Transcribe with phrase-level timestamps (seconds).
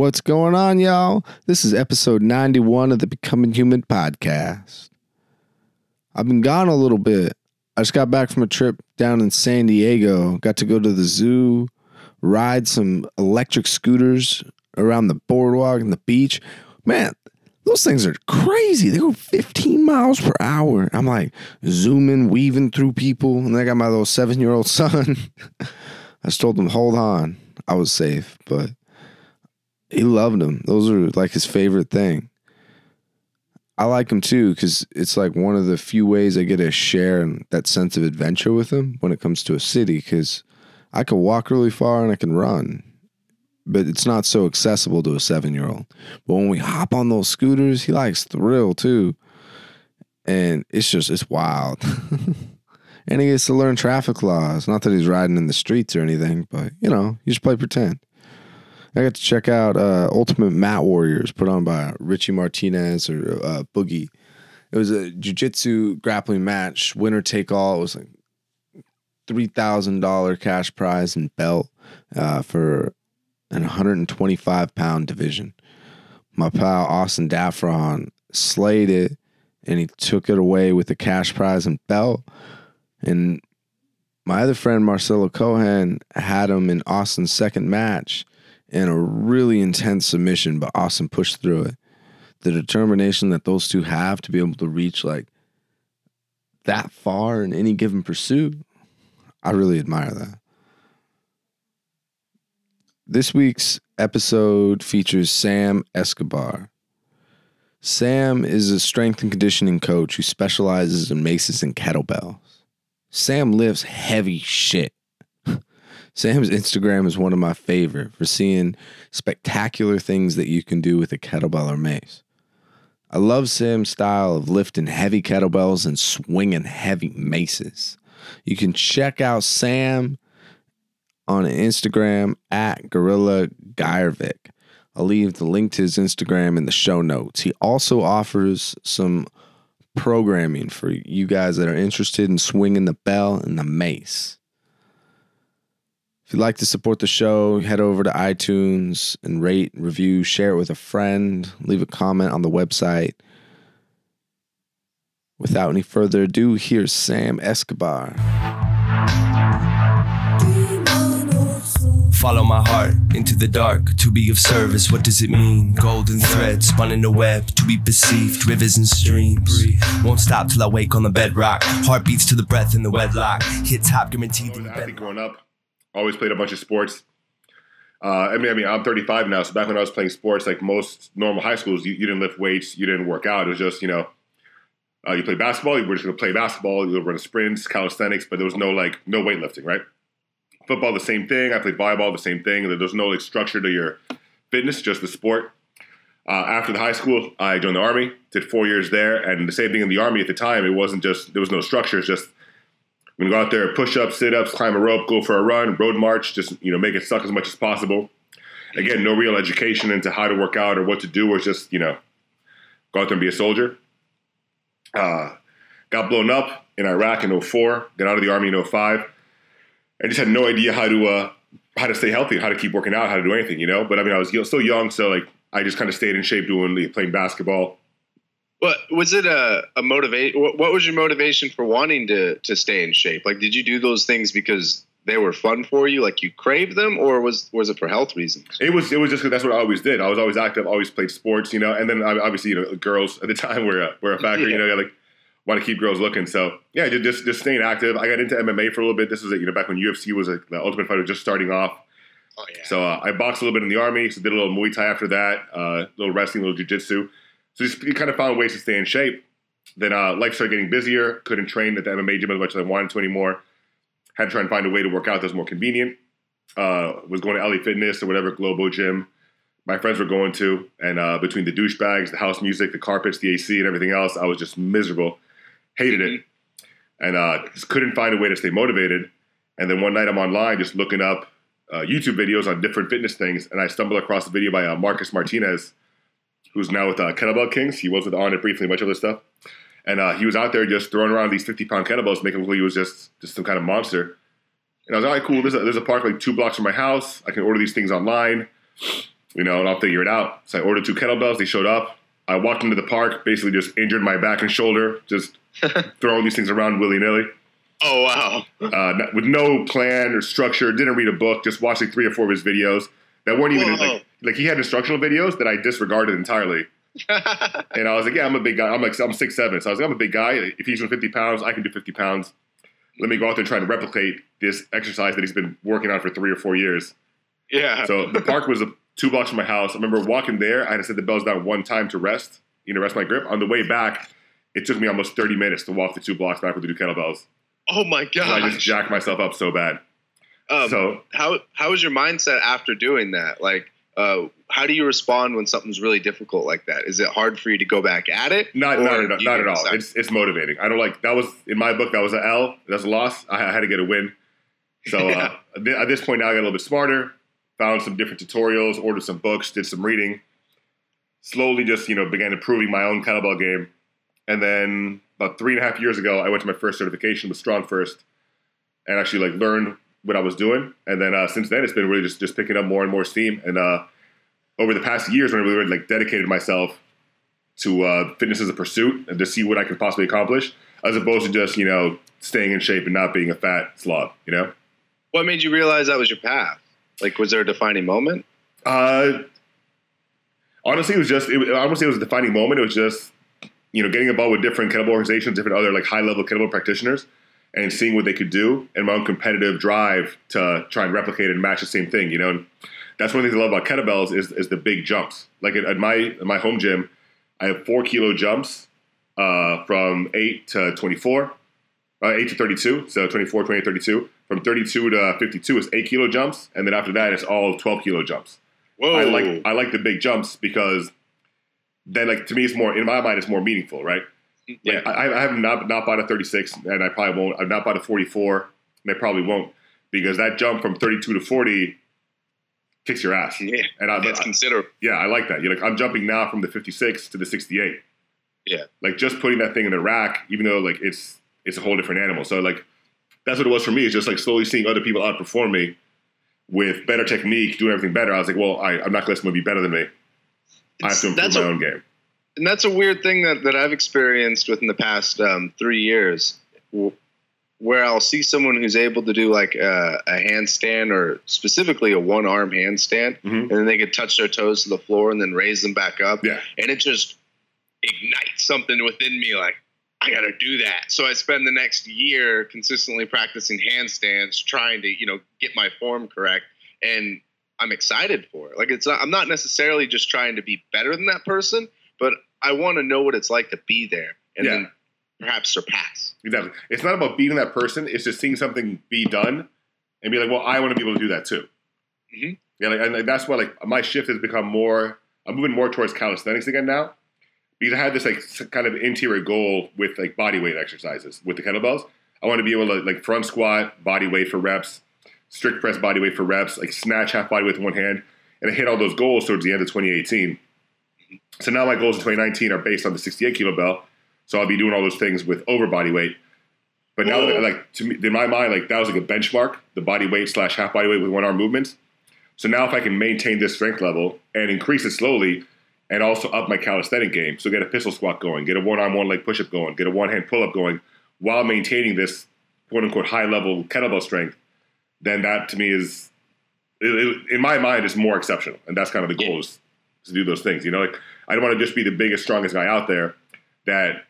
[0.00, 1.26] What's going on, y'all?
[1.44, 4.88] This is episode 91 of the Becoming Human podcast.
[6.14, 7.34] I've been gone a little bit.
[7.76, 10.38] I just got back from a trip down in San Diego.
[10.38, 11.68] Got to go to the zoo,
[12.22, 14.42] ride some electric scooters
[14.78, 16.40] around the boardwalk and the beach.
[16.86, 17.12] Man,
[17.66, 18.88] those things are crazy.
[18.88, 20.88] They go 15 miles per hour.
[20.94, 21.34] I'm like
[21.66, 23.36] zooming, weaving through people.
[23.36, 25.18] And I got my little seven year old son.
[25.60, 27.36] I just told him, hold on.
[27.68, 28.70] I was safe, but
[29.90, 30.62] he loved them.
[30.66, 32.30] Those are like his favorite thing.
[33.78, 36.70] I like him too because it's like one of the few ways I get to
[36.70, 40.44] share that sense of adventure with him when it comes to a city because
[40.92, 42.82] I can walk really far and I can run
[43.70, 45.86] but it's not so accessible to a seven year old.
[46.26, 49.14] But when we hop on those scooters, he likes thrill too.
[50.24, 51.82] And it's just, it's wild.
[53.08, 54.68] and he gets to learn traffic laws.
[54.68, 57.56] Not that he's riding in the streets or anything, but you know, you just play
[57.56, 58.00] pretend.
[58.96, 63.40] I got to check out uh, Ultimate Mat Warriors put on by Richie Martinez or
[63.42, 64.08] uh, Boogie.
[64.72, 67.76] It was a jiu-jitsu grappling match, winner take all.
[67.76, 68.08] It was like
[69.26, 71.68] three thousand dollar cash prize and belt
[72.16, 72.94] uh, for
[73.50, 75.54] an 125 pound division.
[76.36, 79.18] My pal Austin Daffron slayed it
[79.64, 82.22] and he took it away with the cash prize and belt.
[83.02, 83.40] And
[84.24, 88.24] my other friend Marcelo Cohen had him in Austin's second match
[88.70, 91.74] in a really intense submission, but Austin pushed through it.
[92.40, 95.26] The determination that those two have to be able to reach like
[96.64, 98.56] that far in any given pursuit,
[99.42, 100.38] I really admire that.
[103.06, 106.70] This week's episode features Sam Escobar.
[107.80, 112.38] Sam is a strength and conditioning coach who specializes in maces and kettlebells.
[113.10, 114.92] Sam lifts heavy shit.
[116.14, 118.76] Sam's Instagram is one of my favorite for seeing
[119.10, 122.22] spectacular things that you can do with a kettlebell or mace.
[123.10, 127.96] I love Sam's style of lifting heavy kettlebells and swinging heavy maces.
[128.44, 130.18] You can check out Sam
[131.26, 134.50] on Instagram at Gorilla Geiervik.
[134.94, 137.40] I'll leave the link to his Instagram in the show notes.
[137.40, 139.26] He also offers some
[139.96, 144.39] programming for you guys that are interested in swinging the bell and the mace.
[146.30, 150.52] If you'd like to support the show, head over to iTunes and rate, review, share
[150.52, 153.14] it with a friend, leave a comment on the website.
[155.40, 158.14] Without any further ado, here's Sam Escobar.
[162.12, 164.92] Follow my heart into the dark to be of service.
[164.92, 165.74] What does it mean?
[165.74, 168.46] Golden thread spun in a web to be perceived.
[168.46, 169.64] Rivers and streams
[170.04, 171.64] won't stop till I wake on the bedrock.
[171.64, 173.42] Heartbeats to the breath in the wedlock.
[173.64, 175.49] Hit top guaranteed in the I think growing up,
[175.94, 177.02] always played a bunch of sports.
[178.02, 180.46] Uh, I mean, I mean, I'm 35 now, so back when I was playing sports,
[180.46, 183.46] like most normal high schools, you, you didn't lift weights, you didn't work out.
[183.46, 184.08] It was just, you know,
[185.06, 187.66] uh, you play basketball, you were just going to play basketball, you would run sprints,
[187.66, 189.82] calisthenics, but there was no like no weightlifting, right?
[190.66, 191.52] Football, the same thing.
[191.52, 192.68] I played volleyball, the same thing.
[192.78, 193.98] There's no like structure to your
[194.50, 195.52] fitness, just the sport.
[196.28, 199.52] Uh, after the high school, I joined the army, did four years there, and the
[199.52, 200.64] same thing in the army at the time.
[200.64, 201.98] It wasn't just there was no structure.
[201.98, 202.28] It's just
[203.20, 205.42] I'm gonna go out there, push ups, sit ups, climb a rope, go for a
[205.42, 208.08] run, road march, just you know make it suck as much as possible.
[208.76, 211.70] Again, no real education into how to work out or what to do, or just
[211.70, 211.98] you know
[212.92, 213.76] go out there and be a soldier.
[214.94, 215.34] Uh,
[215.90, 219.04] got blown up in Iraq in 04, got out of the army in 05
[220.02, 221.30] I just had no idea how to uh,
[221.76, 223.84] how to stay healthy, how to keep working out, how to do anything, you know.
[223.84, 226.22] But I mean, I was still young, so like I just kind of stayed in
[226.22, 227.76] shape doing playing basketball.
[228.60, 230.34] What was it a, a motivate?
[230.36, 233.22] What was your motivation for wanting to to stay in shape?
[233.24, 236.76] Like, did you do those things because they were fun for you, like you craved
[236.76, 238.46] them, or was was it for health reasons?
[238.60, 240.00] It was it was just that's what I always did.
[240.00, 241.72] I was always active, always played sports, you know.
[241.74, 244.56] And then obviously, you know, girls at the time were a, were a factor, yeah.
[244.56, 244.92] you know, like
[245.46, 246.26] want to keep girls looking.
[246.26, 247.96] So yeah, just just staying active.
[247.96, 249.08] I got into MMA for a little bit.
[249.08, 251.72] This was you know back when UFC was like the Ultimate Fighter just starting off.
[252.38, 252.64] Oh, yeah.
[252.64, 254.10] So uh, I boxed a little bit in the army.
[254.10, 257.08] So did a little Muay Thai after that, uh, a little wrestling, a little jiu-jitsu.
[257.60, 259.24] So just kind of found ways to stay in shape.
[259.76, 261.16] Then uh, life started getting busier.
[261.24, 263.42] Couldn't train at the MMA gym as much as I wanted to anymore.
[264.14, 265.96] Had to try and find a way to work out that was more convenient.
[266.56, 269.06] Uh, was going to LA Fitness or whatever Globo gym
[269.66, 273.18] my friends were going to, and uh, between the douchebags, the house music, the carpets,
[273.18, 275.18] the AC, and everything else, I was just miserable
[275.76, 276.20] hated it,
[276.98, 279.10] and uh, just couldn't find a way to stay motivated.
[279.58, 281.28] And then one night I'm online just looking up
[281.72, 284.76] uh, YouTube videos on different fitness things, and I stumbled across a video by uh,
[284.76, 285.72] Marcus Martinez,
[286.54, 287.78] who's now with uh, Kettlebell Kings.
[287.78, 289.20] He was with Onnit briefly, a bunch of other stuff.
[289.86, 292.48] And uh, he was out there just throwing around these 50 pound kettlebells, making look
[292.50, 294.18] like he was just, just some kind of monster.
[294.86, 295.42] And I was like, all right, cool.
[295.42, 297.22] There's a, there's a park like two blocks from my house.
[297.26, 298.46] I can order these things online.
[299.34, 300.42] you know, and I'll figure it out.
[300.46, 301.38] So I ordered two kettlebells.
[301.38, 301.96] They showed up.
[302.28, 305.38] I walked into the park, basically just injured my back and shoulder, just
[306.00, 307.24] throwing these things around willy nilly
[307.82, 308.44] Oh wow.
[308.60, 310.70] uh, with no plan or structure.
[310.70, 311.42] Didn't read a book.
[311.42, 312.84] Just watched like three or four of his videos
[313.26, 314.26] that weren't even like mm-hmm.
[314.26, 316.64] like he had instructional videos that I disregarded entirely.
[317.08, 318.68] And I was like, yeah, I'm a big guy.
[318.68, 320.32] I'm like I'm six seven, so I was like, I'm a big guy.
[320.58, 322.32] If he's doing 50 pounds, I can do 50 pounds.
[322.98, 325.90] Let me go out there and try to replicate this exercise that he's been working
[325.90, 326.94] on for three or four years.
[327.50, 327.86] yeah.
[327.86, 328.62] So the park was
[328.96, 329.72] two blocks from my house.
[329.72, 330.66] I remember walking there.
[330.66, 333.04] I had to set the bells down one time to rest, you know, rest my
[333.04, 333.24] grip.
[333.30, 334.10] On the way back,
[334.54, 336.74] it took me almost 30 minutes to walk the two blocks back with the two
[336.74, 337.26] kettlebells.
[337.70, 338.42] oh my god!
[338.42, 339.78] I just jacked myself up so bad.
[340.50, 343.40] Um, so how how was your mindset after doing that?
[343.40, 346.84] Like, uh, how do you respond when something's really difficult like that?
[346.86, 348.54] Is it hard for you to go back at it?
[348.54, 349.64] not not, at, not at all.
[349.72, 350.56] It's it's motivating.
[350.60, 351.92] I don't like that was in my book.
[351.92, 352.56] That was an L.
[352.68, 353.24] That's a loss.
[353.28, 354.12] I, I had to get a win.
[354.86, 357.12] So uh, at at this point now, I got a little bit smarter.
[357.58, 358.82] Found some different tutorials.
[358.82, 359.52] Ordered some books.
[359.52, 360.20] Did some reading.
[361.22, 363.68] Slowly, just you know, began improving my own kettlebell game.
[364.26, 367.28] And then about three and a half years ago, I went to my first certification
[367.28, 367.96] with StrongFirst,
[368.86, 370.72] and actually like learned what I was doing.
[370.86, 373.04] And then uh, since then, it's been really just just picking up more and more
[373.04, 373.40] steam.
[373.44, 373.84] And uh,
[374.58, 376.78] over the past years, when I really like dedicated myself
[377.58, 380.54] to uh, fitness as a pursuit and to see what I can possibly accomplish,
[380.84, 384.12] as opposed to just you know staying in shape and not being a fat slob.
[384.26, 384.52] You know,
[385.12, 386.58] What made you realize that was your path?
[387.02, 388.24] Like, was there a defining moment?
[388.66, 389.20] uh,
[390.64, 392.60] honestly, it was just it, I say it was a defining moment.
[392.60, 393.12] It was just
[393.72, 397.06] you know getting involved with different kettlebell organizations, different other like high level kettlebell practitioners,
[397.54, 401.30] and seeing what they could do, and my own competitive drive to try and replicate
[401.30, 402.10] and match the same thing.
[402.10, 402.46] You know, and
[402.98, 405.26] that's one of the things I love about kettlebells is is the big jumps.
[405.42, 406.90] Like at, at my at my home gym,
[407.40, 408.68] I have four kilo jumps
[409.18, 411.32] uh, from eight to twenty four.
[412.02, 414.08] Uh, 8 to 32, so 24, 28, 32.
[414.26, 417.84] From 32 to 52 is 8 kilo jumps, and then after that, it's all 12
[417.84, 418.38] kilo jumps.
[418.80, 418.94] Whoa.
[418.94, 420.90] I like I like the big jumps because
[421.84, 424.02] then like to me it's more in my mind it's more meaningful, right?
[424.62, 424.80] Yeah.
[424.84, 427.40] Like, I, I have not not bought a 36, and I probably won't.
[427.40, 428.48] I've not bought a 44,
[428.84, 429.52] and I probably won't
[429.90, 431.76] because that jump from 32 to 40
[432.86, 433.40] kicks your ass.
[433.40, 433.62] yeah.
[433.78, 434.68] And I, That's I- considerable.
[434.80, 435.42] yeah, I like that.
[435.42, 437.80] You're like I'm jumping now from the 56 to the 68.
[438.46, 438.64] Yeah.
[438.82, 441.76] Like just putting that thing in the rack, even though like it's it's a whole
[441.76, 442.24] different animal.
[442.24, 442.64] So like
[443.26, 443.84] that's what it was for me.
[443.84, 445.76] It's just like slowly seeing other people outperform me
[446.50, 448.14] with better technique, doing everything better.
[448.14, 449.84] I was like, well, I, I'm not going to let someone be better than me.
[450.82, 451.82] I have to improve my a- own game.
[452.36, 456.38] And that's a weird thing that, that I've experienced within the past um, three years,
[457.58, 462.00] where I'll see someone who's able to do like a, a handstand or specifically a
[462.00, 463.42] one arm handstand, Mhm.
[463.42, 466.00] and then they could touch their toes to the floor and then raise them back
[466.00, 466.40] up, Yeah.
[466.56, 467.16] and it just
[467.82, 469.54] ignites something within me like.
[470.02, 470.84] I got to do that.
[470.88, 475.68] So I spend the next year consistently practicing handstands, trying to, you know, get my
[475.78, 476.46] form correct.
[476.82, 477.20] And
[477.58, 478.56] I'm excited for it.
[478.56, 481.68] Like it's not, I'm not necessarily just trying to be better than that person,
[482.00, 484.50] but I want to know what it's like to be there and Yeah.
[484.52, 484.70] then
[485.20, 486.14] perhaps surpass.
[486.24, 486.50] Exactly.
[486.70, 487.86] It's not about beating that person.
[487.86, 489.48] It's just seeing something be done
[490.02, 491.46] and be like, well, I want to be able to do that too.
[492.16, 492.38] Mhm.
[492.58, 494.98] Yeah, like, and like, that's why like my shift has become more.
[495.26, 496.94] I'm moving more towards calisthenics again now
[497.58, 501.36] because I had this like kind of interior goal with like body weight exercises with
[501.36, 501.86] the kettlebells.
[502.22, 504.80] I want to be able to like front squat, body weight for reps,
[505.28, 508.02] strict press body weight for reps, like snatch half body weight with one hand,
[508.42, 510.38] and I hit all those goals towards the end of 2018.
[511.40, 513.84] So now my goals in 2019 are based on the 68 kilo bell.
[514.26, 516.16] So I'll be doing all those things with over body weight.
[516.96, 517.40] But now, Whoa.
[517.40, 520.28] like to me, in my mind, like that was like a benchmark, the body weight
[520.28, 521.76] slash half body weight with one arm movements.
[522.36, 525.44] So now, if I can maintain this strength level and increase it slowly,
[525.88, 528.78] and also up my calisthenic game, so get a pistol squat going, get a one
[528.78, 530.80] arm one leg push up going, get a one hand pull up going,
[531.18, 532.26] while maintaining this
[532.68, 534.36] quote unquote high level kettlebell strength,
[535.00, 536.10] then that to me is,
[536.80, 539.58] it, it- in my mind, is more exceptional, and that's kind of the goal is
[540.04, 540.64] to do those things.
[540.64, 540.96] You know, like
[541.28, 543.14] I don't want to just be the biggest, strongest guy out there
[543.66, 544.04] that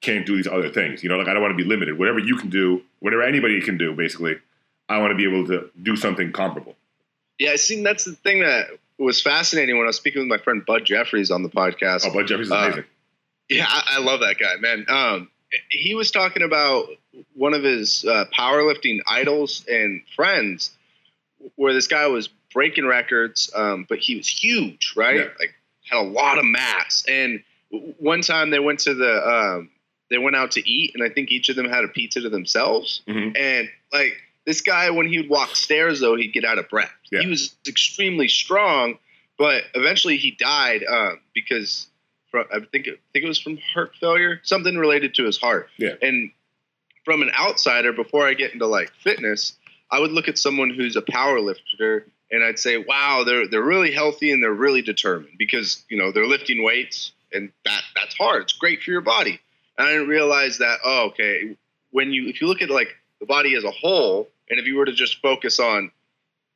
[0.00, 1.02] can't do these other things.
[1.02, 1.98] You know, like I don't want to be limited.
[1.98, 4.36] Whatever you can do, whatever anybody can do, basically,
[4.88, 6.76] I want to be able to do something comparable.
[7.38, 8.66] Yeah, I seen that's the thing that
[8.98, 12.06] was fascinating when I was speaking with my friend Bud Jeffries on the podcast.
[12.06, 12.84] Oh, Bud Jeffries is Uh, amazing.
[13.48, 14.86] Yeah, I, I love that guy, man.
[14.88, 15.30] Um,
[15.68, 16.86] he was talking about
[17.34, 20.70] one of his uh, powerlifting idols and friends,
[21.56, 25.16] where this guy was breaking records, um, but he was huge, right?
[25.16, 25.28] Yeah.
[25.38, 25.54] Like
[25.90, 27.04] had a lot of mass.
[27.06, 27.42] And
[27.98, 29.70] one time they went to the, um,
[30.08, 32.30] they went out to eat, and I think each of them had a pizza to
[32.30, 33.02] themselves.
[33.06, 33.36] Mhm.
[33.36, 36.92] And like this guy, when he would walk stairs, though, he'd get out of breath.
[37.10, 37.20] Yeah.
[37.20, 38.98] He was extremely strong,
[39.36, 41.88] but eventually he died um, because
[42.30, 45.68] from, I think I think it was from heart failure, something related to his heart.
[45.76, 45.94] Yeah.
[46.00, 46.30] And
[47.04, 49.56] from an outsider, before I get into like fitness,
[49.90, 53.62] I would look at someone who's a power lifter and I'd say, wow, they're they're
[53.62, 58.16] really healthy and they're really determined because you know they're lifting weights and that that's
[58.16, 58.42] hard.
[58.42, 59.40] It's great for your body.
[59.76, 60.78] And I didn't realize that.
[60.84, 61.56] Oh, okay.
[61.90, 62.88] When you if you look at like
[63.20, 65.90] the body as a whole, and if you were to just focus on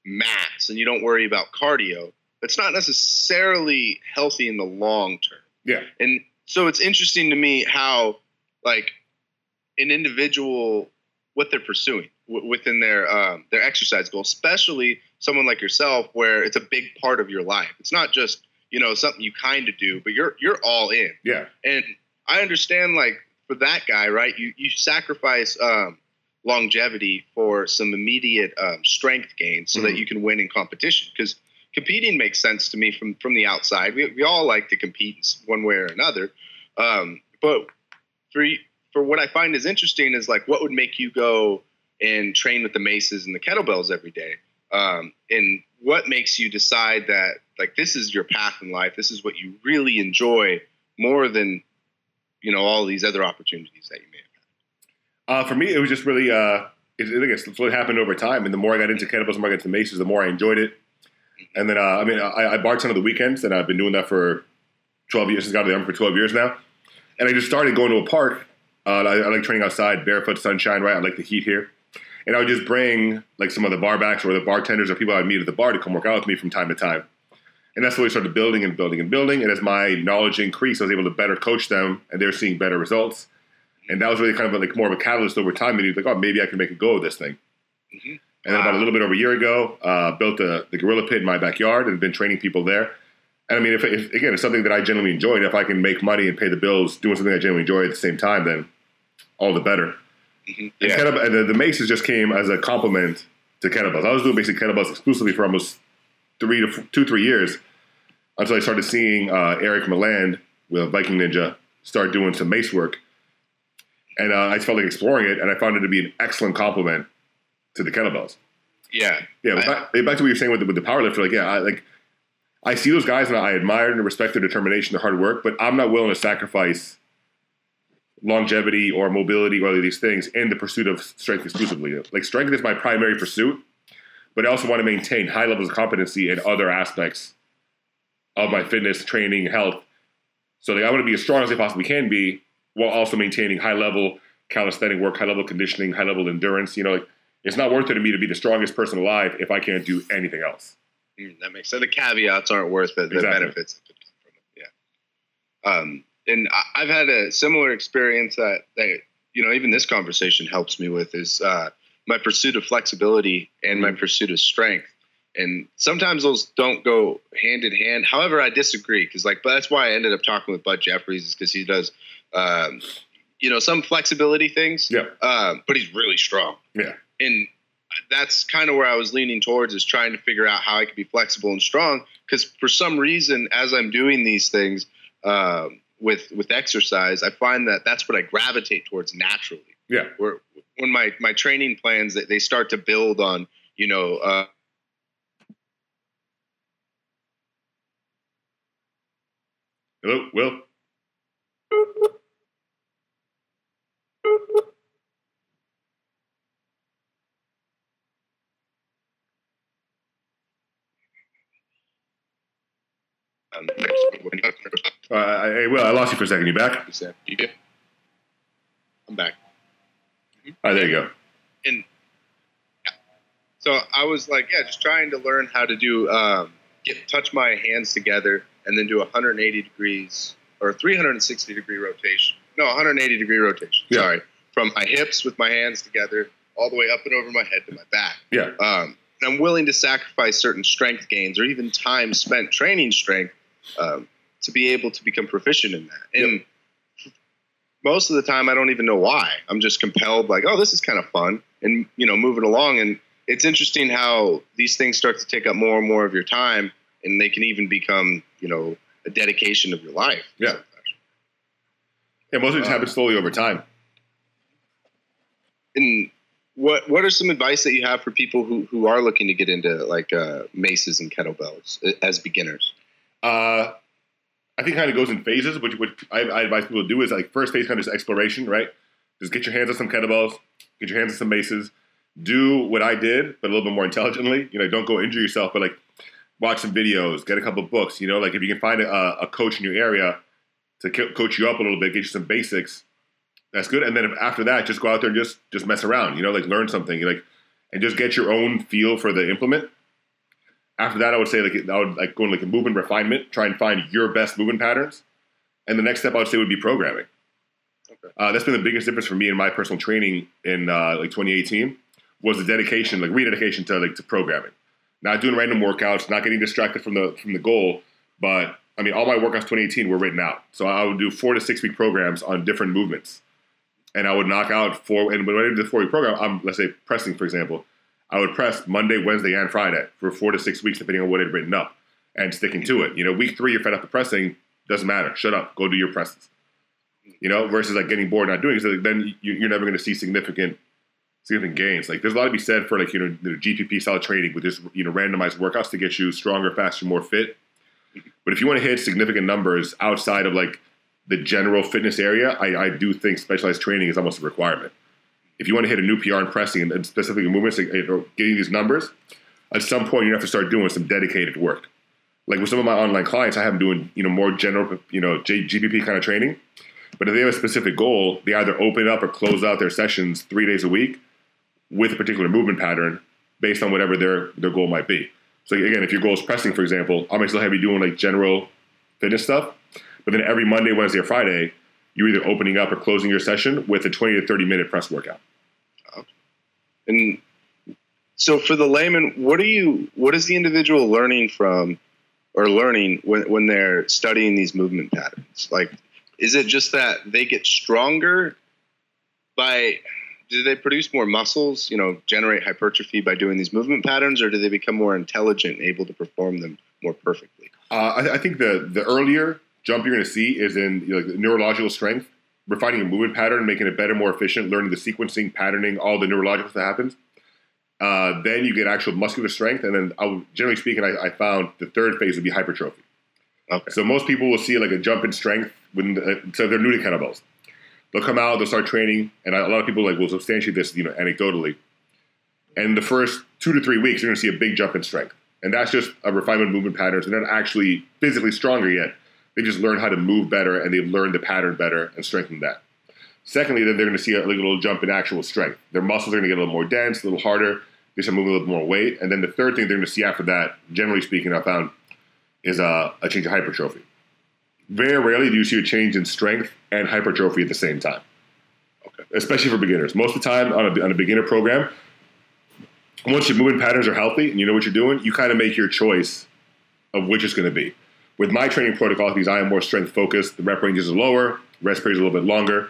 [0.05, 5.41] mass and you don't worry about cardio, that's not necessarily healthy in the long term.
[5.65, 5.83] Yeah.
[6.01, 8.17] And so it's interesting to me how
[8.65, 8.91] like
[9.79, 10.89] an individual
[11.35, 16.43] what they're pursuing w- within their um, their exercise goal, especially someone like yourself, where
[16.45, 17.75] it's a big part of your life.
[17.81, 21.13] It's not just you know something you kind of do, but you're you're all in.
[21.25, 21.47] Yeah.
[21.65, 21.85] And
[22.27, 23.15] I understand, like
[23.47, 24.37] for that guy, right?
[24.39, 25.99] You you sacrifice um,
[26.45, 29.99] longevity for some immediate um, strength gain so that Mhm.
[29.99, 31.09] you can win in competition.
[31.17, 31.37] Because
[31.75, 33.95] competing makes sense to me from from the outside.
[33.95, 36.31] We we all like to compete one way or another,
[36.77, 37.67] um, but
[38.33, 38.45] for
[38.93, 41.63] for what I find is interesting is like what would make you go
[42.01, 44.35] and train with the maces and the kettlebells every day,
[44.73, 49.11] um, and what makes you decide that like this is your path in life, this
[49.11, 50.61] is what you really enjoy
[50.99, 51.63] more than
[52.43, 54.29] you know all these other opportunities that you may have.
[55.29, 56.65] Uh, for me, it was just really, uh,
[56.97, 58.47] it, I it's what happened over time.
[58.47, 60.23] And the more I got into kettlebells, the more I got into maces, the more
[60.23, 60.73] I enjoyed it.
[61.55, 63.93] And then, uh, I mean, I, I bartend on the weekends, and I've been doing
[63.93, 64.45] that for
[65.11, 65.45] 12 years.
[65.45, 66.57] Since I got to the Army for 12 years now.
[67.19, 68.47] And I just started going to a park.
[68.87, 70.97] Uh, I, I like training outside, barefoot, sunshine, right?
[70.97, 71.71] I like the heat here.
[72.27, 75.15] And I would just bring like some of the barbacks or the bartenders or people
[75.15, 77.05] I'd meet at the bar to come work out with me from time to time.
[77.77, 79.43] And that's the way we started building and building and building.
[79.43, 82.59] And as my knowledge increased, I was able to better coach them, and they're seeing
[82.59, 83.29] better results.
[83.89, 85.77] And that was really kind of like more of a catalyst over time.
[85.77, 87.39] And he was like, oh, maybe I can make a go of this thing.
[87.95, 88.21] Mhm.
[88.45, 91.07] And then about a little bit over a year ago, uh, built the, the gorilla
[91.07, 92.91] pit in my backyard and been training people there.
[93.49, 95.65] And I mean, if, if again, it's something that I genuinely enjoy, and if I
[95.65, 98.17] can make money and pay the bills doing something I genuinely enjoy at the same
[98.17, 98.69] time, then
[99.39, 99.95] all the better.
[100.49, 100.73] Mhm.
[100.81, 100.97] And, Yeah.
[100.97, 103.25] kettlebell, the, the maces just came as a complement
[103.61, 104.05] to kettlebells.
[104.07, 105.79] I was doing basic kettlebells exclusively for almost
[106.41, 107.59] three to f- two, three years
[108.39, 110.39] until I started seeing uh, Eric Milland
[110.71, 112.99] with Viking Ninja start doing some mace work.
[114.19, 116.55] And uh, I felt like exploring it, and I found it to be an excellent
[116.57, 117.07] complement
[117.75, 118.37] to the kettlebells.
[118.93, 119.21] Yeah.
[119.45, 121.19] Yeah, but back, back to what you were saying with the, with the powerlifter.
[121.19, 121.85] Like, yeah, I, like
[122.65, 125.57] I see those guys and I admire and respect their determination, their hard work, but
[125.61, 126.97] I'm not willing to sacrifice
[128.23, 132.01] longevity or mobility or these things in the pursuit of strength exclusively.
[132.13, 133.63] Like, strength is my primary pursuit,
[134.35, 137.35] but I also want to maintain high levels of competency in other aspects
[138.37, 139.83] of my fitness, training, health.
[140.61, 142.43] So, like, I want to be as strong as I possibly can be,
[142.75, 146.77] while also maintaining high level calisthenic work, high level conditioning, high level endurance.
[146.77, 147.09] You know, like
[147.45, 149.85] it's not worth it to me to be the strongest person alive if I can't
[149.85, 150.77] do anything else.
[151.21, 151.81] Mm, that makes sense.
[151.81, 153.41] The caveats aren't worth the, the Exactly.
[153.41, 154.69] benefits that could come from it.
[155.65, 155.71] Yeah.
[155.71, 158.99] Um, and I've had a similar experience that, that,
[159.33, 161.71] you know, even this conversation helps me with is uh,
[162.07, 164.87] my pursuit of flexibility and my pursuit of strength.
[165.37, 168.05] And sometimes those don't go hand in hand.
[168.05, 171.27] However, I disagree because, like, but that's why I ended up talking with Bud Jeffries
[171.29, 171.93] is because he does,
[172.35, 172.81] um,
[173.41, 174.91] you know, some flexibility things.
[174.91, 175.07] Yeah.
[175.23, 176.95] Um, but he's really strong Yeah.
[177.21, 177.49] and
[178.11, 180.85] that's kind of where I was leaning towards is trying to figure out how I
[180.85, 182.05] could be flexible and strong.
[182.27, 184.87] Because for some reason, as I'm doing these things
[185.25, 189.63] um, with with exercise, I find that that's what I gravitate towards naturally.
[189.89, 190.05] Yeah.
[190.19, 190.41] Where
[190.79, 194.17] when my my training plans they, they start to build on you know.
[194.17, 194.47] Uh,
[200.03, 200.61] Hello, Will.
[213.57, 213.69] um,
[215.11, 216.47] Uh, I- Will, I lost you for a second.
[216.47, 216.87] You back?
[217.27, 217.51] you good?
[219.09, 219.33] I'm back.
[220.47, 221.11] All right, there you go.
[221.65, 221.85] and
[222.87, 222.93] yeah.
[223.59, 226.53] so I was like, yeah, just trying to learn how to do um,
[226.85, 232.37] get touch my hands together and then do 180 degrees or 360 degree rotation.
[232.59, 233.87] No, 180 degree rotation.
[233.89, 234.01] Yeah.
[234.01, 234.21] Sorry,
[234.53, 237.63] from my hips with my hands together all the way up and over my head
[237.69, 238.17] to my back.
[238.31, 238.51] Yeah.
[238.61, 243.35] Um, and I'm willing to sacrifice certain strength gains or even time spent training strength
[243.79, 244.09] um,
[244.43, 246.21] to be able to become proficient in that.
[246.21, 246.45] And
[247.85, 249.31] most of the time, I don't even know why.
[249.49, 252.81] I'm just compelled, like, oh, this is kind of fun, and you know, moving along.
[252.81, 256.25] And it's interesting how these things start to take up more and more of your
[256.25, 256.73] time,
[257.05, 258.77] and they can even become, you know,
[259.07, 260.25] a dedication of your life.
[260.39, 260.57] Yeah.
[262.33, 263.63] Yeah, most of it just happens slowly over time.
[265.75, 266.11] And
[266.57, 269.35] what what are some advice that you have for people who, who are looking to
[269.35, 272.75] get into like uh, maces and kettlebells uh, as beginners?
[273.23, 273.73] Uh,
[274.59, 275.59] I think it kind of goes in phases.
[275.59, 277.95] Which what I, I advise people to do is like first phase kind of just
[277.95, 278.69] exploration, right?
[279.21, 280.33] Just get your hands on some kettlebells,
[280.81, 281.71] get your hands on some maces,
[282.23, 284.49] do what I did, but a little bit more intelligently.
[284.53, 285.79] You know, don't go injure yourself, but like
[286.41, 288.01] watch some videos, get a couple books.
[288.01, 290.19] You know, like if you can find a, a coach in your area
[290.81, 292.85] to co- coach you up a little bit, get you some basics.
[293.53, 293.83] That's good.
[293.83, 296.17] And then after that, just go out there and just just mess around.
[296.17, 297.01] You know, like learn something.
[297.01, 297.25] Like
[297.73, 299.71] and just get your own feel for the implement.
[300.79, 303.33] After that, I would say like I would like go into like a movement refinement,
[303.33, 305.03] try and find your best movement patterns.
[305.67, 307.07] And the next step I would say would be programming.
[307.91, 308.13] Okay.
[308.17, 311.11] Uh, that's been the biggest difference for me in my personal training in uh, like
[311.11, 311.77] 2018
[312.23, 314.51] was the dedication, like rededication to like to programming.
[315.03, 317.83] Not doing random workouts, not getting distracted from the from the goal,
[318.21, 320.43] but I mean all my workouts 2018 were written out.
[320.53, 323.23] So I would do four to six week programs on different movements,
[323.95, 325.13] and I would knock out four.
[325.13, 327.65] And when I did the four week program, I'm let's say pressing for example,
[328.11, 331.21] I would press Monday, Wednesday, and Friday for four to six weeks depending on what
[331.21, 331.75] I'd written up,
[332.17, 332.97] and sticking to it.
[332.97, 334.37] You know, week three you're fed up with pressing,
[334.69, 335.15] doesn't matter.
[335.17, 336.29] Shut up, go do your presses.
[337.21, 338.63] You know, versus like getting bored not doing it.
[338.63, 340.59] So then you- you're never going to see significant
[341.25, 341.89] significant gains.
[341.91, 344.33] Like there's a lot to be said for like you know the GPP style training
[344.35, 347.37] with just you know randomized workouts to get you stronger, faster, more fit.
[348.25, 350.59] But if you want to hit significant numbers outside of like
[351.07, 354.73] the general fitness area, I, I do think specialized training is almost a requirement.
[355.39, 358.05] If you want to hit a new PR in pressing and, and specifically movements or
[358.17, 358.91] getting these numbers,
[359.53, 361.69] at some point you have to start doing some dedicated work.
[362.27, 364.79] Like with some of my online clients, I have them doing you know more general
[364.91, 366.37] you know J, GPP kind of training.
[366.99, 369.71] But if they have a specific goal, they either open up or close out their
[369.71, 371.01] sessions three days a week
[371.71, 373.01] with a particular movement pattern
[373.41, 375.11] based on whatever their their goal might be.
[375.45, 377.81] So again, if your goal is pressing, for example, I might still have you doing
[377.81, 378.49] like general
[379.01, 379.55] fitness stuff,
[380.05, 381.55] but then every Monday, Wednesday, or Friday,
[381.95, 384.91] you're either opening up or closing your session with a 20 to 30 minute press
[384.91, 385.21] workout.
[386.89, 387.21] And
[388.17, 391.79] so for the layman, what are you what is the individual learning from
[392.35, 395.49] or learning when, when they're studying these movement patterns?
[395.53, 395.71] Like
[396.19, 398.37] is it just that they get stronger
[399.37, 399.79] by
[400.29, 404.29] do they produce more muscles, you know, generate hypertrophy by doing these movement patterns, or
[404.29, 407.51] do they become more intelligent and able to perform them more perfectly?
[407.71, 411.01] Uh, I, I think the the earlier jump you're going to see is in you
[411.01, 412.09] know, neurological strength,
[412.49, 416.07] refining a movement pattern, making it better, more efficient, learning the sequencing, patterning, all the
[416.07, 416.97] neurological stuff that happens.
[417.81, 421.51] Uh, then you get actual muscular strength, and then I'll, generally speaking, I, I found
[421.59, 422.83] the third phase would be hypertrophy.
[423.51, 423.71] Okay.
[423.71, 426.73] So most people will see like a jump in strength when uh, so they're new
[426.73, 427.23] to kettlebells.
[427.93, 430.77] They'll come out, they'll start training, and a lot of people like will substantiate this,
[430.77, 431.57] you know, anecdotally.
[432.57, 434.83] And the first two to three weeks, you're going to see a big jump in
[434.83, 437.07] strength, and that's just a refinement of movement patterns.
[437.07, 438.95] They're not actually physically stronger yet.
[439.39, 442.41] They just learn how to move better, and they learn the pattern better and strengthen
[442.41, 442.61] that.
[443.23, 445.61] Secondly, then they're going to see a, little jump in actual strength.
[445.71, 447.63] Their muscles are going to get a little more dense, a little harder.
[447.95, 449.93] They start moving a little more weight, and then the third thing they're going to
[449.93, 451.71] see after that, generally speaking, I found,
[452.43, 453.81] is a, a change of hypertrophy.
[454.71, 458.01] Very rarely do you see a change in strength and hypertrophy at the same time.
[458.89, 459.05] Okay.
[459.15, 459.95] Especially for beginners.
[459.95, 461.71] Most of the time on a, on a beginner program,
[463.07, 465.39] once your movement patterns are healthy and you know what you're doing, you kind of
[465.39, 466.27] make your choice
[466.93, 467.73] of which it's going to be.
[468.19, 471.41] With my training protocol, because I am more strength focused, the rep ranges are lower,
[471.63, 472.69] rest periods a little bit longer.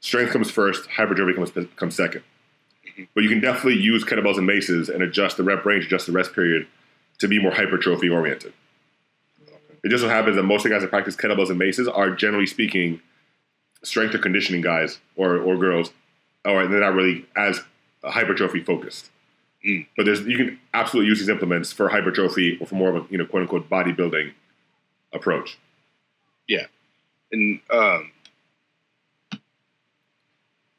[0.00, 2.22] Strength comes first, hypertrophy comes, comes second.
[3.14, 6.12] But you can definitely use kettlebells and maces and adjust the rep range, adjust the
[6.12, 6.66] rest period
[7.18, 8.52] to be more hypertrophy oriented.
[9.82, 12.10] It just so happens that most of the guys that practice kettlebells and maces are
[12.10, 13.00] generally speaking
[13.82, 15.90] strength or conditioning guys or, or girls,
[16.44, 17.60] or they're not really as
[18.04, 19.10] hypertrophy focused.
[19.66, 19.86] Mm.
[19.96, 23.06] But there's you can absolutely use these implements for hypertrophy or for more of a
[23.10, 24.32] you know quote unquote bodybuilding
[25.16, 25.58] approach.
[26.48, 26.66] Yeah,
[27.32, 28.12] and um,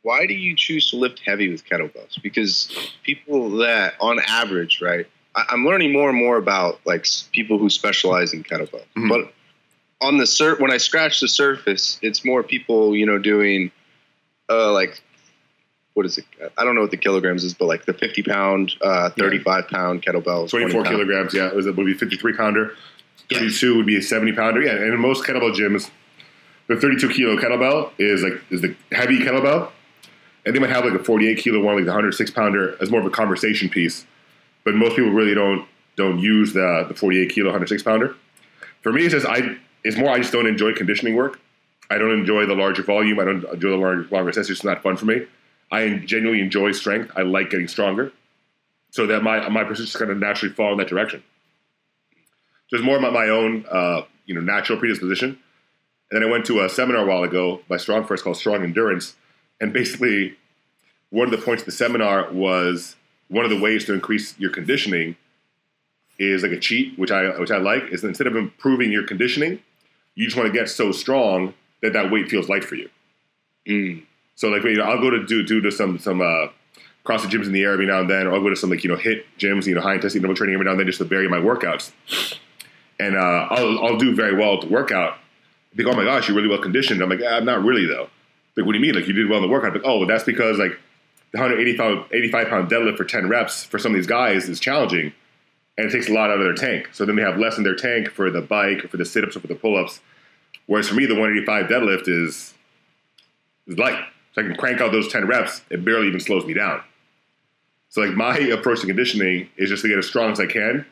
[0.02, 2.22] why do you choose to lift heavy with kettlebells?
[2.22, 5.06] Because people that, on average, right?
[5.36, 8.86] I, I'm learning more and more about like people who specialize in kettlebells.
[8.96, 9.10] Mhm.
[9.10, 9.34] But
[10.00, 13.72] on the sur- when I scratch the surface, it's more people, you know, doing
[14.50, 15.02] uh, like
[15.94, 16.26] what is it?
[16.58, 20.04] I don't know what the kilograms is, but like the 50 pound, uh, 35 pound
[20.04, 20.52] kettlebells.
[20.52, 20.96] 24 pound.
[20.96, 22.76] kilograms, yeah, it was it would be 53 pounder.
[23.30, 24.72] 32 would be a 70 pounder, yeah.
[24.72, 25.90] And in most kettlebell gyms,
[26.68, 29.72] the 32 kilo kettlebell is like is the heavy kettlebell,
[30.46, 33.00] and they might have like a 48 kilo one, like the 106 pounder, as more
[33.00, 34.06] of a conversation piece.
[34.64, 38.16] But most people really don't don't use the the 48 kilo 106 pounder.
[38.82, 41.40] For me, it's just I it's more I just don't enjoy conditioning work.
[41.90, 43.20] I don't enjoy the larger volume.
[43.20, 44.50] I don't enjoy the longer sets.
[44.50, 45.26] It's not fun for me.
[45.72, 47.12] I genuinely enjoy strength.
[47.16, 48.12] I like getting stronger.
[48.92, 51.24] So that my my pursuits kind of naturally fall in that direction.
[52.70, 55.40] So it's more about my own, uh, you know, natural predisposition.
[56.10, 59.16] And then I went to a seminar a while ago by StrongFirst called Strong Endurance,
[59.60, 60.38] and basically,
[61.10, 62.96] one of the points of the seminar was
[63.30, 65.16] one of the ways to increase your conditioning
[66.20, 67.84] is like a cheat, which I which I like.
[67.92, 69.60] Is that instead of improving your conditioning,
[70.16, 72.90] you just want to get so strong that that weight feels light for you.
[73.68, 74.04] Mm.
[74.36, 76.48] So like, you know, I'll go to do do to some some uh,
[77.04, 78.70] cross the gyms in the air every now and then, or I'll go to some
[78.70, 80.88] like you know HIIT gyms, you know high intensity interval training every now and then
[80.88, 81.92] just to vary my workouts.
[83.00, 85.18] And uh, I'll I'll do very well at the workout.
[85.76, 87.02] Go, oh my gosh, you're really well conditioned.
[87.02, 88.10] I'm like, I'm not really though.
[88.56, 88.96] Like, what do you mean?
[88.96, 89.70] Like you did well in the workout?
[89.70, 90.80] I'm Like, oh, that's because like
[91.32, 95.14] the 185 85 pound deadlift for 10 reps for some of these guys is challenging,
[95.78, 96.90] and it takes a lot out of their tank.
[96.94, 99.24] So then they have less in their tank for the bike or for the sit
[99.24, 100.00] ups or for the pull ups.
[100.66, 102.56] Whereas for me, the 185 deadlift is
[103.68, 104.04] is light.
[104.34, 105.62] So I can crank out those 10 reps.
[105.70, 106.82] It barely even slows me down.
[107.90, 110.86] So like my approach to conditioning is just to get as strong as I can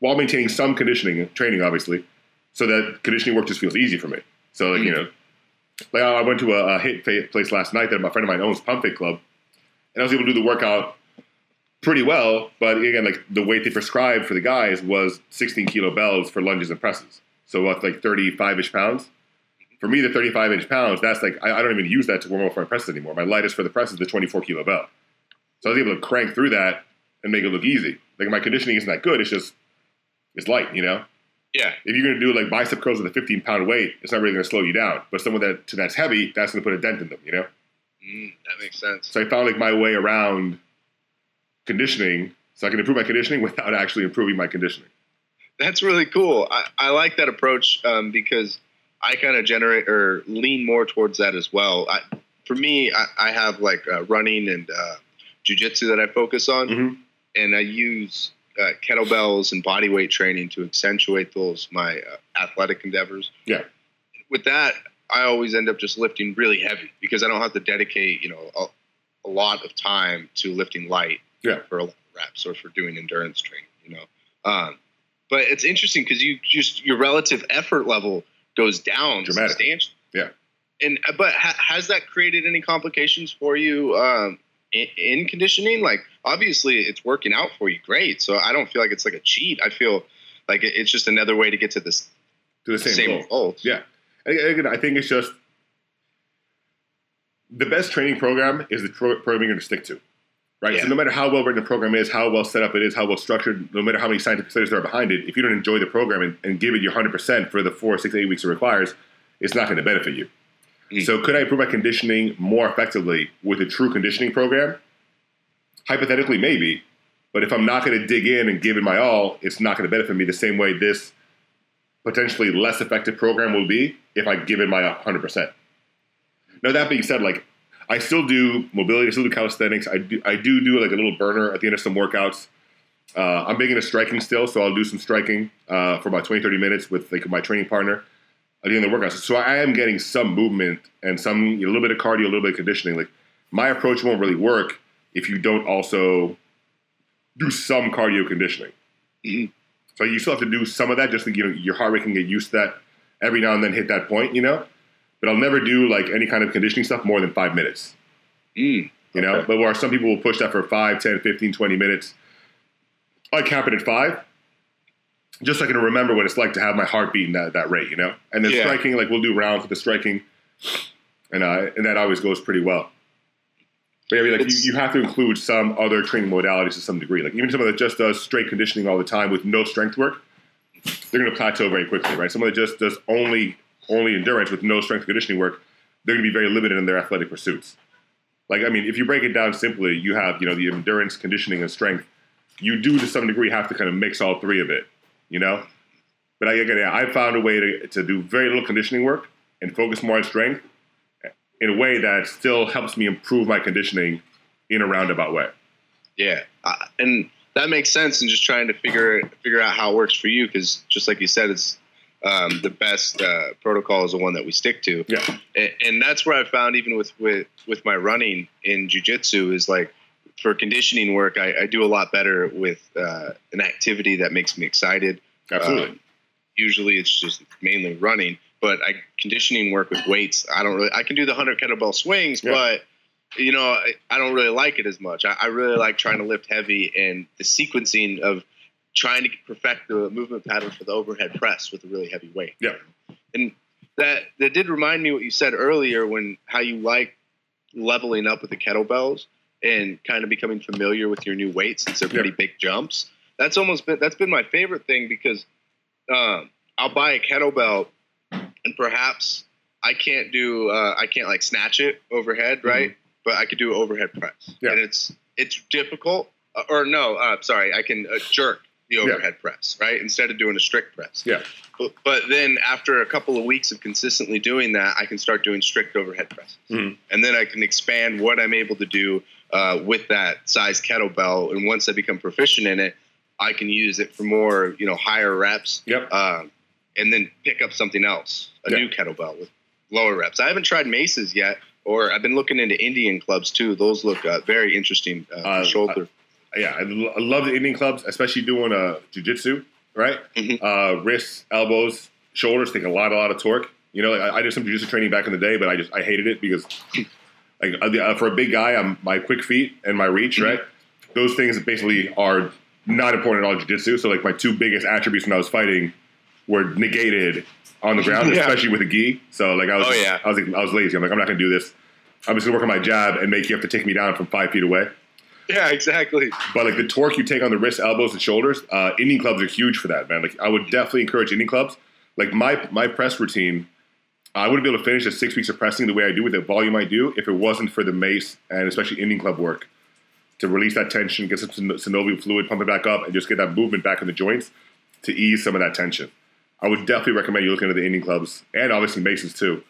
[0.00, 2.04] while maintaining some conditioning training, obviously,
[2.52, 4.18] so that conditioning work just feels easy for me.
[4.52, 4.96] So like, you mm.
[4.96, 5.08] know,
[5.92, 8.40] like I went to a, a HIIT place last night that my friend of mine
[8.40, 9.20] owns, Pump Fit Club,
[9.94, 10.96] and I was able to do the workout
[11.80, 12.50] pretty well.
[12.60, 16.42] But again, like the weight they prescribed for the guys was 16 kilo bells for
[16.42, 17.20] lunges and presses.
[17.46, 19.08] So what's like 35 ish pounds.
[19.80, 22.28] For me, the 35 inch pounds, that's like I, I don't even use that to
[22.28, 23.14] warm up for my presses anymore.
[23.14, 24.86] My lightest for the press is the 24 kilo bell.
[25.60, 26.84] So I was able to crank through that
[27.22, 27.98] and make it look easy.
[28.18, 29.20] Like my conditioning isn't that good.
[29.20, 29.54] It's just
[30.38, 31.04] it's light, you know.
[31.52, 31.72] Yeah.
[31.84, 34.34] If you're gonna do like bicep curls with a 15 pound weight, it's not really
[34.34, 35.02] gonna slow you down.
[35.10, 37.46] But someone that that's heavy, that's gonna put a dent in them, you know.
[38.06, 39.08] Mm, that makes sense.
[39.10, 40.58] So I found like my way around
[41.66, 44.88] conditioning, so I can improve my conditioning without actually improving my conditioning.
[45.58, 46.46] That's really cool.
[46.50, 48.58] I, I like that approach um, because
[49.02, 51.86] I kind of generate or lean more towards that as well.
[51.90, 52.00] I,
[52.46, 54.94] for me, I, I have like uh, running and uh,
[55.44, 56.96] jujitsu that I focus on, Mhm.
[57.34, 62.84] and I use uh, kettlebells and body weight training to accentuate those my uh, athletic
[62.84, 63.30] endeavors.
[63.46, 63.62] Yeah.
[64.30, 64.74] With that,
[65.10, 68.28] I always end up just lifting really heavy because I don't have to dedicate, you
[68.30, 68.66] know, a,
[69.26, 71.60] a lot of time to lifting light Yeah.
[71.68, 73.64] for a lot of reps or for doing endurance training.
[73.86, 74.04] You know,
[74.50, 74.78] um,
[75.30, 78.22] but it's interesting because you just your relative effort level
[78.56, 79.50] goes down Dramatic.
[79.52, 79.94] substantially.
[80.12, 80.28] Yeah.
[80.82, 84.38] And but ha- has that created any complications for you um,
[84.72, 85.82] in, in conditioning?
[85.82, 88.20] Like obviously it's working out for you, great.
[88.22, 89.60] So I don't feel like it's like a cheat.
[89.64, 90.02] I feel
[90.48, 92.08] like it's just another way to get to this
[92.66, 93.18] To the same, same, goal.
[93.18, 93.64] result.
[93.64, 93.82] Yeah.
[94.26, 95.32] Again, I think it's just
[97.50, 99.98] the best training program is the pro- program you're going to stick to,
[100.60, 100.74] right?
[100.74, 100.82] Yeah.
[100.82, 102.94] So no matter how well written the program is, how well set up it is,
[102.94, 105.42] how well structured, no matter how many scientific studies there are behind it, if you
[105.42, 108.28] don't enjoy the program and, and give it your 100% for the four, six, eight
[108.28, 108.94] weeks it requires,
[109.40, 110.28] it's not going to benefit you.
[110.92, 111.04] Mm.
[111.04, 114.76] So could I improve my conditioning more effectively with a true conditioning program?
[115.86, 116.82] Hypothetically, maybe.
[117.32, 119.76] But if I'm not going to dig in and give it my all, it's not
[119.76, 121.12] going to benefit me the same way this
[122.04, 125.52] potentially less effective program will be if I give it my 100%.
[126.62, 127.44] Now, that being said, like,
[127.90, 129.86] I still do mobility, I still do calisthenics.
[129.86, 132.48] I do, I do do like a little burner at the end of some workouts.
[133.16, 136.42] Uh, I'm big into striking still, so I'll do some striking uh, for about 20,
[136.42, 138.04] 30 minutes with like my training partner
[138.64, 139.12] at the end of the workouts.
[139.12, 142.42] So I am getting some movement and some a little bit of cardio, a little
[142.42, 142.96] bit of conditioning.
[142.98, 143.08] Like
[143.50, 144.80] my approach won't really work
[145.14, 146.36] if you don't also
[147.38, 148.72] do some cardio conditioning.
[149.24, 149.50] Mhm.
[149.94, 151.92] So you still have to do some of that just to you know your heart
[151.92, 152.74] rate can get used to that
[153.22, 154.64] every now and then hit that point, you know.
[155.20, 157.94] But I'll never do like any kind of conditioning stuff more than five minutes,
[158.56, 158.90] Mm.
[159.14, 159.44] you know.
[159.46, 162.14] But where some people will push that for 5, 10, 15, 20 minutes,
[163.32, 164.20] I cap it at five.
[165.42, 167.70] Just so I can remember what it's like to have my heart beating that, that
[167.70, 168.14] rate, you know?
[168.32, 168.62] And then Yeah.
[168.62, 170.22] striking, like we'll do rounds with the striking,
[171.32, 172.90] and uh, and that always goes pretty well.
[174.10, 176.80] But yeah, I mean, like you, you have to include some other training modalities to
[176.80, 177.22] some degree.
[177.22, 180.22] Like even someone that just does straight conditioning all the time with no strength work,
[181.10, 182.32] they're going to plateau very quickly, right?
[182.32, 183.56] Someone that just does only
[183.88, 185.62] only endurance with no strength conditioning work,
[186.04, 187.76] they're going to be very limited in their athletic pursuits.
[188.48, 191.16] Like I mean, if you break it down simply, you have you know the endurance,
[191.16, 192.06] conditioning, and strength.
[192.60, 194.86] You do to some degree have to kind of mix all three of it,
[195.28, 195.64] you know.
[196.40, 199.26] But I, again, I found a way to, to do very little conditioning work
[199.60, 200.62] and focus more on strength
[201.60, 204.22] in a way that still helps me improve my conditioning
[204.70, 205.48] in a roundabout way.
[206.16, 208.20] Yeah, uh, and that makes sense.
[208.20, 211.20] And just trying to figure figure out how it works for you, because just like
[211.20, 211.78] you said, it's
[212.24, 215.04] um, the best uh, protocol is the one that we stick to.
[215.08, 219.54] Yeah, and, and that's where I found even with with with my running in jujitsu
[219.54, 219.92] is like
[220.42, 224.56] for conditioning work, I, I do a lot better with uh, an activity that makes
[224.56, 225.20] me excited.
[225.50, 225.88] absolutely.
[225.90, 226.00] Um,
[226.56, 230.46] usually, it's just mainly running, but I conditioning work with weights.
[230.54, 230.90] I don't really.
[230.92, 232.52] I can do the hundred kettlebell swings, Yeah.
[232.52, 232.80] but
[233.36, 235.24] you know, I, I don't really like it as much.
[235.24, 238.42] I, I really like trying to lift heavy and the sequencing of
[238.96, 242.54] trying to perfect the movement pattern for the overhead press with a really heavy weight
[242.58, 242.72] yeah,
[243.34, 243.52] and
[243.96, 247.14] that that did remind me what you said earlier when how you like
[247.74, 249.26] leveling up with the kettlebells
[249.62, 252.34] and kind of becoming familiar with your new weights since they're pretty Yeah.
[252.38, 253.10] big jumps.
[253.38, 255.44] That's almost been that's been my favorite thing because
[256.12, 257.88] um, I'll buy a kettlebell
[258.32, 259.44] and perhaps
[259.82, 263.74] I can't do uh, I can't like snatch it overhead right, but I could do
[263.74, 264.70] overhead press Yeah.
[264.72, 266.30] and it's it's difficult.
[266.54, 269.02] Uh, or no, uh, sorry, I can uh, jerk the Yeah.
[269.02, 270.00] overhead press, right?
[270.00, 271.22] Instead of doing a strict press.
[271.26, 271.42] Yeah.
[271.78, 275.44] But, but then after a couple of weeks of consistently doing that, I can start
[275.44, 276.56] doing strict overhead presses.
[276.70, 276.96] Mhm.
[277.10, 279.22] And then I can expand what I'm able to do
[279.52, 281.52] uh, with that size kettlebell.
[281.52, 282.94] And once I become proficient in it,
[283.40, 285.82] I can use it for more, you know, higher reps.
[285.86, 286.12] Yep.
[286.12, 286.50] Um,
[286.96, 288.78] and then pick up something else, a Yeah.
[288.78, 289.48] new kettlebell with
[289.90, 290.40] lower reps.
[290.40, 293.74] I haven't tried maces yet, or I've been looking into Indian clubs too.
[293.74, 296.08] Those look uh, very interesting uh, Uh, shoulder.
[296.56, 300.18] Yeah, I, love the Indian clubs, especially doing uh, jujitsu, right?
[300.36, 300.62] Mhm.
[300.62, 303.70] Uh, wrists, elbows, shoulders take a lot, a lot of torque.
[303.92, 305.76] You know, like, I, I did some jujitsu training back in the day, but I
[305.76, 306.66] just I hated it because,
[307.62, 310.44] like, uh, for a big guy, I'm my quick feet and my reach, Mhm.
[310.44, 310.60] right?
[311.14, 312.50] Those things basically are
[312.86, 313.98] not important at all in jujitsu.
[313.98, 315.92] So, like, my two biggest attributes when I was fighting
[316.46, 317.44] were negated
[317.82, 318.40] on the ground, Yeah.
[318.40, 319.20] especially with a gi.
[319.30, 320.18] So, like, I was, Oh, yeah.
[320.24, 320.96] I was, like, I was lazy.
[320.96, 321.72] I'm like, I'm not gonna do this.
[322.26, 324.14] I'm just gonna work on my jab and make you have to take me down
[324.16, 324.88] from five feet away.
[325.48, 326.30] Yeah, exactly.
[326.52, 329.42] But like the torque you take on the wrists, elbows, and shoulders, uh, Indian clubs
[329.42, 330.22] are huge for that, man.
[330.22, 331.76] Like I would definitely encourage Indian clubs.
[332.16, 333.66] Like my my press routine,
[334.34, 336.22] I wouldn't be able to finish the six weeks of pressing the way I do
[336.22, 339.38] with the volume I do if it wasn't for the mace and especially Indian club
[339.38, 339.68] work
[340.38, 343.38] to release that tension, get some synovial fluid, pump it back up, and just get
[343.38, 344.50] that movement back in the joints
[345.02, 346.10] to ease some of that tension.
[346.60, 349.62] I would definitely recommend you looking at the Indian clubs and obviously maces too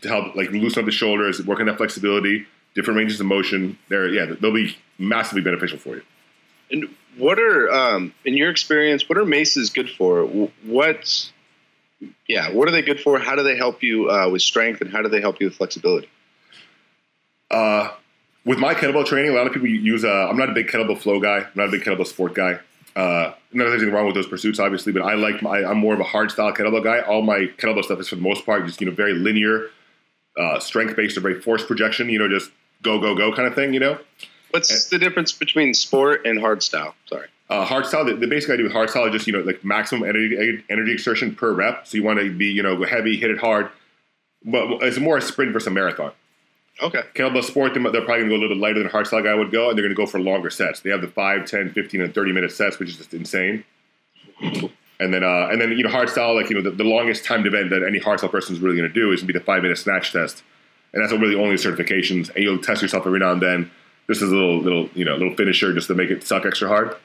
[0.00, 2.46] to help like loosen up the shoulders, work on that flexibility,
[2.78, 3.76] different ranges of motion.
[3.88, 6.02] They're yeah, they'll be massively beneficial for you.
[6.70, 10.26] And what are, um, in your experience, what are maces good for?
[10.26, 11.30] Wh- What,
[12.28, 13.18] yeah, what are they good for?
[13.18, 15.56] How do they help you uh, with strength, and how do they help you with
[15.56, 16.08] flexibility?
[17.50, 17.88] Uh,
[18.44, 20.04] with my kettlebell training, a lot of people use.
[20.04, 21.38] Uh, I'm not a big kettlebell flow guy.
[21.38, 22.60] I'm not a big kettlebell sport guy.
[22.94, 25.42] Uh, not there's anything wrong with those pursuits, obviously, but I like.
[25.42, 27.00] My, I'm more of a hard style kettlebell guy.
[27.00, 29.68] All my kettlebell stuff is for the most part just you know very linear,
[30.38, 32.08] uh, strength based or very force projection.
[32.10, 32.50] You know, just
[32.82, 33.74] go go go kind of thing.
[33.74, 33.98] You know,
[34.50, 36.94] What's the difference between sport and hard style?
[37.06, 37.28] Sorry.
[37.50, 38.04] uh, hard style.
[38.04, 40.92] The, the basic idea with hard style is just you know like maximum energy energy
[40.92, 41.86] exertion per rep.
[41.86, 43.70] So you want to be you know heavy, hit it hard,
[44.44, 46.12] but it's more a sprint versus a marathon.
[46.80, 47.02] Okay.
[47.14, 49.34] Kettlebell sport, they're they're probably going to go a little bit lighter than hardstyle guy
[49.34, 50.80] would go, and they're going to go for longer sets.
[50.80, 53.64] They have the 5, 10, 15, and 30 minute sets, which is just insane.
[55.00, 57.46] And then, uh, and then you know, hardstyle, like you know, the, the longest timed
[57.46, 59.44] event that any hardstyle person is really going to do is going to be the
[59.44, 60.42] five minute snatch test,
[60.92, 62.34] and that's really only certifications.
[62.34, 63.70] And you'll test yourself every now and then,
[64.08, 66.68] just as a little, little, you know, little finisher, just to make it suck extra
[66.68, 66.96] hard.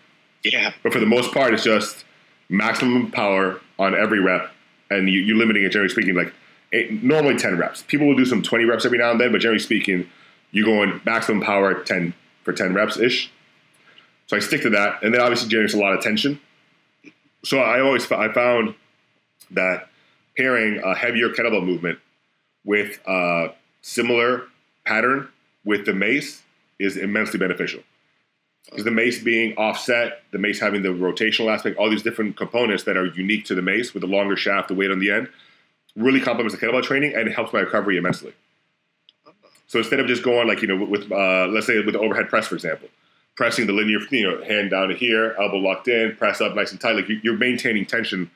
[0.44, 0.74] Yeah.
[0.84, 2.06] But for the most part, it's just
[2.50, 4.52] maximum power on every rep,
[4.90, 5.72] and you, you're limiting it.
[5.72, 6.34] Generally speaking, like
[6.72, 7.84] eight, normally ten reps.
[7.84, 10.10] People will do some twenty reps every now and then, but generally speaking,
[10.52, 13.32] you're going maximum power ten for ten reps ish.
[14.28, 16.40] So I stick to that, and then obviously generates a lot of tension.
[17.44, 18.76] So I always I found
[19.52, 19.90] that
[20.38, 22.00] pairing a heavier kettlebell movement
[22.64, 24.46] with a similar
[24.86, 25.28] pattern
[25.64, 26.42] with the mace
[26.80, 27.84] is immensely beneficial
[28.66, 32.84] because the mace being offset, the mace having the rotational aspect, all these different components
[32.86, 35.30] that are unique to the mace with the longer shaft, the weight on the end,
[35.96, 38.34] really complements the kettlebell training and it helps my recovery immensely.
[39.68, 42.30] So instead of just going like you know with uh, let's say with the overhead
[42.30, 42.88] press for example,
[43.36, 46.72] pressing the linear you know hand down to here, elbow locked in, press up nice
[46.72, 48.30] and tight, like you- you're maintaining tension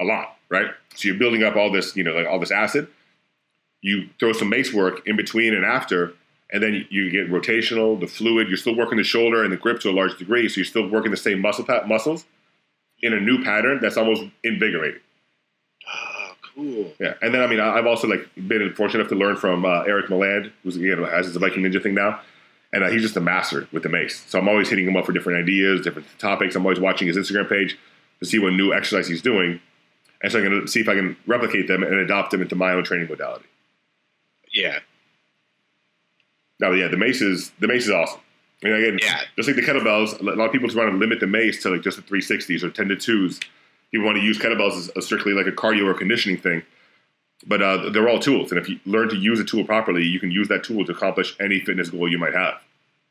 [0.00, 0.70] a lot, right?
[0.94, 2.88] So you're building up all this you know like all this acid.
[3.82, 6.12] You throw some mace work in between and after,
[6.50, 8.48] and then you get rotational, the fluid.
[8.48, 10.88] You're still working the shoulder and the grip to a large degree, so you're still
[10.88, 12.24] working the same muscle pa- muscles
[13.02, 15.00] in a new pattern that's almost invigorating.
[15.88, 16.92] Oh, cool.
[16.98, 19.64] Yeah, and then I mean I- I've also like been fortunate enough to learn from
[19.64, 22.20] uh, Eric Milland, who's again has his Viking Ninja thing now,
[22.72, 24.24] and uh, he's just a master with the mace.
[24.26, 26.56] So I'm always hitting him up for different ideas, different topics.
[26.56, 27.78] I'm always watching his Instagram page
[28.20, 29.60] to see what new exercise he's doing,
[30.22, 32.56] and so I'm going to see if I can replicate them and adopt them into
[32.56, 33.44] my own training modality.
[34.56, 34.78] Yeah.
[36.58, 38.20] Now, yeah, the mace is the mace is awesome.
[38.62, 39.20] Mean, again, Yeah.
[39.36, 41.70] just like the kettlebells, a lot of people just want to limit the mace to
[41.70, 43.40] like just the 360s or 10 to 2s.
[43.92, 46.62] People want to use kettlebells as a strictly like a cardio or conditioning thing.
[47.46, 50.18] But uh, they're all tools, and if you learn to use a tool properly, you
[50.18, 52.54] can use that tool to accomplish any fitness goal you might have.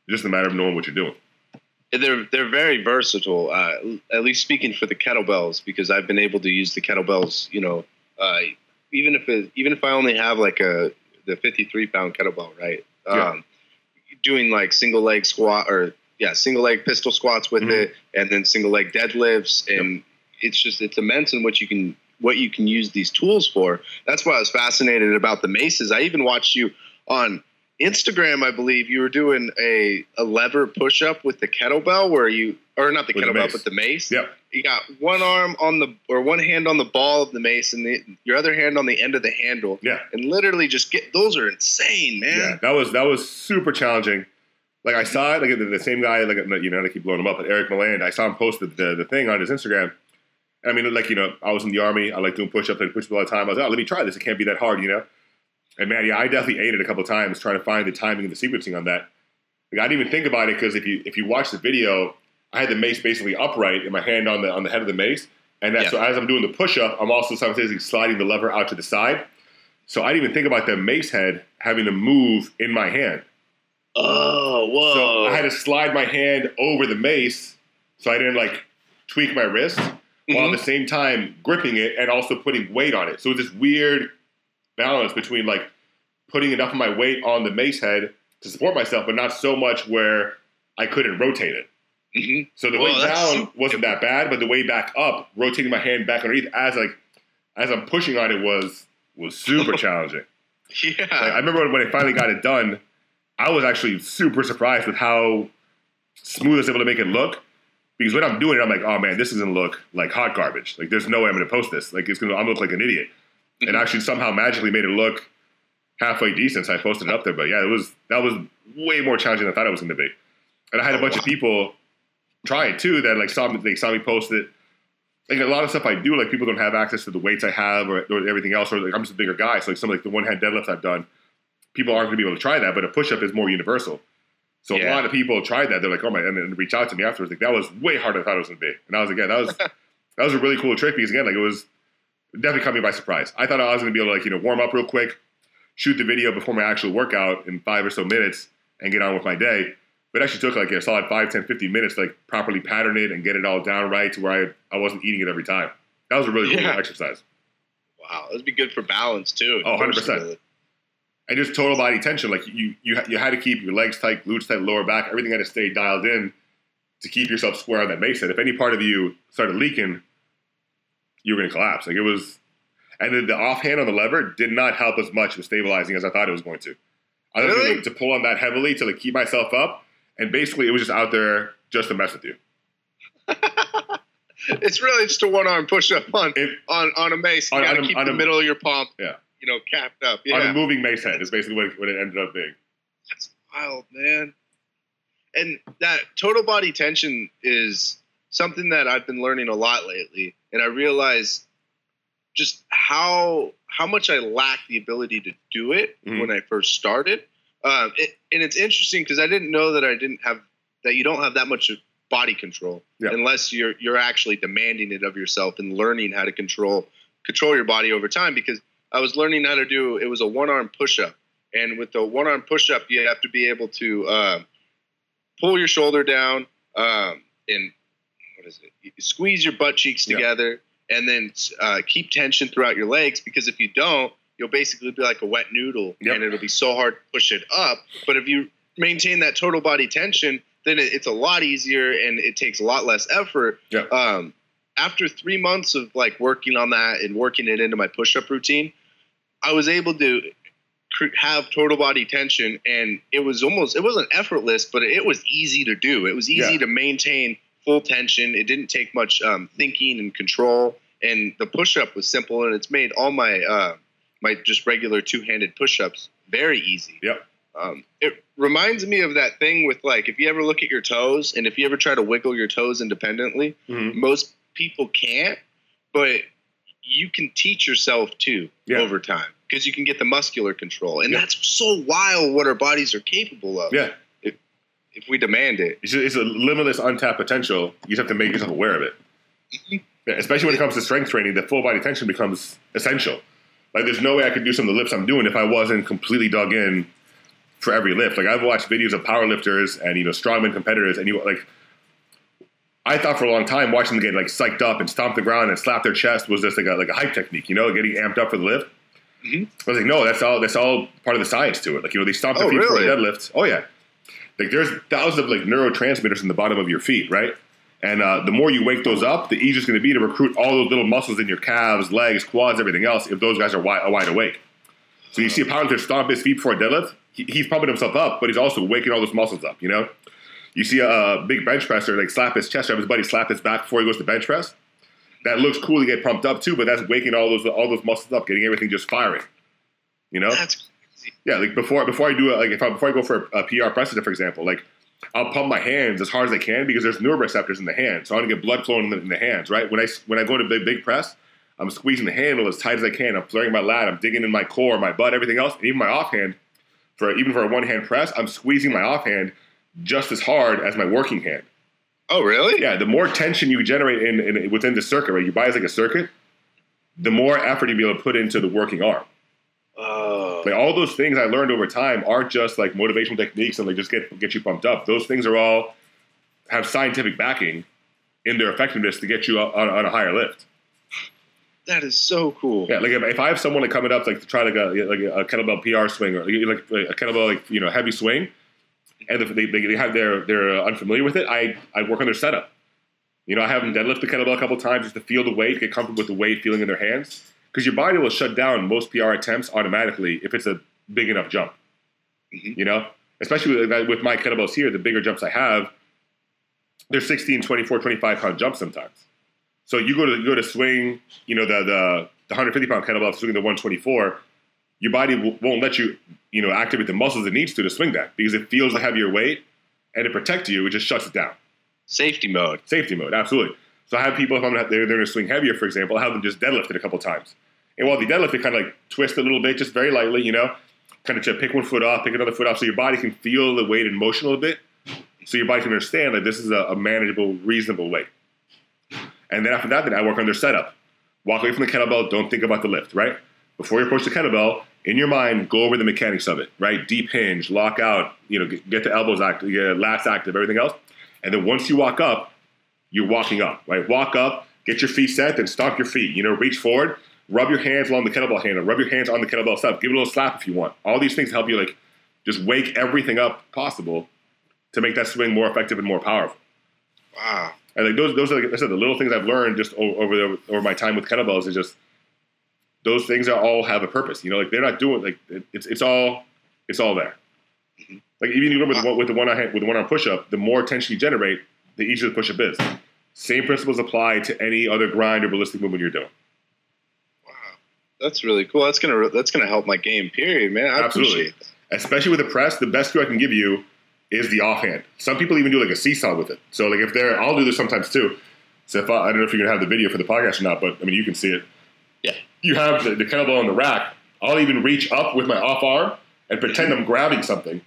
[0.08, 1.14] It's just a matter of knowing what you're doing.
[1.92, 3.52] They're they're very versatile.
[3.52, 3.76] Uh,
[4.12, 7.54] at least speaking for the kettlebells, because I've been able to use the kettlebells.
[7.54, 7.86] You know,
[8.20, 8.40] uh,
[8.92, 10.92] even if it, even if I only have like a
[11.26, 12.86] the 53 pound kettlebell, right?
[13.08, 13.30] Yeah.
[13.30, 13.44] Um,
[14.24, 17.72] doing like single leg squat or yeah, single leg pistol squats with Mhm.
[17.72, 20.02] it, and then single leg deadlifts, and
[20.42, 23.82] it's just it's immense in what you can what you can use these tools for.
[24.08, 25.92] That's why I was fascinated about the maces.
[25.92, 26.72] I even watched you
[27.08, 27.44] on
[27.82, 32.30] Instagram, I believe you were doing a, a lever push up with the kettlebell where
[32.30, 33.52] you or not the With kettlebell mace.
[33.54, 34.12] but the mace.
[34.12, 34.30] Yep.
[34.52, 37.74] You got one arm on the or one hand on the ball of the mace
[37.74, 39.80] and the, your other hand on the end of the handle.
[39.82, 40.00] Yeah.
[40.14, 42.38] And literally just get those are insane, man.
[42.38, 44.26] Yeah, that was that was super challenging.
[44.84, 47.20] like I saw it, like the, the same guy, like you know, I keep blowing
[47.20, 48.04] him up, but Eric Maland.
[48.04, 49.92] I saw him post the, the, the thing on his Instagram.
[50.64, 52.12] And I mean, like you know, I was in the army.
[52.12, 53.48] I like doing push-ups and push-ups all the time.
[53.48, 54.16] I was like, oh, let me try this.
[54.16, 55.04] It can't be that hard, you know.
[55.78, 58.26] And man, yeah, I definitely ate it a couple times trying to find the timing
[58.26, 59.08] and the sequencing on that.
[59.72, 62.16] Like, I didn't even think about it because if you if you watch the video,
[62.54, 64.88] I had the mace basically upright and my hand on the on the head of
[64.88, 65.28] the mace,
[65.62, 65.90] and that, Yeah.
[65.90, 68.84] so as I'm doing the push-up, I'm also simultaneously sliding the lever out to the
[68.84, 69.26] side.
[69.88, 73.24] So I didn't even think about the mace head having to move in my hand.
[73.96, 74.94] Oh, whoa.
[74.94, 77.56] So I had to slide my hand over the mace
[77.98, 78.64] so I didn't like
[79.08, 80.52] tweak my wrist while at mm-hmm.
[80.52, 83.22] the same time gripping it and also putting weight on it.
[83.22, 84.10] So it was this weird
[84.76, 85.72] balance between like
[86.30, 89.56] putting enough of my weight on the mace head to support myself, but not so
[89.56, 90.34] much where
[90.78, 91.70] I couldn't rotate it.
[92.16, 92.48] Mhm.
[92.56, 95.80] So the Whoa, way down wasn't that bad, but the way back up, rotating my
[95.80, 96.92] hand back underneath as like
[97.58, 100.24] as I'm pushing on it was was super challenging.
[100.84, 100.94] Yeah.
[101.00, 102.80] Like, I remember when, I finally got it done,
[103.38, 105.48] I was actually super surprised with how
[106.16, 107.42] smooth I was able to make it look.
[107.98, 110.36] Because when I'm doing it, I'm like, oh man, this is gonna look like hot
[110.36, 110.76] garbage.
[110.78, 111.94] Like, there's no way I'm gonna post this.
[111.94, 113.08] Like, it's gonna, I'm gonna look like an idiot.
[113.62, 113.82] And Mhm.
[113.82, 115.26] actually, somehow magically made it look
[116.02, 116.66] halfway decent.
[116.66, 117.32] So I posted it up there.
[117.34, 118.34] But yeah, it was that was
[118.76, 120.10] way more challenging than I thought it was gonna be.
[120.74, 121.74] And I had a bunch of people
[122.46, 124.48] try it too that like saw me, they saw me post it.
[125.30, 127.44] Like a lot of stuff I do, like people don't have access to the weights
[127.44, 128.72] I have or, or everything else.
[128.72, 130.70] Or like I'm just a bigger guy, so like some like the one hand deadlifts
[130.70, 131.08] I've done,
[131.74, 132.76] people aren't going to be able to try that.
[132.76, 134.00] But a push up is more universal.
[134.66, 135.84] So a lot of people tried that.
[135.84, 137.32] They're like, oh my, and then reach out to me afterwards.
[137.32, 138.74] Like that was way harder than I thought it was to be.
[138.88, 139.56] And I was like, yeah, that was
[140.18, 141.66] that was a really cool trick because again, like it was
[142.34, 143.32] definitely caught me by surprise.
[143.38, 144.88] I thought I was going to be able to like you know warm up real
[144.88, 145.18] quick,
[145.76, 148.48] shoot the video before my actual workout in five or so minutes,
[148.82, 149.74] and get on with my day.
[150.16, 152.96] But it actually took like a solid 5, 10, 15 minutes to like properly pattern
[152.96, 155.44] it and get it all down right to where I, I wasn't eating it every
[155.44, 155.70] time.
[156.10, 157.22] That was a really cool exercise.
[158.02, 158.28] wow.
[158.32, 159.62] That'd be good for balance, too.
[159.66, 160.38] Oh, 100%.
[161.28, 162.32] And just total body tension.
[162.32, 165.08] Like you, you, you had to keep your legs tight, glutes tight, lower back.
[165.10, 166.32] Everything had to stay dialed in
[167.02, 168.30] to keep yourself square on that head.
[168.32, 170.02] If any part of you started leaking,
[171.24, 171.88] you were going to collapse.
[171.88, 172.40] Like it was,
[173.02, 176.06] and then the offhand on the lever did not help as much with stabilizing as
[176.06, 176.76] I thought it was going to.
[177.34, 177.72] I was Really?
[177.74, 179.84] going to pull on that heavily to like keep myself up,
[180.18, 182.36] and basically it was just out there just to mess with you.
[184.48, 186.32] It's really just a one arm push up on,
[186.68, 187.52] on, on a mace.
[187.52, 189.16] You On- got to on keep on the a- middle of your palm, Yeah.
[189.42, 190.20] you know, capped up.
[190.20, 190.52] On Yeah.
[190.52, 192.54] a moving mace head is basically what it, what it ended up being.
[193.10, 194.36] That's wild, man.
[195.34, 197.98] And that total body tension is
[198.30, 201.46] something that I've been learning a lot lately, and I realize
[202.36, 206.20] just how how much I lack the ability to do it Mhm.
[206.22, 207.24] when I first started.
[207.66, 210.40] Um, it, and it's interesting because I didn't know that I didn't have
[210.84, 211.72] that you don't have that much
[212.12, 213.10] body control Yeah.
[213.12, 216.88] unless you're you're actually demanding it of yourself and learning how to control
[217.26, 218.36] control your body over time.
[218.36, 221.16] Because I was learning how to do it was a one arm push up,
[221.54, 224.40] and with the one arm push up, you have to be able to uh,
[225.42, 227.72] pull your shoulder down um, and
[228.38, 228.72] what is it?
[228.84, 230.18] You squeeze your butt cheeks Yeah.
[230.18, 233.20] together, and then uh, keep tension throughout your legs.
[233.22, 236.16] Because if you don't, you'll basically be like a wet noodle, Yep.
[236.16, 237.78] and it'll be so hard to push it up.
[238.06, 242.20] But if you maintain that total body tension, then it, it's a lot easier and
[242.20, 243.60] it takes a lot less effort.
[243.70, 243.86] Yeah.
[243.92, 244.34] Um,
[244.78, 248.74] after three months of like working on that and working it into my push-up routine,
[249.44, 250.22] I was able to
[251.18, 255.66] have total body tension, and it was almost it wasn't effortless, but it was easy
[255.66, 256.06] to do.
[256.08, 256.60] It was easy Yeah.
[256.60, 258.34] to maintain full tension.
[258.36, 262.72] It didn't take much um, thinking and control, and the push-up was simple, and it's
[262.72, 263.76] made all my uh,
[264.22, 267.00] my just regular two-handed push-ups very easy.
[267.04, 267.26] Yep.
[267.60, 270.82] Um, it reminds me of that thing with like if you ever look at your
[270.82, 273.94] toes and if you ever try to wiggle your toes independently, Mhm.
[273.96, 275.40] most people can't,
[275.94, 276.22] but
[276.84, 278.80] you can teach yourself to Yeah.
[278.80, 281.20] over time because you can get the muscular control, and Yeah.
[281.22, 283.92] that's so wild what our bodies are capable of Yeah.
[284.98, 285.78] if we demand it.
[285.84, 287.76] It's, just, it's a limitless untapped potential.
[287.86, 288.96] You just have to make yourself aware of it.
[289.70, 289.80] Yeah,
[290.18, 293.22] especially when it comes to strength training, the full body tension becomes essential.
[293.76, 295.44] Like, there's no way I could do some of the lifts I'm doing if I
[295.44, 296.88] wasn't completely dug in
[297.60, 298.18] for every lift.
[298.18, 301.46] Like, I've watched videos of powerlifters and you know strongman competitors, and you like.
[302.88, 305.22] I thought for a long time watching them get like psyched up and stomp the
[305.24, 307.74] ground and slap their chest was just like a like a hype technique, you know,
[307.74, 308.70] getting amped up for the lift.
[309.26, 309.48] Mhm.
[309.68, 310.40] I was like, no, that's all.
[310.40, 311.84] That's all part of the science to it.
[311.84, 312.86] Like, you know, they stomp their Oh, feet for a really?
[312.86, 313.32] deadlift.
[313.34, 313.64] Oh yeah,
[314.38, 317.34] like there's thousands of like neurotransmitters in the bottom of your feet, right?
[317.84, 320.00] And uh, the more you wake those up, the easier it's going to be to
[320.00, 323.08] recruit all those little muscles in your calves, legs, quads, everything else.
[323.08, 324.40] If those guys are wide, are wide awake,
[325.12, 327.96] so you see a powerlifter stomp his feet before a deadlift, he, he's pumping himself
[327.96, 329.62] up, but he's also waking all those muscles up.
[329.62, 329.90] You know,
[330.56, 333.04] you see a, a big bench presser like slap his chest, or have his buddy
[333.04, 334.56] slap his back before he goes to bench press.
[335.26, 337.84] That looks cool to get pumped up too, but that's waking all those all those
[337.84, 339.24] muscles up, getting everything just firing.
[340.12, 341.14] You know, That's crazy.
[341.26, 343.44] yeah, like before before I do it, like if I before I go for a,
[343.44, 344.64] PR precedent, for example, like
[345.14, 348.08] I'll pump my hands as hard as I can because there's neuroreceptors in the hand,
[348.08, 349.50] so I want to get blood flowing in the, in the hands.
[349.50, 351.16] Right when I when I go to big big press,
[351.60, 353.16] I'm squeezing the handle as tight as I can.
[353.16, 353.88] I'm flaring my lat.
[353.88, 356.36] I'm digging in my core, my butt, everything else, and even my offhand.
[356.98, 359.34] For even for a one hand press, I'm squeezing my offhand
[359.84, 361.44] just as hard as my working hand.
[362.10, 362.62] Oh, really?
[362.62, 365.26] Yeah, the more tension you generate in, in within the circuit, right?
[365.26, 366.10] You buy as like a circuit,
[366.98, 369.04] the more effort you be able to put into the working arm.
[369.78, 370.05] Oh.
[370.46, 373.76] Like all those things I learned over time aren't just like motivational techniques and like
[373.76, 374.86] just get get you pumped up.
[374.86, 375.76] Those things are all
[376.50, 377.64] have scientific backing
[378.26, 380.46] in their effectiveness to get you on, on a higher lift.
[381.68, 382.68] That is so cool.
[382.70, 384.66] Yeah, like if, if I have someone like coming up like to try like a
[384.86, 388.28] like a kettlebell PR swing or like, like a kettlebell like you know heavy swing,
[389.10, 392.06] and if they, they have their they're uh, unfamiliar with it, I I work on
[392.06, 392.52] their setup.
[393.26, 395.34] You know, I have them deadlift the kettlebell a couple times just to feel the
[395.34, 397.24] weight, get comfortable with the weight feeling in their hands,
[397.56, 400.60] because your body will shut down most PR attempts automatically if it's a
[400.94, 401.54] big enough jump.
[402.34, 402.58] Mhm.
[402.58, 402.86] You know,
[403.22, 405.72] especially with, with my kettlebells here, the bigger jumps I have,
[406.90, 409.06] they're 16, 24, 25 pound jumps sometimes.
[409.64, 412.84] So you go to you go to swing, you know, the the, the 150 pound
[412.84, 414.20] kettlebell swinging the 124,
[414.82, 415.96] your body w- won't let you,
[416.32, 418.80] you know, activate the muscles it needs to to swing that because it feels the
[418.80, 419.46] heavier weight
[419.96, 421.32] and to protect you, it just shuts it down.
[421.86, 422.60] Safety mode.
[422.66, 423.56] Safety mode, absolutely.
[423.88, 426.04] So I have people if I'm not, they're, they're to swing heavier, for example, I
[426.04, 427.36] have them just deadlift it a couple times.
[427.78, 430.24] And while they deadlift, they kind of like twist a little bit, just very lightly,
[430.24, 430.56] you know,
[431.04, 433.56] kind of pick one foot off, pick another foot off, so your body can feel
[433.56, 434.60] the weight in motion a little bit,
[435.26, 438.08] so your body can understand that this is a, a manageable, reasonable weight.
[439.30, 440.76] And then after that, then I work on their setup.
[441.26, 442.10] Walk away from the kettlebell.
[442.10, 443.18] Don't think about the lift, right?
[443.58, 446.88] Before you approach the kettlebell, in your mind, go over the mechanics of it, right?
[446.88, 450.58] Deep hinge, lock out, you know, get, get the elbows active, get lats active, everything
[450.58, 450.74] else.
[451.24, 452.32] And then once you walk up,
[452.92, 453.88] you're walking up, right?
[453.88, 456.16] Walk up, get your feet set, then stomp your feet.
[456.16, 456.98] You know, reach forward,
[457.30, 459.92] rub your hands along the kettlebell handle, rub your hands on the kettlebell itself, give
[459.92, 460.74] it a little slap if you want.
[460.84, 461.76] All these things help you like
[462.26, 464.08] just wake everything up possible
[464.74, 466.38] to make that swing more effective and more powerful.
[467.16, 467.54] Wow.
[467.76, 470.16] And like those, those are like I said, the little things I've learned just over
[470.16, 471.76] the, over my time with kettlebells is just
[472.84, 474.24] those things are all have a purpose.
[474.24, 476.24] You know, like they're not doing like it, it's it's all
[476.70, 477.16] it's all there.
[477.82, 477.98] Mm-hmm.
[478.22, 480.30] Like even you with the with the one on with the one on push up,
[480.30, 481.42] the more tension you generate,
[481.76, 482.58] the easier the push up is.
[483.14, 486.10] Same principles apply to any other grind or ballistic movement you're doing.
[487.26, 487.34] Wow.
[488.02, 488.66] That's really cool.
[488.66, 490.10] That's gonna that's gonna help my game.
[490.10, 490.68] Period, man.
[490.68, 491.34] I Absolutely.
[491.72, 493.64] especially with the press, the best cue I can give you
[494.12, 494.84] is the offhand.
[494.98, 496.40] Some people even do like a seesaw with it.
[496.52, 498.18] So like if they're, I'll do this sometimes too.
[498.66, 500.42] So if I, I don't know if you're gonna have the video for the podcast
[500.42, 501.44] or not, but I mean you can see it.
[502.04, 502.16] Yeah.
[502.42, 503.94] You have the, the kettlebell on the rack.
[504.22, 505.94] I'll even reach up with my off arm
[506.30, 507.62] and pretend I'm grabbing something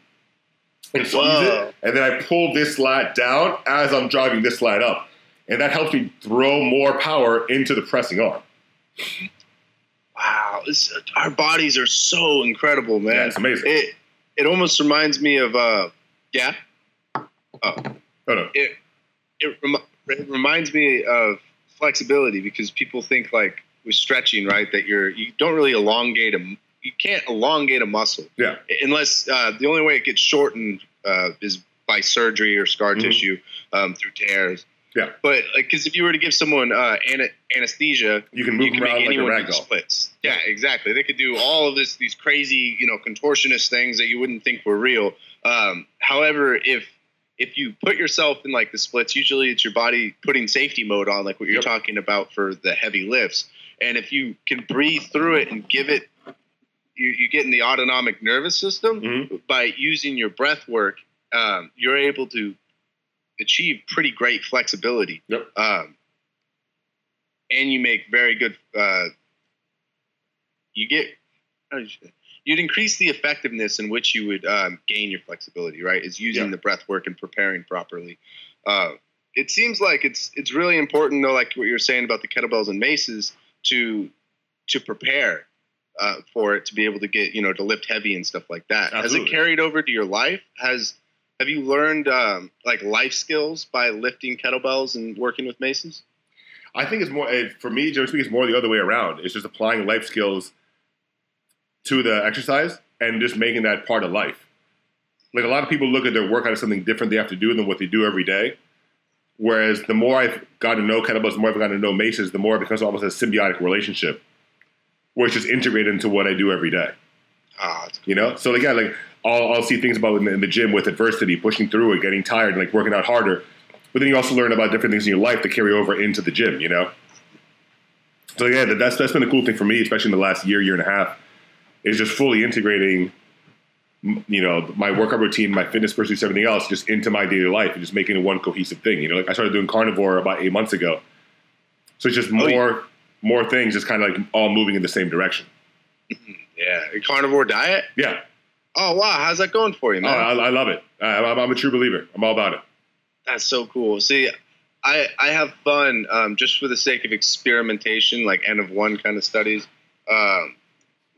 [0.95, 1.69] and squeeze Whoa.
[1.69, 5.09] it, and then I pull this lat down as I'm driving this lat up,
[5.49, 8.43] and that helps me throw more power into the pressing arm.
[10.17, 10.63] Wow.
[10.67, 13.15] This, our bodies are so incredible, man.
[13.15, 13.71] Yeah, it's amazing.
[13.71, 13.95] It
[14.37, 15.91] it almost reminds me of uh
[16.33, 16.55] yeah.
[17.15, 17.83] Oh
[18.27, 18.73] no, It
[19.41, 24.87] it, remi- it reminds me of flexibility because people think like with stretching, right, that
[24.87, 29.67] you're you don't really elongate a you can't elongate a muscle yeah, unless uh, the
[29.67, 33.01] only way it gets shortened uh, is by surgery or scar Mhm.
[33.03, 33.39] tissue
[33.73, 34.65] um, through tears.
[34.95, 35.11] Yeah.
[35.23, 38.73] But because if you were to give someone uh, ana- anesthesia, you can move you
[38.73, 39.63] can around make like a anyone rag do doll.
[39.63, 40.11] splits.
[40.23, 40.93] Yeah, exactly.
[40.93, 44.45] They could do all of this, these crazy, you know, contortionist things that you wouldn't
[44.45, 45.13] think were real.
[45.45, 46.85] Um, however, if
[47.39, 51.09] if you put yourself in like the splits, usually it's your body putting safety mode
[51.09, 51.65] on, like what you're Yep.
[51.65, 53.49] talking about for the heavy lifts.
[53.81, 56.09] And if you can breathe through it and give it,
[56.99, 59.41] you, you get in the autonomic nervous system Mhm.
[59.47, 60.99] by using your breath work.
[61.33, 62.55] Um, you're able to
[63.41, 65.23] achieve pretty great flexibility.
[65.29, 65.49] Yep.
[65.57, 65.97] Um,
[67.51, 68.57] and you make very good.
[68.77, 69.07] Uh,
[70.75, 71.07] you get.
[71.73, 72.13] say-
[72.45, 75.83] You'd increase the effectiveness in which you would um, gain your flexibility.
[75.83, 76.51] Right, is using Yeah.
[76.51, 78.19] the breath work and preparing properly.
[78.67, 78.93] Uh,
[79.35, 82.69] it seems like it's it's really important though, like what you're saying about the kettlebells
[82.69, 83.33] and maces,
[83.65, 84.11] to
[84.69, 85.47] to prepare
[85.99, 88.49] uh, for it to be able to get you know to lift heavy and stuff
[88.49, 88.93] like that.
[88.93, 90.41] Has it carried over to your life?
[90.57, 90.95] Has
[91.39, 96.03] have you learned um, like life skills by lifting kettlebells and working with maces?
[96.75, 97.91] I think it's more eh, for me.
[97.91, 99.21] Generally speaking, it's more the other way around.
[99.21, 100.53] It's just applying life skills
[101.85, 104.47] to the exercise and just making that part of life.
[105.35, 107.37] Like a lot of people look at their workout as something different they have to
[107.37, 108.57] do than what they do every day.
[109.37, 112.33] Whereas the more I've gotten to know kettlebells, the more I've gotten to know maces,
[112.33, 114.23] the more it becomes almost a symbiotic relationship,
[115.19, 116.93] where it's just integrated into what I do every day.
[117.61, 118.95] Ah, You know, so like yeah, like
[119.25, 122.03] I'll, I'll see things about in the, in the gym with adversity, pushing through it,
[122.03, 123.43] getting tired, and like working out harder.
[123.93, 126.23] But then you also learn about different things in your life that carry over into
[126.23, 126.61] the gym.
[126.61, 126.93] You know,
[128.37, 130.47] so yeah, that- that's that's been the cool thing for me, especially in the last
[130.47, 131.19] year, year and a half,
[131.83, 133.11] is just fully integrating
[134.29, 137.73] you know, my workout routine, my fitness pursuits, everything else, just into my daily life
[137.73, 139.03] and just making it one cohesive thing.
[139.03, 141.01] You know, like I started doing carnivore about eight months ago,
[141.99, 142.81] so it's just Oh, more yeah.
[143.23, 145.47] More things, just kind of like all moving in the same direction.
[146.11, 147.85] Yeah, a carnivore diet.
[147.97, 148.21] Yeah,
[148.77, 150.09] Oh wow, how's that going for you, oh.
[150.09, 150.83] I, I love it.
[151.01, 152.07] I, I'm, I'm a true believer.
[152.15, 152.61] I'm all about it.
[153.27, 154.01] That's so cool.
[154.01, 154.31] See,
[154.85, 158.97] I I have fun um, just for the sake of experimentation, like N of one
[158.97, 159.67] kind of studies.
[160.11, 160.55] Um,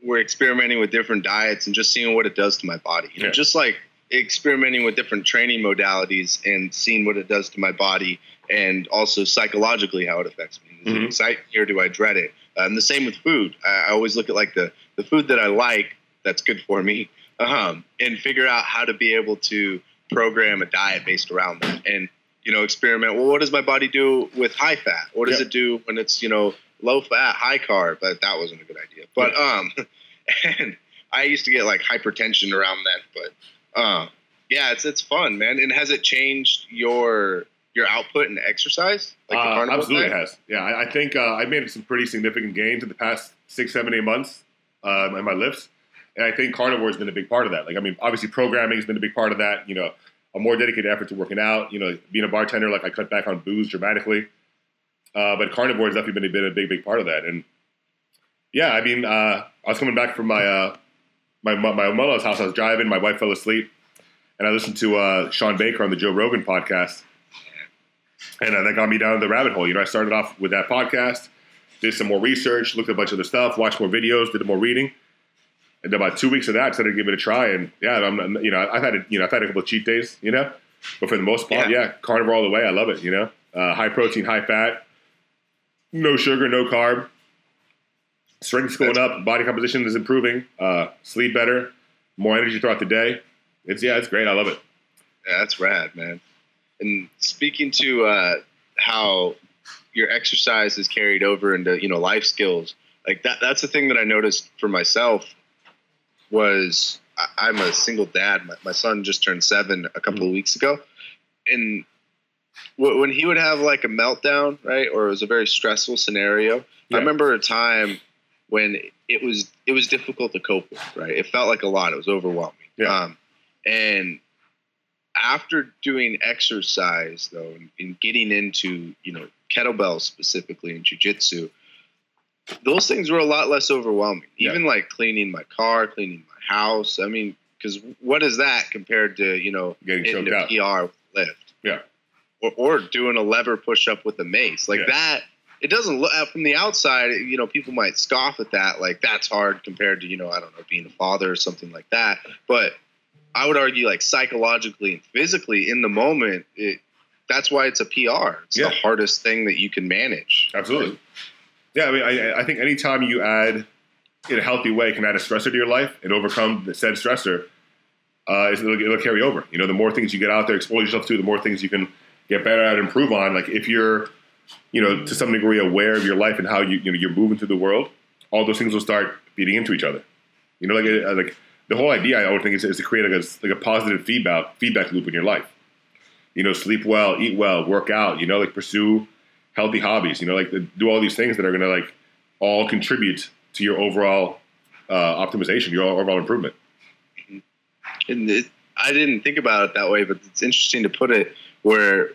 [0.03, 3.09] we're experimenting with different diets and just seeing what it does to my body.
[3.13, 3.33] You know, Yeah.
[3.33, 3.77] just like
[4.11, 8.19] experimenting with different training modalities and seeing what it does to my body
[8.51, 10.77] and also psychologically how it affects me.
[10.83, 11.03] Does Mhm.
[11.03, 12.33] it excite me or do I dread it?
[12.57, 13.55] and the same with food.
[13.65, 16.83] I, I always look at like the the food that I like that's good for
[16.83, 19.81] me, um, and figure out how to be able to
[20.11, 22.09] program a diet based around that and
[22.43, 25.45] you know experiment well what does my body do with high fat what does Yeah.
[25.45, 28.75] it do when it's you know low fat high carb but that wasn't a good
[28.77, 29.71] idea but um
[30.59, 30.75] and
[31.13, 34.09] i used to get like hypertension around that, but um
[34.49, 39.37] yeah it's it's fun man and has it changed your your output and exercise Like
[39.37, 40.37] the Uh, carnivore absolutely has.
[40.47, 43.71] Yeah, I, I think uh, I've made some pretty significant gains in the past six,
[43.73, 44.43] seven, eight months
[44.83, 45.69] um, in my lifts,
[46.15, 47.65] and I think carnivore has been a big part of that.
[47.65, 49.69] Like, I mean, obviously programming has been a big part of that.
[49.69, 49.91] You know,
[50.35, 51.71] a more dedicated effort to working out.
[51.71, 54.27] You know, being a bartender, like I cut back on booze dramatically,
[55.15, 57.23] uh, but carnivore has definitely been a, been a big, big part of that.
[57.23, 57.43] And
[58.53, 60.75] yeah, I mean, uh, I was coming back from my uh,
[61.43, 62.41] my my my mother's house.
[62.41, 62.89] I was driving.
[62.89, 63.71] My wife fell asleep,
[64.39, 67.03] and I listened to uh, Shawn Baker on the Joe Rogan podcast
[68.41, 69.67] and uh, that got me down the rabbit hole.
[69.67, 71.29] You know, I started off with that podcast,
[71.79, 74.45] did some more research, looked at a bunch of the stuff, watched more videos, did
[74.45, 74.91] more reading,
[75.83, 77.49] and then about two weeks of that, I started to give it a try.
[77.49, 79.61] And yeah, I'm, I'm- you know, I've had a, you know, I've had a couple
[79.61, 80.51] of cheat days, you know,
[80.99, 81.81] but for the most part, Yeah.
[81.83, 82.61] yeah, carnivore all the way.
[82.65, 83.01] I love it.
[83.01, 84.85] You know, uh, high protein, high fat,
[85.93, 87.07] no sugar, no carb.
[88.41, 91.71] Strength's going up, body composition is improving, uh, sleep better,
[92.17, 93.21] more energy throughout the day.
[93.65, 94.27] It's yeah, it's great.
[94.27, 94.59] I love it.
[95.27, 96.19] Yeah, that's rad, man.
[96.81, 98.35] And speaking to uh,
[98.77, 99.35] how
[99.93, 102.75] your exercise is carried over into you know life skills,
[103.07, 103.37] like that.
[103.39, 105.23] That's the thing that I noticed for myself
[106.29, 108.45] was I, I'm a single dad.
[108.45, 110.79] My, my son just turned seven a couple of weeks ago,
[111.47, 111.85] and
[112.77, 115.97] wh- when he would have like a meltdown, right, or it was a very stressful
[115.97, 116.97] scenario, Yeah.
[116.97, 117.99] I remember a time
[118.49, 118.77] when
[119.07, 120.95] it was it was difficult to cope with.
[120.95, 121.93] Right, it felt like a lot.
[121.93, 122.55] It was overwhelming.
[122.77, 123.03] Yeah.
[123.03, 123.17] Um,
[123.65, 124.19] and
[125.21, 131.49] after doing exercise though and, and getting into you know kettlebells specifically and jujitsu,
[132.63, 134.27] those things were a lot less overwhelming.
[134.37, 134.51] Yeah.
[134.51, 136.99] Even like cleaning my car, cleaning my house.
[136.99, 140.89] I mean, because what is that compared to you know Getting choked a out.
[140.89, 141.53] PR lift?
[141.63, 141.79] Yeah.
[142.41, 144.85] Or, or doing a lever push up with a mace like Yeah.
[144.87, 145.21] that.
[145.61, 147.11] It doesn't look uh, from the outside.
[147.11, 148.81] You know, people might scoff at that.
[148.81, 151.71] Like that's hard compared to you know I don't know being a father or something
[151.71, 152.17] like that.
[152.47, 152.71] But
[153.33, 156.79] I would argue like psychologically and physically in the moment, it
[157.29, 158.43] that's why it's a PR.
[158.45, 158.65] It's Yeah.
[158.69, 160.51] the hardest thing that you can manage.
[160.53, 160.99] Absolutely.
[161.73, 163.65] Yeah, I mean, I, I think anytime you add,
[164.29, 166.93] in a healthy way, can add a stressor to your life and overcome the said
[166.95, 167.45] stressor,
[168.27, 169.45] uh, it'll, it'll carry over.
[169.49, 171.63] You know, the more things you get out there, expose yourself to, the more things
[171.63, 171.87] you can
[172.27, 173.33] get better at, and improve on.
[173.33, 174.09] Like if you're,
[174.73, 177.15] you know, to some degree aware of your life and how you, you know, you're
[177.15, 177.89] moving through the world,
[178.29, 180.03] all those things will start feeding into each other.
[180.59, 181.35] You know, like uh, like
[181.71, 184.03] the whole idea, I would think, is, is to create like a like a positive
[184.03, 185.49] feedback feedback loop in your life.
[186.35, 188.19] You know, sleep well, eat well, work out.
[188.19, 189.07] You know, like pursue
[189.53, 190.19] healthy hobbies.
[190.19, 191.93] You know, like do all these things that are going to like
[192.41, 194.39] all contribute to your overall
[194.89, 196.55] uh, optimization, your overall improvement.
[198.09, 201.33] And it, I didn't think about it that way, but it's interesting to put it
[201.61, 202.09] where,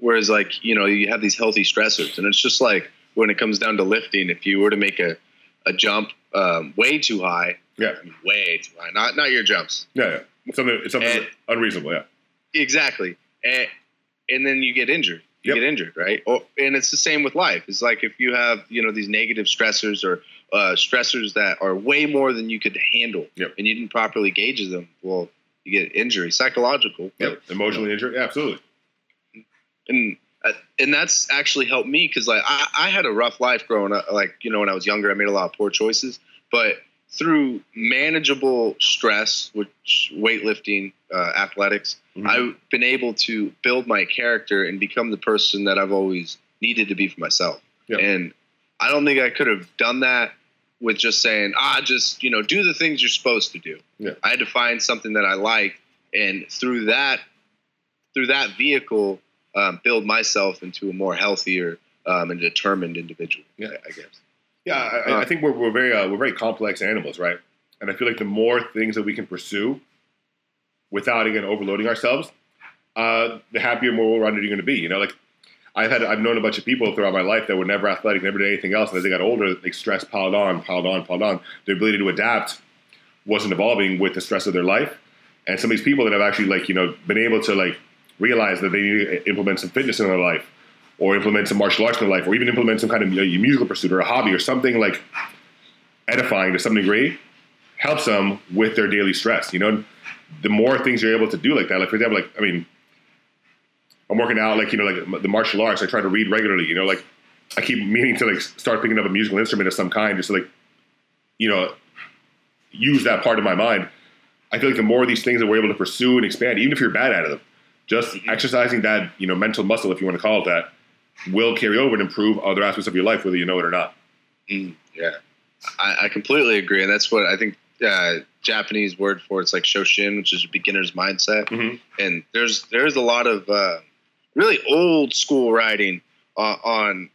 [0.00, 3.38] whereas like you know you have these healthy stressors, and it's just like when it
[3.38, 5.16] comes down to lifting, if you were to make a
[5.64, 10.20] a jump um, way too high, Yeah, way too high, not not your jumps, yeah,
[10.46, 10.54] yeah.
[10.54, 11.92] Something it's something And- unreasonable.
[11.92, 12.02] Yeah,
[12.54, 13.68] exactly, and
[14.28, 15.22] and then you get injured.
[15.42, 15.62] You Yep.
[15.62, 16.22] get injured, right?
[16.26, 17.62] Or, and it's the same with life.
[17.68, 20.22] It's like if you have you know these negative stressors or
[20.52, 23.54] uh, stressors that are way more than you could handle, Yep.
[23.58, 25.28] and you didn't properly gauge them, well,
[25.64, 27.12] you get injury, psychological.
[27.18, 27.42] but- yep.
[27.50, 28.14] Emotionally injured.
[28.14, 28.58] Yeah, absolutely.
[29.88, 33.66] and uh, and that's actually helped me because like I, I had a rough life
[33.68, 35.70] growing up like you know when i was younger i made a lot of poor
[35.70, 36.18] choices
[36.52, 36.76] but
[37.10, 42.26] through manageable stress which weightlifting uh, athletics Mhm.
[42.28, 46.88] i've been able to build my character and become the person that i've always needed
[46.88, 47.98] to be for myself Yeah.
[47.98, 48.32] and
[48.80, 50.32] i don't think i could have done that
[50.80, 54.12] with just saying ah just you know do the things you're supposed to do Yeah.
[54.22, 55.80] i had to find something that i like
[56.12, 57.20] and through that
[58.14, 59.20] through that vehicle
[59.54, 63.44] um, build myself into a more healthier um, and determined individual.
[63.56, 63.68] Yeah.
[63.86, 64.06] I guess.
[64.66, 67.38] Yeah, I, I Uh, think we're, we're very uh, we're very complex animals, right?
[67.80, 69.80] And I feel like the more things that we can pursue,
[70.90, 72.30] without again overloading ourselves,
[72.96, 74.78] uh, the happier, more well-rounded you're going to be.
[74.80, 75.14] You know, like
[75.74, 78.22] I've had I've known a bunch of people throughout my life that were never athletic,
[78.22, 81.06] never did anything else, and as they got older, like stress piled on, piled on,
[81.06, 81.40] piled on.
[81.66, 82.60] Their ability to adapt
[83.24, 84.98] wasn't evolving with the stress of their life.
[85.46, 87.78] And some of these people that have actually like you know been able to like
[88.18, 90.50] realize that they need to implement some fitness in their life,
[90.98, 93.66] or implement some martial arts in their life, or even implement some kind of musical
[93.66, 95.02] pursuit or a hobby or something like
[96.08, 97.18] edifying to some degree,
[97.78, 99.52] helps them with their daily stress.
[99.52, 99.84] You know,
[100.42, 102.66] the more things you're able to do like that, like for example, like I mean
[104.08, 105.82] I'm working out, like you know, like the martial arts.
[105.82, 106.66] I try to read regularly.
[106.66, 107.04] You know, like
[107.56, 110.28] I keep meaning to like start picking up a musical instrument of some kind, just
[110.28, 110.48] to, like
[111.38, 111.74] you know,
[112.70, 113.88] use that part of my mind.
[114.52, 116.58] I feel like the more of these things that we're able to pursue and expand,
[116.58, 117.40] even if you're bad at them,
[117.86, 118.30] just mm-hmm.
[118.30, 120.72] exercising that you know mental muscle, if you want to call it that,
[121.32, 123.70] will carry over and improve other aspects of your life, whether you know it or
[123.70, 123.94] not.
[124.50, 125.12] Mm, yeah,
[125.78, 127.56] I, I, completely agree, and that's what I think.
[127.86, 131.76] Uh, Japanese word for it's like shoshin, which is a beginner's mindset, mm-hmm.
[131.98, 133.80] and there's there's a lot of uh,
[134.34, 136.00] really old school writing
[136.38, 137.10] uh, on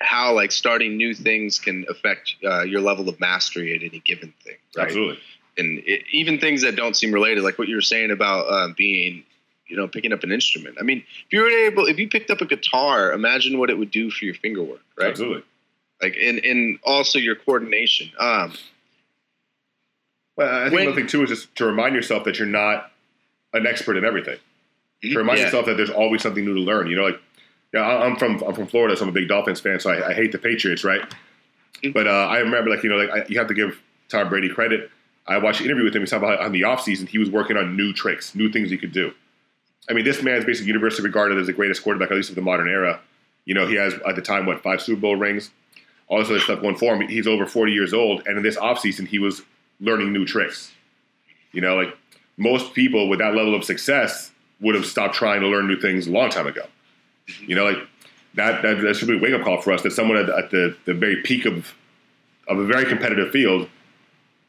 [0.00, 4.32] how like starting new things can affect uh, your level of mastery at any given
[4.44, 4.56] thing.
[4.76, 4.86] Right?
[4.86, 5.18] Absolutely.
[5.58, 8.68] And it, even things that don't seem related, like what you were saying about uh,
[8.76, 9.24] being,
[9.70, 10.76] you know, picking up an instrument.
[10.78, 13.78] I mean, if you were able, if you picked up a guitar, imagine what it
[13.78, 15.10] would do for your finger work, right?
[15.10, 15.44] Absolutely.
[16.02, 18.10] Like, and and also your coordination.
[18.18, 18.54] Um,
[20.36, 22.90] well, I think when, another thing too is just to remind yourself that you're not
[23.52, 24.38] an expert in everything
[25.02, 25.46] to remind yeah.
[25.46, 26.88] yourself that there's always something new to learn.
[26.88, 27.20] You know, like
[27.72, 30.14] yeah, I'm from I'm from Florida, so I'm a big Dolphins fan, so I, I
[30.14, 31.02] hate the Patriots, right?
[31.02, 31.92] Mm-hmm.
[31.92, 34.48] But uh, I remember, like you know, like I, you have to give Tom Brady
[34.48, 34.90] credit.
[35.26, 36.02] I watched an interview with him.
[36.02, 38.78] He talked about on the offseason, he was working on new tricks, new things he
[38.78, 39.12] could do.
[39.88, 42.42] I mean, this man's basically universally regarded as the greatest quarterback, at least of the
[42.42, 43.00] modern era.
[43.44, 45.50] You know, he has at the time what five Super Bowl rings,
[46.08, 47.08] all this other stuff going for him.
[47.08, 49.42] He's over 40 years old, and in this offseason, he was
[49.80, 50.72] learning new tricks.
[51.52, 51.96] You know, like
[52.36, 56.06] most people with that level of success would have stopped trying to learn new things
[56.06, 56.66] a long time ago.
[57.40, 57.78] You know, like
[58.34, 60.50] that that, that should be a wake up call for us that someone at, at,
[60.50, 61.74] the, the very peak of
[62.48, 63.68] of a very competitive field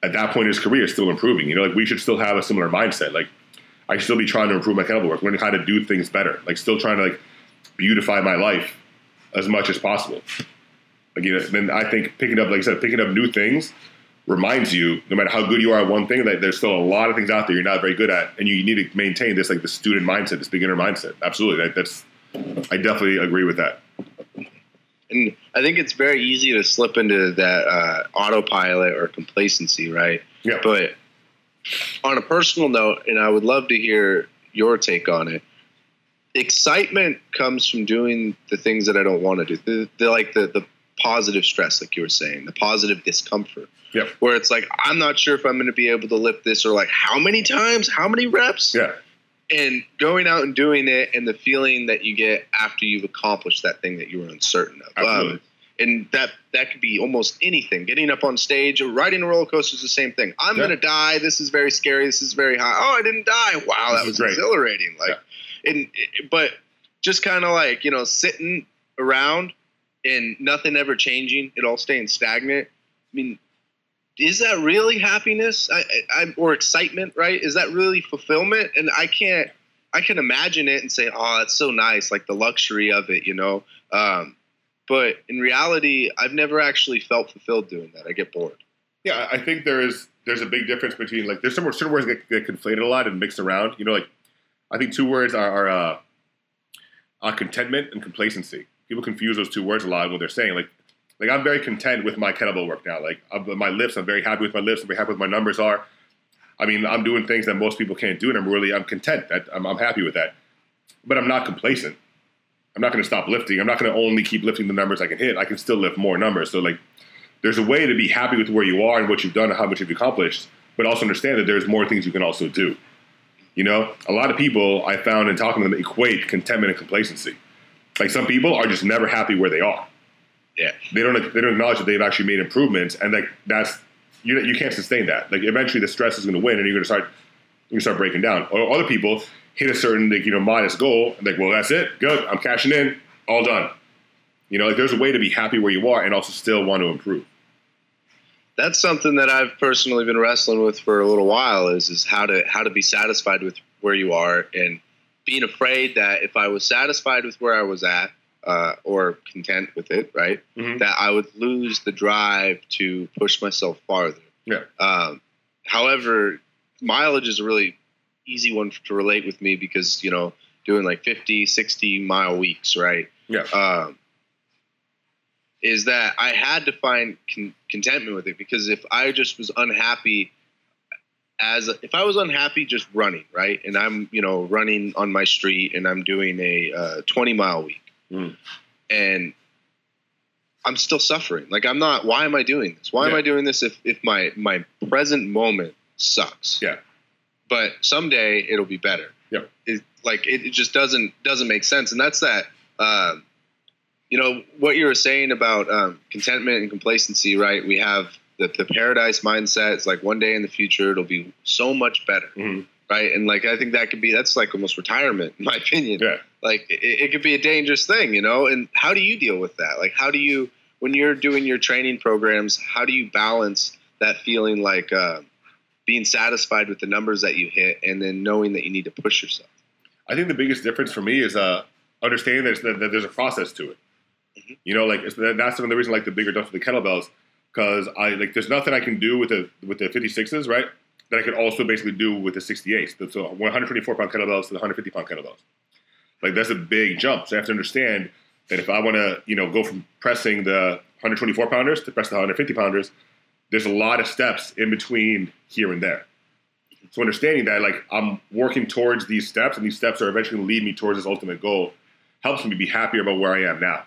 [0.03, 1.47] at that point in his career is still improving.
[1.47, 3.13] You know, like we should still have a similar mindset.
[3.13, 3.27] Like
[3.91, 6.41] I still be trying to improve my kettlebell work, learning how to do things better.
[6.47, 7.19] Like still trying to like
[7.75, 8.77] beautify my life
[9.35, 10.21] as much as possible.
[11.15, 13.73] Like you know, then I think picking up, like I said, picking up new things
[14.27, 16.79] reminds you, no matter how good you are at one thing, that there's still a
[16.85, 19.35] lot of things out there you're not very good at, and you need to maintain
[19.35, 21.13] this like the student mindset, this beginner mindset.
[21.21, 22.05] Absolutely, that, that's
[22.71, 23.81] I definitely agree with that.
[25.09, 30.21] And I think it's very easy to slip into that uh, autopilot or complacency, right?
[30.43, 30.59] Yeah.
[30.63, 30.95] But
[32.03, 35.41] on a personal note, and I would love to hear your take on it.
[36.33, 39.57] Excitement comes from doing the things that I don't want to do.
[39.57, 40.65] The, the like the the
[40.99, 43.69] positive stress, like you were saying, the positive discomfort.
[43.93, 44.07] Yep.
[44.19, 46.65] Where it's like, I'm not sure if I'm going to be able to lift this
[46.65, 48.73] or like how many times, how many reps.
[48.73, 48.93] Yeah.
[49.49, 53.63] And going out and doing it and the feeling that you get after you've accomplished
[53.63, 54.93] that thing that you were uncertain of.
[54.95, 55.33] Absolutely.
[55.33, 55.41] Um,
[55.79, 57.85] and that that could be almost anything.
[57.85, 60.33] Getting up on stage or riding a roller coaster is the same thing.
[60.39, 60.63] I'm yeah.
[60.63, 61.19] gonna die.
[61.19, 62.05] This is very scary.
[62.05, 62.77] This is very high.
[62.79, 63.63] Oh, I didn't die.
[63.65, 64.31] Wow, that was great.
[64.31, 64.95] exhilarating.
[64.99, 65.17] Like,
[65.63, 65.71] yeah.
[65.71, 65.87] and
[66.29, 66.51] but
[67.01, 68.65] just kind of like you know sitting
[68.99, 69.53] around
[70.03, 72.67] and nothing ever changing, it all staying stagnant.
[72.67, 73.39] I mean,
[74.17, 77.13] is that really happiness I, I, or excitement?
[77.15, 77.41] Right?
[77.41, 78.71] Is that really fulfillment?
[78.75, 79.49] And I can't.
[79.93, 83.27] I can imagine it and say, "Oh, that's so nice," like the luxury of it,
[83.27, 83.63] you know.
[83.91, 84.37] Um,
[84.91, 88.07] but in reality, I've never actually felt fulfilled doing that.
[88.07, 88.57] I get bored.
[89.05, 92.07] Yeah, I think there is there's a big difference between like there's some certain words
[92.07, 93.75] that get conflated a lot and mixed around.
[93.77, 94.09] You know, like
[94.69, 95.97] I think two words are, are uh,
[97.21, 100.67] uh, contentment and complacency people confuse those two words a lot when they're saying like
[101.21, 103.01] like I'm very content with my kettlebell work now.
[103.01, 104.81] Like I'm, my lifts, I'm very happy with my lifts.
[104.81, 105.85] I'm very happy with my numbers are.
[106.59, 109.29] I mean, I'm doing things that most people can't do, and I'm really I'm content.
[109.29, 110.33] That I'm, I'm happy with that.
[111.05, 111.95] But I'm not complacent.
[112.75, 113.59] I'm not going to stop lifting.
[113.59, 115.37] I'm not going to only keep lifting the numbers I can hit.
[115.37, 116.51] I can still lift more numbers.
[116.51, 116.79] So like,
[117.41, 119.57] there's a way to be happy with where you are and what you've done and
[119.57, 120.47] how much you've accomplished,
[120.77, 122.77] but also understand that there's more things you can also do.
[123.55, 126.77] You know, a lot of people I found in talking to them equate contentment and
[126.77, 127.35] complacency.
[127.99, 129.85] Like some people are just never happy where they are.
[130.57, 133.77] Yeah, they don't they don't acknowledge that they've actually made improvements, and like that's
[134.23, 135.31] you you can't sustain that.
[135.31, 137.09] Like eventually the stress is going to win, and you're going to start
[137.69, 138.47] you start breaking down.
[138.51, 139.23] Or other people
[139.55, 142.71] hit a certain like you know modest goal, like well that's it, good, I'm cashing
[142.71, 143.69] in, all done.
[144.49, 146.63] You know, like there's a way to be happy where you are and also still
[146.65, 147.25] want to improve.
[148.57, 151.69] That's something that I've personally been wrestling with for a little while.
[151.69, 154.81] Is is how to how to be satisfied with where you are and
[155.25, 158.11] being afraid that if I was satisfied with where I was at
[158.43, 160.79] uh, or content with it, right, mm-hmm.
[160.79, 164.21] that I would lose the drive to push myself farther.
[164.45, 164.63] Yeah.
[164.79, 165.21] Um,
[165.65, 166.39] however,
[166.81, 167.77] mileage is a really
[168.31, 170.33] easy one to relate with me because you know
[170.65, 173.09] doing like 50, 60 mile weeks, right?
[173.27, 173.41] Yeah.
[173.53, 173.97] Um,
[175.63, 179.51] is that I had to find con- contentment with it because if I just was
[179.55, 180.31] unhappy
[181.39, 185.11] as a, if I was unhappy just running, right, and I'm you know running on
[185.11, 188.35] my street and I'm doing a uh, 20 mile week, Mm.
[188.89, 189.33] and
[190.65, 191.47] I'm still suffering.
[191.49, 192.05] Like I'm not.
[192.05, 192.91] Why am I doing this?
[192.93, 196.59] Why am I doing this if if my my present moment sucks?
[196.61, 196.77] Yeah.
[197.51, 199.11] But someday it'll be better.
[199.29, 199.49] Yep.
[199.65, 202.45] It, like it, it just doesn't doesn't make sense, and that's that.
[202.79, 203.23] Um,
[204.09, 207.65] you know what you were saying about um, contentment and complacency, right?
[207.67, 208.07] We have
[208.39, 209.73] the, the paradise mindset.
[209.73, 212.65] It's like one day in the future it'll be so much better, Mhm.
[212.89, 213.11] right?
[213.13, 216.17] And like I think that could be that's like almost retirement, in my opinion Yeah.
[216.41, 219.37] like it, it could be a dangerous thing you know and how do you deal
[219.37, 220.49] with that like how do you
[220.79, 225.21] when you're doing your training programs how do you balance that feeling like uh,
[225.91, 228.91] being satisfied with the numbers that you hit and then knowing that you need to
[228.91, 229.49] push yourself
[230.11, 231.63] I think the biggest difference for me is uh,
[232.03, 233.77] understanding that, that, that there's a process to it.
[234.37, 234.57] Mhm.
[234.65, 236.61] You know, like it's, that's some of the reason I like the bigger dumps with
[236.61, 237.09] the kettlebells
[237.53, 240.65] because I like there's nothing I can do with the with the 56s, right?
[241.09, 243.11] That I could also basically do with the 68s.
[243.11, 245.39] So 124 pound kettlebells to the 150 pound kettlebells.
[246.21, 247.27] Like that's a big jump.
[247.27, 248.09] So I have to understand
[248.49, 252.09] that if I want to, you know, go from pressing the 124 pounders to press
[252.09, 252.91] the 150 pounders,
[253.51, 256.05] there's a lot of steps in between here and there.
[256.91, 260.47] So understanding that, like, I'm working towards these steps, and these steps are eventually going
[260.47, 261.73] to lead me towards this ultimate goal,
[262.21, 263.83] helps me be happier about where I am now.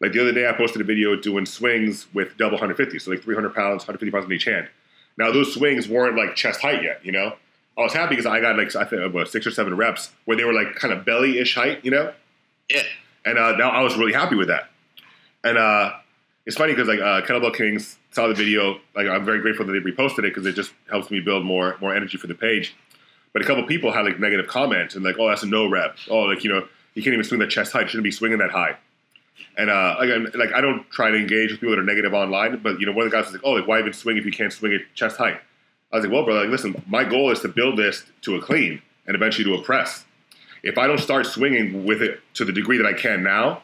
[0.00, 3.22] Like the other day, I posted a video doing swings with double 150, so like
[3.22, 4.68] 300 pounds, 150 pounds in each hand.
[5.16, 7.36] Now those swings weren't like chest height yet, you know.
[7.78, 10.36] I was happy because I got like I think about six or seven reps where
[10.36, 12.12] they were like kind of belly-ish height, you know.
[12.68, 12.82] yeah
[13.24, 14.70] And uh, now I was really happy with that.
[15.44, 15.92] And uh,
[16.46, 18.80] it's funny because like uh, Kettlebell Kings saw the video.
[18.94, 21.76] Like I'm very grateful that they reposted it because it just helps me build more
[21.80, 22.74] more energy for the page.
[23.32, 25.96] But a couple people had like negative comments and like, oh, that's a no rep.
[26.10, 27.82] Oh, like you know, you can't even swing that chest height.
[27.82, 28.76] You shouldn't be swinging that high.
[29.56, 32.58] And uh, again, like I don't try to engage with people that are negative online.
[32.58, 34.24] But you know, one of the guys was like, oh, like why even swing if
[34.24, 35.40] you can't swing it chest height?
[35.92, 38.40] I was like, well, brother, like, listen, my goal is to build this to a
[38.40, 40.06] clean and eventually to a press.
[40.62, 43.62] If I don't start swinging with it to the degree that I can now,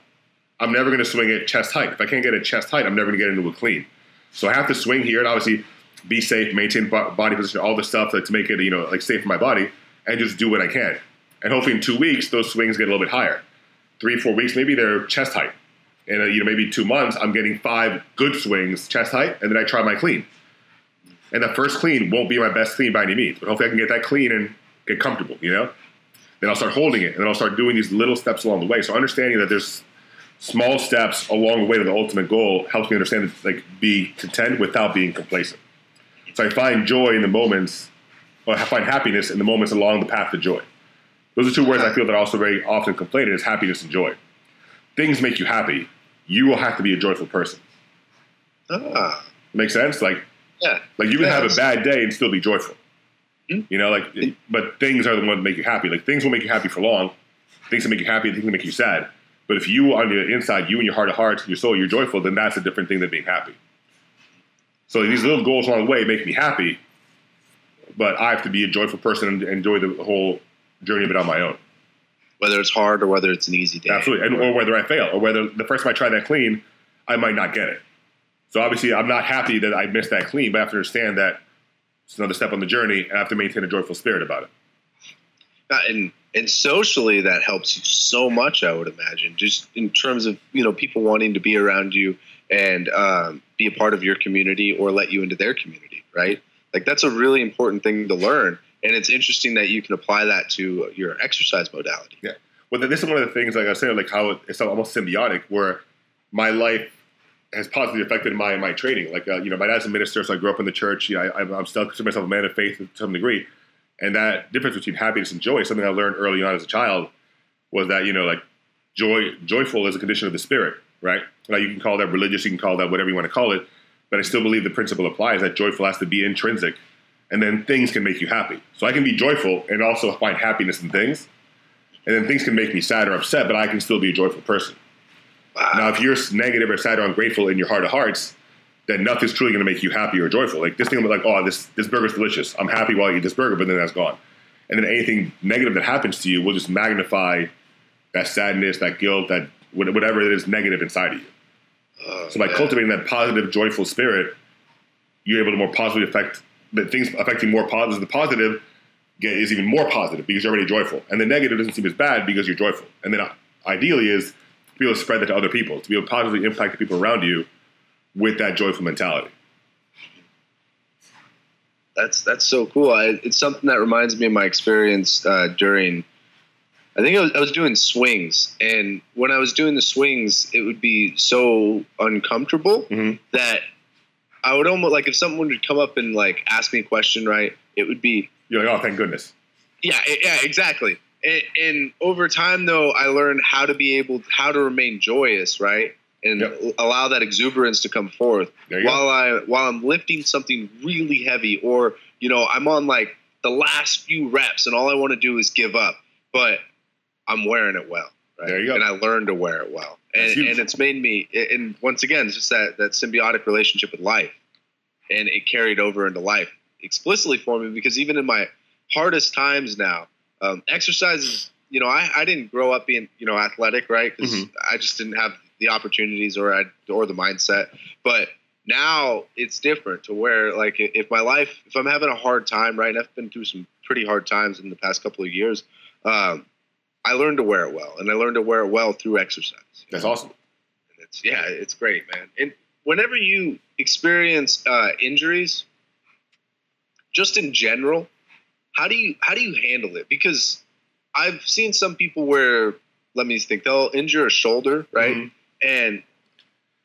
[0.61, 1.93] I'm never going to swing it chest height.
[1.93, 3.87] If I can't get it chest height, I'm never going to get into a clean.
[4.33, 5.65] So I have to swing here and obviously
[6.07, 8.85] be safe, maintain bo- body position, all the stuff that to make it, you know,
[8.91, 9.71] like safe for my body,
[10.07, 10.99] and just do what I can.
[11.43, 13.43] And hopefully in two weeks, those swings get a little bit higher.
[14.01, 15.53] Three, four weeks, maybe they're chest height.
[16.09, 19.51] And uh, you know, maybe two months, I'm getting five good swings chest height, and
[19.51, 20.27] then I try my clean.
[21.33, 23.71] And the first clean won't be my best clean by any means, but hopefully I
[23.71, 24.55] can get that clean and
[24.87, 25.71] get comfortable, you know?
[26.41, 28.67] Then I'll start holding it, and then I'll start doing these little steps along the
[28.67, 28.81] way.
[28.81, 29.83] So understanding that there's
[30.39, 34.13] small steps along the way to the ultimate goal helps me understand that, like be
[34.17, 35.61] content without being complacent.
[36.35, 37.91] So I find joy in the moments,
[38.47, 40.63] or I find happiness in the moments along the path to joy.
[41.35, 43.91] Those are two words I feel that are also very often conflated is happiness and
[43.91, 44.15] joy.
[44.97, 45.89] Things make you happy.
[46.27, 47.61] You will have to be a joyful person.
[48.71, 49.25] ah
[49.55, 50.03] Make sense?
[50.03, 50.23] Like
[50.61, 52.75] yeah like you can have a bad day and still be joyful.
[53.51, 53.61] Hmm.
[53.69, 55.89] You know, like but things are the ones that make you happy.
[55.89, 57.11] Like things will make you happy for long.
[57.71, 59.09] Things that make you happy, things that make you sad.
[59.49, 61.89] But if you on the inside, you and your heart of hearts, your soul, you're
[61.89, 63.55] joyful, then that's a different thing than being happy.
[64.87, 66.79] So these little goals along the way make me happy,
[67.97, 70.39] but I have to be a joyful person and enjoy the whole
[70.85, 71.59] journey of it on my own.
[72.39, 74.27] whether it's hard or whether it's an easy day Absolutely.
[74.27, 76.63] And, or whether I fail, or whether the first time I try that clean,
[77.07, 77.81] I might not get it.
[78.51, 81.19] So obviously, I'm not happy that I missed that clean, but I have to understand
[81.19, 81.41] that
[82.07, 84.45] it's another step on the journey, and I have to maintain a joyful spirit about
[84.45, 84.51] it.
[85.91, 90.39] And and socially that helps you so much i would imagine just in terms of
[90.53, 92.17] you know people wanting to be around you
[92.51, 96.43] and um, be a part of your community or let you into their community right
[96.73, 100.25] like that's a really important thing to learn and it's interesting that you can apply
[100.25, 102.33] that to your exercise modality yeah
[102.71, 105.43] Well, this is one of the things, like I said, like how it's almost symbiotic,
[105.49, 105.81] where
[106.33, 106.93] my life
[107.55, 109.13] has positively affected my my training.
[109.13, 111.09] Like, uh, you know, my dad's a minister, so I grew up in the church.
[111.09, 113.47] You know, I, I'm still consider myself a man of faith to some degree.
[114.01, 117.09] And that difference between happiness and joy, something I learned early on as a child,
[117.73, 118.43] was that you know, like
[118.95, 121.23] joy, joyful is a condition of the spirit, right?
[121.49, 123.53] Now you can call that religious, you can call that whatever you want to call
[123.53, 123.67] it,
[124.11, 126.77] but I still believe the principle applies that joyful has to be intrinsic,
[127.31, 128.63] and then things can make you happy.
[128.77, 131.29] So I can be joyful and also find happiness in things,
[132.07, 134.13] and then things can make me sad or upset, but I can still be a
[134.13, 134.77] joyful person.
[135.55, 135.73] wow.
[135.75, 138.35] Now, if you're negative or sad or ungrateful in your heart of hearts,
[138.89, 140.61] then nothing's truly going to make you happy or joyful.
[140.61, 142.57] Like this thing, will be like, oh, this this burger's delicious.
[142.59, 144.17] I'm happy while I eat this burger, but then that's gone.
[144.71, 147.47] And then anything negative that happens to you will just magnify
[148.15, 151.27] that sadness, that guilt, that whatever it is negative inside of you.
[152.07, 152.57] Oh, So by man.
[152.57, 154.35] cultivating that positive, joyful spirit,
[155.25, 158.01] you're able to more positively affect the things affecting more positive.
[158.01, 158.63] The positive
[159.21, 161.93] get is even more positive because you're already joyful, and the negative doesn't seem as
[161.95, 162.87] bad because you're joyful.
[163.05, 163.33] And then uh,
[163.67, 166.11] ideally is to be able to spread that to other people, to be able to
[166.11, 167.47] positively impact the people around you
[168.19, 169.29] with that joyful mentality.
[171.97, 172.93] That's that's so cool.
[172.93, 176.05] I, it's something that reminds me of my experience uh, during.
[176.97, 180.51] I think I was, I was doing swings, and when I was doing the swings,
[180.53, 183.19] it would be so uncomfortable Mhm.
[183.33, 183.61] that
[184.43, 187.27] I would almost like if someone would come up and like ask me a question,
[187.29, 187.57] right?
[187.77, 189.33] It would be You're like, oh, thank goodness.
[189.83, 190.99] yeah, e- yeah, exactly.
[191.25, 195.61] And, and over time, though, I learned how to be able, how to remain joyous,
[195.61, 195.95] right,
[196.29, 196.75] and Yep.
[196.79, 198.87] allow that exuberance to come forth you go.
[198.89, 203.51] while I while I'm lifting something really heavy, or you know, I'm on like the
[203.51, 205.97] last few reps, and all I want to do is give up,
[206.33, 206.59] but
[207.27, 208.09] I'm wearing it well.
[208.39, 208.49] Right?
[208.49, 208.75] There you go.
[208.75, 211.29] And I learned to wear it well, and, and it's made me.
[211.33, 214.31] And once again, it's just that that symbiotic relationship with life,
[215.11, 216.51] and it carried over into life
[216.81, 218.47] explicitly for me because even in my
[218.93, 220.07] hardest times now,
[220.41, 221.51] um, exercise is.
[221.71, 224.17] You know, I, I didn't grow up being you know athletic, right?
[224.17, 224.51] Because Mhm.
[224.73, 227.69] I just didn't have the opportunities or I or the mindset.
[228.05, 228.29] But
[228.67, 232.79] now it's different to where like if my life if I'm having a hard time,
[232.79, 232.91] right?
[232.91, 235.65] And I've been through some pretty hard times in the past couple of years.
[236.05, 236.47] Um,
[237.05, 239.61] I learned to wear it well, and I learned to wear it well through exercise.
[239.91, 240.31] That's awesome.
[240.95, 242.29] And it's yeah, it's great, man.
[242.39, 242.53] And
[242.85, 245.65] whenever you experience uh, injuries,
[247.13, 248.07] just in general,
[248.73, 250.09] how do you how do you handle it?
[250.09, 250.63] Because
[251.15, 252.75] I've seen some people where
[253.15, 255.31] let me think they'll injure a shoulder, right, Mhm.
[255.63, 256.03] And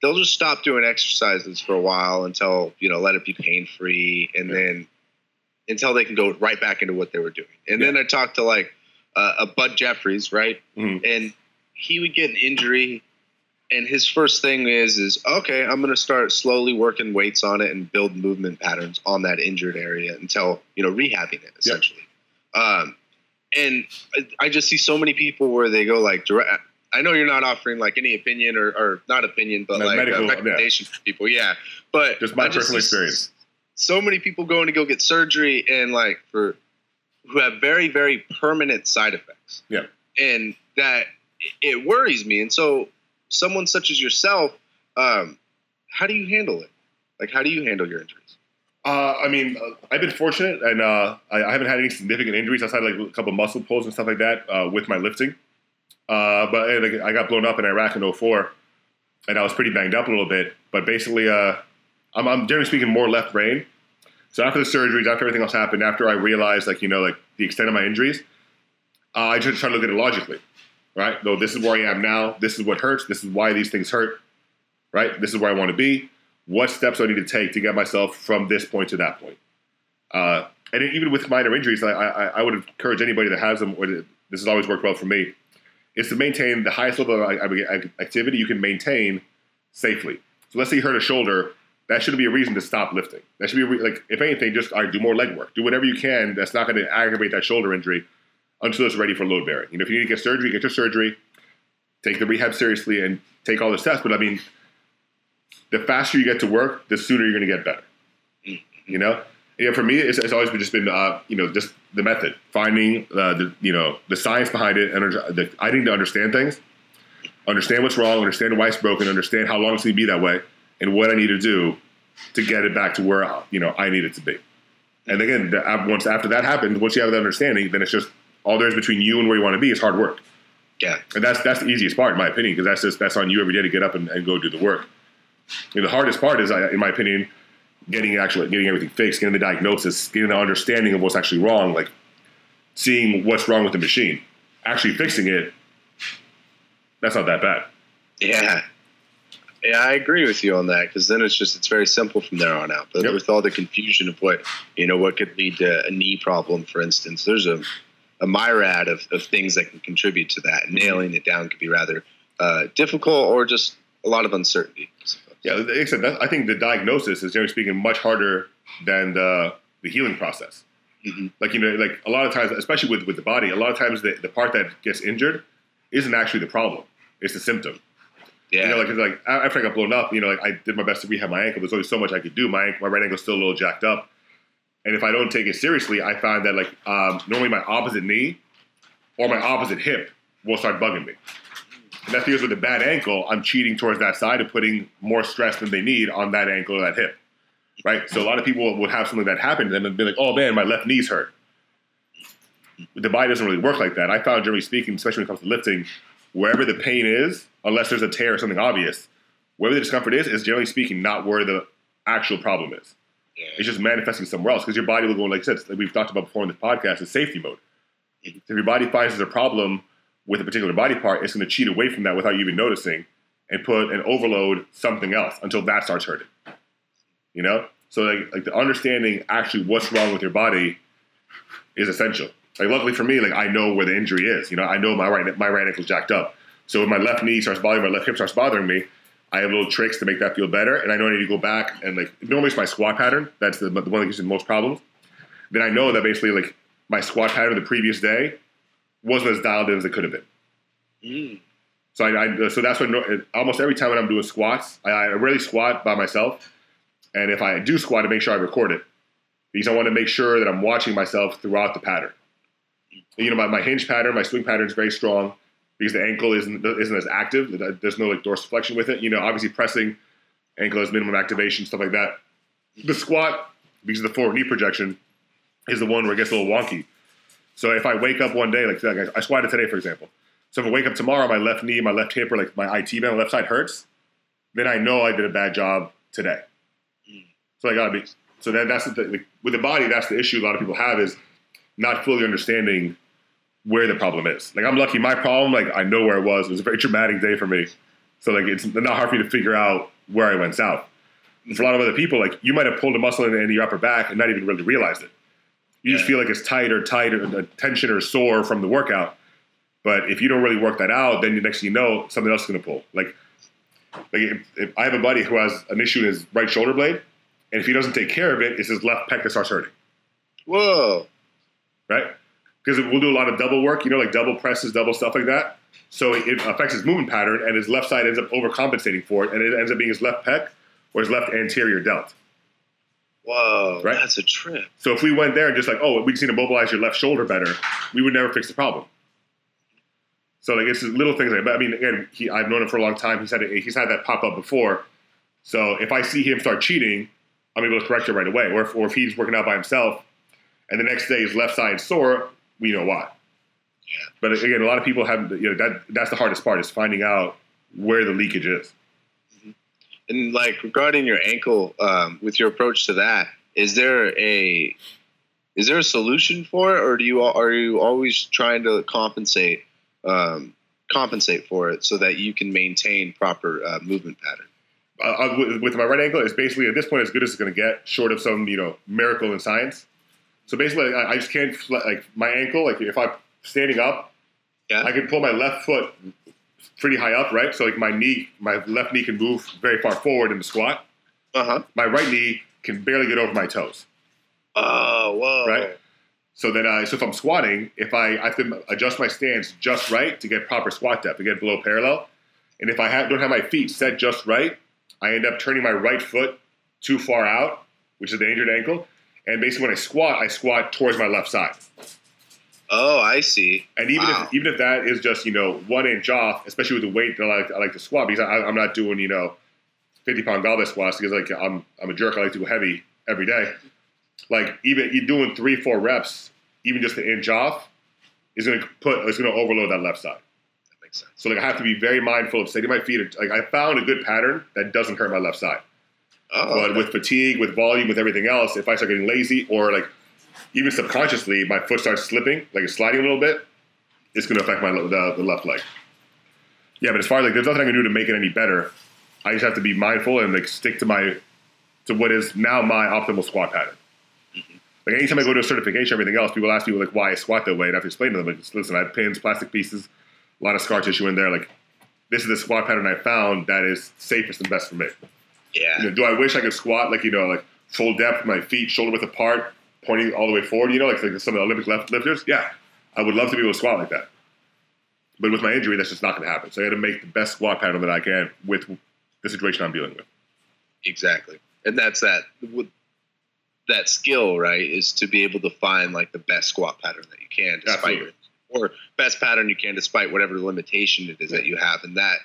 [0.01, 3.65] they'll just stop doing exercises for a while until you know let it be pain
[3.65, 4.55] free, and Yeah.
[4.55, 4.87] then
[5.69, 7.47] until they can go right back into what they were doing.
[7.67, 8.73] And then I talked to like
[9.15, 11.01] uh, a Bud Jeffries, right, Mhm.
[11.05, 11.33] and
[11.73, 13.01] he would get an injury
[13.71, 17.61] and his first thing is is okay i'm going to start slowly working weights on
[17.61, 22.01] it and build movement patterns on that injured area until you know rehabbing it essentially
[22.53, 22.95] um,
[23.57, 26.61] and I, I just see so many people where they go like direct
[26.93, 30.21] i know you're not offering like any opinion or, or not opinion but Like medical,
[30.21, 30.29] a yeah.
[30.29, 31.53] recommendation for people yeah
[31.91, 33.31] but Just my I personal see experience.
[33.75, 36.55] so many people going to go get surgery and like for
[37.31, 39.85] who have very very permanent side effects Yeah.
[40.19, 41.05] and that
[41.61, 42.89] it worries me and so
[43.29, 44.51] someone such as yourself
[44.97, 45.37] um,
[45.89, 46.69] how do you handle it
[47.19, 48.19] like how do you handle your injuries
[48.85, 52.35] Uh, I mean, uh, I've been fortunate, and uh, I, I haven't had any significant
[52.35, 55.35] injuries outside like a couple muscle pulls and stuff like that uh, with my lifting.
[56.09, 58.51] Uh, but I got blown up in Iraq in 04,
[59.27, 60.53] and I was pretty banged up a little bit.
[60.71, 61.55] But basically, uh,
[62.13, 63.65] I'm, I'm generally speaking more left brain.
[64.31, 67.15] So after the surgeries, after everything else happened, after I realized like you know like
[67.37, 68.21] the extent of my injuries,
[69.15, 70.39] uh, I just try to look at it logically,
[70.95, 71.23] right?
[71.23, 72.35] Though this is where I am now.
[72.39, 73.05] This is what hurts.
[73.05, 74.19] This is why these things hurt,
[74.91, 75.19] right?
[75.21, 76.09] This is where I want to be
[76.45, 79.19] what steps do I need to take to get myself from this point to that
[79.19, 79.37] point?
[80.11, 83.75] Uh, and even with minor injuries, I, I, I would encourage anybody that has them,
[83.77, 85.33] or this has always worked well for me,
[85.95, 89.21] is to maintain the highest level of activity you can maintain
[89.71, 90.19] safely.
[90.49, 91.51] So let's say you hurt a shoulder,
[91.89, 93.21] that shouldn't be a reason to stop lifting.
[93.39, 95.53] That should be a re- like, if anything, just all right, do more leg work.
[95.53, 98.05] Do whatever you can that's not going to aggravate that shoulder injury
[98.61, 99.67] until it's ready for load bearing.
[99.71, 101.17] You know, if you need to get surgery, get your surgery.
[102.03, 104.01] Take the rehab seriously and take all the steps.
[104.01, 104.39] But I mean,
[105.71, 107.83] the faster you get to work, the sooner you're going to get better.
[108.85, 109.21] You know,
[109.57, 109.71] yeah.
[109.71, 113.07] For me, it's, it's always been just been uh, you know just the method, finding
[113.11, 116.59] uh, the you know the science behind it, and the, I need to understand things,
[117.47, 120.21] understand what's wrong, understand why it's broken, understand how long it's going to be that
[120.21, 120.41] way,
[120.81, 121.77] and what I need to do
[122.33, 124.37] to get it back to where you know I need it to be.
[125.07, 127.91] And again, the, uh, once after that happens, once you have that understanding, then it's
[127.91, 128.09] just
[128.43, 130.19] all there is between you and where you want to be is hard work.
[130.79, 133.29] yeah And that's that's the easiest part, in my opinion, because that's just that's on
[133.29, 134.87] you every day to get up and, and go do the work.
[135.73, 137.27] The hardest part is, in my opinion,
[137.89, 141.73] getting actually getting everything fixed, getting the diagnosis, getting the understanding of what's actually wrong,
[141.73, 141.89] like
[142.75, 144.21] seeing what's wrong with the machine,
[144.65, 145.53] actually fixing it.
[147.01, 147.65] That's not that bad.
[148.19, 148.61] yeah
[149.63, 152.37] yeah i agree with you on that because then it's just it's very simple from
[152.37, 153.13] there on out but Yep.
[153.13, 154.41] with all the confusion of what
[154.75, 157.61] you know what could lead to a knee problem for instance there's a
[158.21, 160.63] a myriad of, of things that can contribute to that.
[160.63, 160.75] Mm-hmm.
[160.75, 162.05] Nailing it down could be rather
[162.39, 163.75] uh, difficult or just
[164.05, 164.89] a lot of uncertainty.
[165.03, 165.22] Suppose.
[165.43, 168.47] Yeah, like I said, that, I think the diagnosis is generally speaking much harder
[168.85, 170.63] than the the healing process.
[171.05, 171.31] Mhm.
[171.41, 173.69] Like you know, like a lot of times, especially with with the body, a lot
[173.69, 175.43] of times the, the part that gets injured
[175.91, 176.83] isn't actually the problem;
[177.21, 177.79] it's the symptom.
[178.51, 178.63] Yeah.
[178.63, 180.77] You know, like, it's like after I got blown up, you know, like I did
[180.77, 181.59] my best to rehab my ankle.
[181.59, 182.47] There's only so much I could do.
[182.47, 184.09] My ankle, my right ankle's still a little jacked up,
[184.85, 188.03] and if I don't take it seriously, I find that like um, normally my opposite
[188.03, 188.37] knee
[189.17, 190.09] or my opposite hip
[190.45, 191.13] will start bugging me.
[192.05, 195.23] And that's because with a bad ankle, I'm cheating towards that side and putting more
[195.23, 197.17] stress than they need on that ankle or that hip.
[197.85, 198.09] Right?
[198.09, 200.15] So a lot of people would have something that happened to them and be like,
[200.17, 201.33] oh man, my left knee's hurt.
[202.95, 204.09] the body doesn't really work like that.
[204.09, 205.85] I found, generally speaking, especially when it comes to lifting,
[206.33, 209.07] wherever the pain is, unless there's a tear or something obvious,
[209.57, 211.65] wherever the discomfort is, is generally speaking not where the
[212.05, 212.95] actual problem is.
[213.57, 215.91] It's just manifesting somewhere else because your body will go, like I said, like we've
[215.93, 217.57] talked about before in this podcast, is safety mode.
[218.21, 219.83] If your body finds there's a problem
[220.25, 222.55] with a particular body part, it's going to cheat away from that without you even
[222.55, 223.05] noticing
[223.49, 226.27] and put an overload something else until that starts hurting.
[227.33, 227.67] You know?
[227.89, 230.77] So like, like the understanding actually what's wrong with your body
[231.75, 232.29] is essential.
[232.59, 234.49] Like luckily for me, like I know where the injury is.
[234.49, 236.35] You know, I know my right my right ankle's jacked up.
[236.67, 238.85] So when my left knee starts bothering, my left hip starts bothering me,
[239.31, 240.75] I have little tricks to make that feel better.
[240.75, 243.29] And I know I need to go back and like normally it's my squat pattern.
[243.39, 244.79] That's the, the one that gives me the most problems.
[245.51, 246.55] Then I know that basically like
[246.89, 248.35] my squat pattern the previous day
[249.03, 250.25] wasn't as dialed in as it could have been.
[251.03, 251.39] Mm.
[251.93, 252.89] So I, I so that's what
[253.33, 256.51] almost every time when I'm doing squats, I, I rarely squat by myself.
[257.13, 258.81] And if I do squat, I make sure I record it
[259.51, 262.11] because I want to make sure that I'm watching myself throughout the pattern.
[263.17, 265.33] You know, my, my hinge pattern, my swing pattern is very strong
[265.77, 267.51] because the ankle isn't isn't as active.
[267.81, 269.01] There's no like dorsiflexion with it.
[269.01, 269.95] You know, obviously pressing,
[270.59, 272.17] ankle has minimum activation, stuff like that.
[272.83, 273.51] The squat,
[273.85, 274.97] because of the forward knee projection,
[275.67, 276.85] is the one where it gets a little wonky.
[277.55, 280.09] So if I wake up one day, like, like I squatted today, for example.
[280.51, 282.77] So if I wake up tomorrow, my left knee, my left hip, or like my
[282.77, 283.87] IT band, my left side hurts,
[284.53, 286.41] then I know I did a bad job today.
[287.59, 288.03] So I gotta be.
[288.39, 289.87] So that that's the like, with the body.
[289.87, 291.15] That's the issue a lot of people have is
[291.77, 292.97] not fully understanding
[293.65, 294.55] where the problem is.
[294.55, 296.47] Like I'm lucky, my problem, like I know where it was.
[296.47, 297.67] It was a very traumatic day for me.
[298.19, 300.83] So like it's not hard for me to figure out where I went south.
[301.55, 303.49] For a lot of other people, like you might have pulled a muscle in, in
[303.51, 305.11] your upper back and not even really realized it.
[305.83, 308.67] You just feel like it's tight or tight or the tension or sore from the
[308.67, 309.17] workout.
[309.83, 312.31] But if you don't really work that out, then the next thing you know, something
[312.31, 312.83] else is going to pull.
[312.93, 313.13] Like,
[313.93, 316.73] like if, if I have a buddy who has an issue in his right shoulder
[316.73, 317.01] blade,
[317.51, 319.71] and if he doesn't take care of it, it's his left pec that starts hurting,
[320.45, 321.05] Whoa.
[321.89, 322.05] right?
[322.63, 325.13] Because we'll do a lot of double work, you know, like double presses, double stuff
[325.13, 325.59] like that.
[325.89, 329.33] So it affects his movement pattern, and his left side ends up overcompensating for it,
[329.33, 330.47] and it ends up being his left pec
[330.93, 332.13] or his left anterior delt.
[333.23, 333.81] Whoa.
[333.83, 333.95] Right.
[333.95, 334.65] That's a trip.
[334.79, 336.81] So if we went there and just like, oh, we just need to mobilize your
[336.81, 337.53] left shoulder better,
[337.93, 338.85] we would never fix the problem.
[340.41, 341.45] So like it's little things like.
[341.45, 343.19] But I mean, again, he, I've known him for a long time.
[343.19, 344.83] He's had it, he's had that pop up before.
[345.43, 347.07] So if I see him start cheating,
[347.55, 348.45] I'm able to correct it right away.
[348.45, 350.03] Or if, or if he's working out by himself,
[350.69, 353.09] and the next day his left side is sore, we know why.
[353.87, 354.09] Yeah.
[354.21, 356.69] But again, a lot of people have you know that that's the hardest part is
[356.69, 357.37] finding out
[357.75, 358.71] where the leakage is.
[360.09, 364.75] And like regarding your ankle, um, with your approach to that, is there a
[365.55, 369.63] is there a solution for it, or do you are you always trying to compensate
[370.03, 370.53] um,
[370.91, 374.47] compensate for it so that you can maintain proper uh, movement pattern?
[375.01, 377.39] uh, with, with my right ankle, it's basically at this point as good as it's
[377.39, 379.85] going to get, short of some you know miracle in science.
[380.45, 382.65] So basically, I, I just can't like my ankle.
[382.65, 383.11] Like if I'm
[383.43, 384.13] standing up,
[384.69, 384.83] Yeah.
[384.83, 385.93] I can pull my left foot
[386.79, 387.53] pretty high up, right?
[387.53, 390.85] So like my knee, my left knee can move very far forward in the squat.
[391.33, 391.63] Uh huh.
[391.75, 393.85] My right knee can barely get over my toes,
[394.55, 395.45] Oh, whoa.
[395.47, 395.77] right?
[396.35, 399.51] So then, I, so if I'm squatting, if I, I have to adjust my stance
[399.59, 402.07] just right to get proper squat depth, to get below parallel,
[402.59, 404.57] and if I have, don't have my feet set just right,
[405.01, 406.39] I end up turning my right foot
[406.81, 407.63] too far out,
[407.99, 408.87] which is the injured ankle.
[409.27, 411.55] And basically, when I squat, I squat towards my left side.
[412.75, 413.67] Oh, I see.
[413.77, 414.23] And even Wow.
[414.23, 417.17] if even if that is just you know one inch off, especially with the weight
[417.17, 419.35] that I like, I like to squat because I, I'm not doing you know
[420.05, 422.17] fifty pound goblet squats because like I'm I'm a jerk.
[422.17, 423.53] I like to go heavy every day.
[424.29, 426.31] Like even you doing three four reps,
[426.65, 427.67] even just an inch off,
[428.35, 430.17] is going to put is going to overload that left side.
[430.71, 431.11] That makes sense.
[431.15, 433.15] So like I have to be very mindful of setting my feet.
[433.19, 435.59] Like I found a good pattern that doesn't hurt my left side.
[436.35, 439.71] Oh, But with fatigue, with volume, with everything else, if I start getting lazy or
[439.71, 439.85] like
[440.53, 443.45] even subconsciously, my foot starts slipping, like it's sliding a little bit,
[444.15, 445.61] it's going to affect my the, the left leg.
[446.79, 448.29] Yeah, but as far as like, there's nothing I can do to make it any
[448.29, 448.71] better.
[449.25, 451.15] I just have to be mindful and like stick to my
[451.85, 453.75] to what is now my optimal squat pattern.
[454.35, 454.57] Mm-hmm.
[454.85, 457.11] Like anytime I go to a certification, or everything else, people ask me like why
[457.11, 458.93] I squat that way, and I have to explain to them like, listen, I have
[458.93, 459.87] pins, plastic pieces,
[460.41, 461.29] a lot of scar tissue in there.
[461.29, 461.49] Like
[462.11, 464.87] this is the squat pattern I found that is safest and best for me.
[465.55, 465.81] yeah.
[465.81, 468.41] You know, do I wish I could squat like you know, like full depth, my
[468.41, 469.53] feet shoulder width apart,
[469.85, 470.71] pointing all the way forward?
[470.71, 472.23] You know, like, like some of the Olympic left lifters.
[472.27, 472.49] Yeah,
[472.95, 474.09] I would love to be able to squat like that.
[475.19, 476.51] But with my injury, that's just not going to happen.
[476.51, 478.67] So I got to make the best squat pattern that I can with
[479.21, 480.05] the situation I'm dealing with.
[480.85, 481.39] Exactly.
[481.65, 482.23] And that's that
[483.69, 487.19] that skill, right, is to be able to find like the best squat pattern that
[487.21, 488.09] you can despite your
[488.49, 491.83] or best pattern you can despite whatever limitation it is that you have.
[491.83, 492.17] And that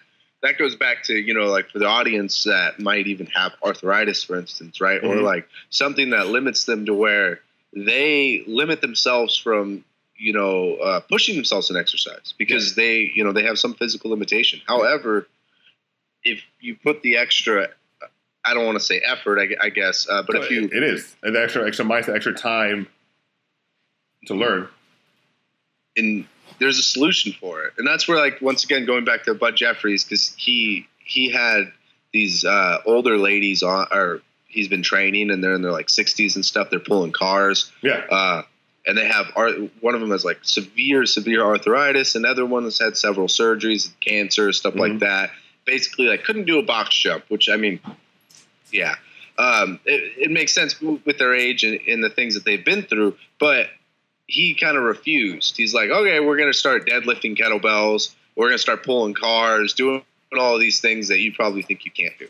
[0.42, 4.22] that goes back to, you know, like for the audience that might even have arthritis,
[4.22, 5.02] for instance, right?
[5.02, 5.22] Or Mhm.
[5.22, 7.40] like something that limits them to where
[7.72, 9.84] they limit themselves from
[10.18, 14.10] you know, uh, pushing themselves in exercise because they, you know, they have some physical
[14.10, 14.60] limitation.
[14.66, 15.28] However,
[16.24, 17.68] if you put the extra,
[18.44, 21.14] I don't want to say effort, I, I guess, uh, but if you, it is
[21.22, 22.88] an extra extra mindset, extra time
[24.26, 24.68] to learn.
[25.96, 26.26] and
[26.58, 29.54] there's a solution for it, and that's where, like, once again, going back to Bud
[29.54, 31.72] Jeffries, because he he had
[32.12, 36.34] these uh, older ladies on, or he's been training, and they're in their like 60s
[36.34, 36.70] and stuff.
[36.70, 37.70] They're pulling cars.
[37.82, 38.42] Yeah, uh,
[38.86, 39.26] and they have
[39.80, 42.14] one of them has like severe severe arthritis.
[42.14, 45.00] Another one has had several surgeries cancer stuff like Mhm.
[45.00, 45.30] that.
[45.66, 47.78] Basically like couldn't do a box jump which i mean
[48.72, 48.94] yeah.
[49.36, 52.82] Um, it, it makes sense with their age and, and the things that they've been
[52.82, 53.66] through but
[54.26, 55.58] he kind of refused.
[55.58, 58.14] He's like okay we're going to start deadlifting kettlebells.
[58.34, 60.02] We're going to start pulling cars doing
[60.38, 62.28] all of these things that you probably think you can't do.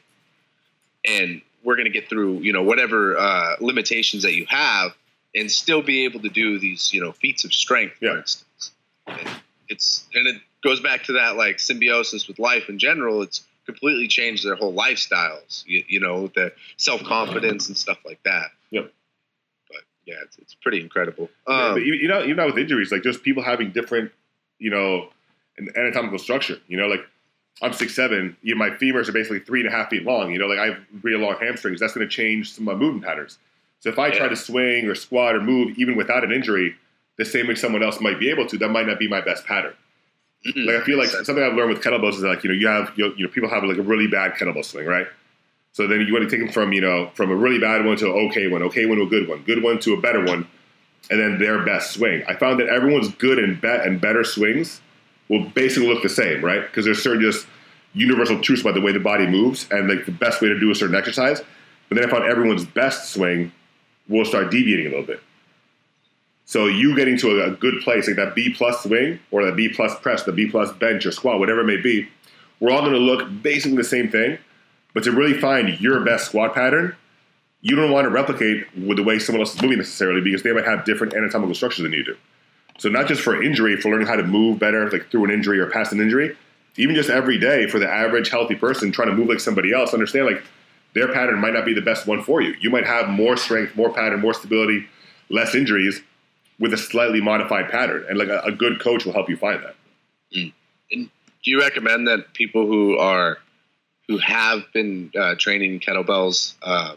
[1.08, 4.92] And we're going to get through you know whatever uh, limitations that you have
[5.34, 8.12] and still be able to do these you know feats of strength Yeah.
[8.12, 8.72] for instance
[9.06, 9.28] and
[9.68, 14.08] it's and it goes back to that like symbiosis with life in general it's completely
[14.08, 18.90] changed their whole lifestyles you, you know the self-confidence and stuff like that Yep.
[19.68, 22.90] but yeah it's, it's pretty incredible Yeah, um, but even, you know, even with injuries,
[22.90, 24.10] like just people having different,
[24.58, 25.10] you know,
[25.58, 26.56] an anatomical structure.
[26.66, 27.04] You know, like
[27.60, 28.36] I'm six seven.
[28.42, 30.30] You know, my femurs are basically three and a half feet long.
[30.30, 31.80] You know, like I have really long hamstrings.
[31.80, 33.38] That's going to change some of my movement patterns.
[33.80, 36.76] So if I try to swing or squat or move, even without an injury,
[37.16, 39.44] the same way someone else might be able to, that might not be my best
[39.44, 39.74] pattern.
[40.46, 40.66] mhm.
[40.66, 42.92] Like I feel like something I've learned with kettlebells is like you know you have
[42.96, 45.06] you know, you know people have like a really bad kettlebell swing, right?
[45.72, 47.96] So then you want to take them from you know from a really bad one
[47.98, 50.24] to an okay one, okay one to a good one, good one to a better
[50.24, 50.46] one,
[51.10, 52.22] and then their best swing.
[52.28, 54.80] I found that everyone's good and bet and better swings
[55.28, 56.62] will basically look the same, right?
[56.62, 57.46] Because there's certain just
[57.94, 60.70] universal truths about the way the body moves and like the best way to do
[60.70, 61.40] a certain exercise.
[61.88, 63.52] But then I found everyone's best swing
[64.08, 65.20] will start deviating a little bit.
[66.44, 69.56] So you getting to a, a good place, like that B plus swing or that
[69.56, 72.08] B plus press, the B plus bench or squat, whatever it may be,
[72.60, 74.38] we're all going to look basically the same thing.
[74.94, 76.96] But to really find your best squat pattern,
[77.60, 80.52] you don't want to replicate with the way someone else is moving necessarily because they
[80.52, 82.16] might have different anatomical structures than you do.
[82.78, 85.58] So not just for injury, for learning how to move better, like through an injury
[85.60, 86.36] or past an injury,
[86.76, 89.92] even just every day for the average healthy person trying to move like somebody else,
[89.92, 90.42] understand like
[90.94, 92.54] their pattern might not be the best one for you.
[92.60, 94.86] You might have more strength, more pattern, more stability,
[95.28, 96.00] less injuries
[96.58, 98.04] with a slightly modified pattern.
[98.08, 99.74] And like a, a good coach will help you find that.
[100.90, 101.10] And
[101.42, 103.38] do you recommend that people who are
[104.06, 106.94] who have been uh, training kettlebells uh,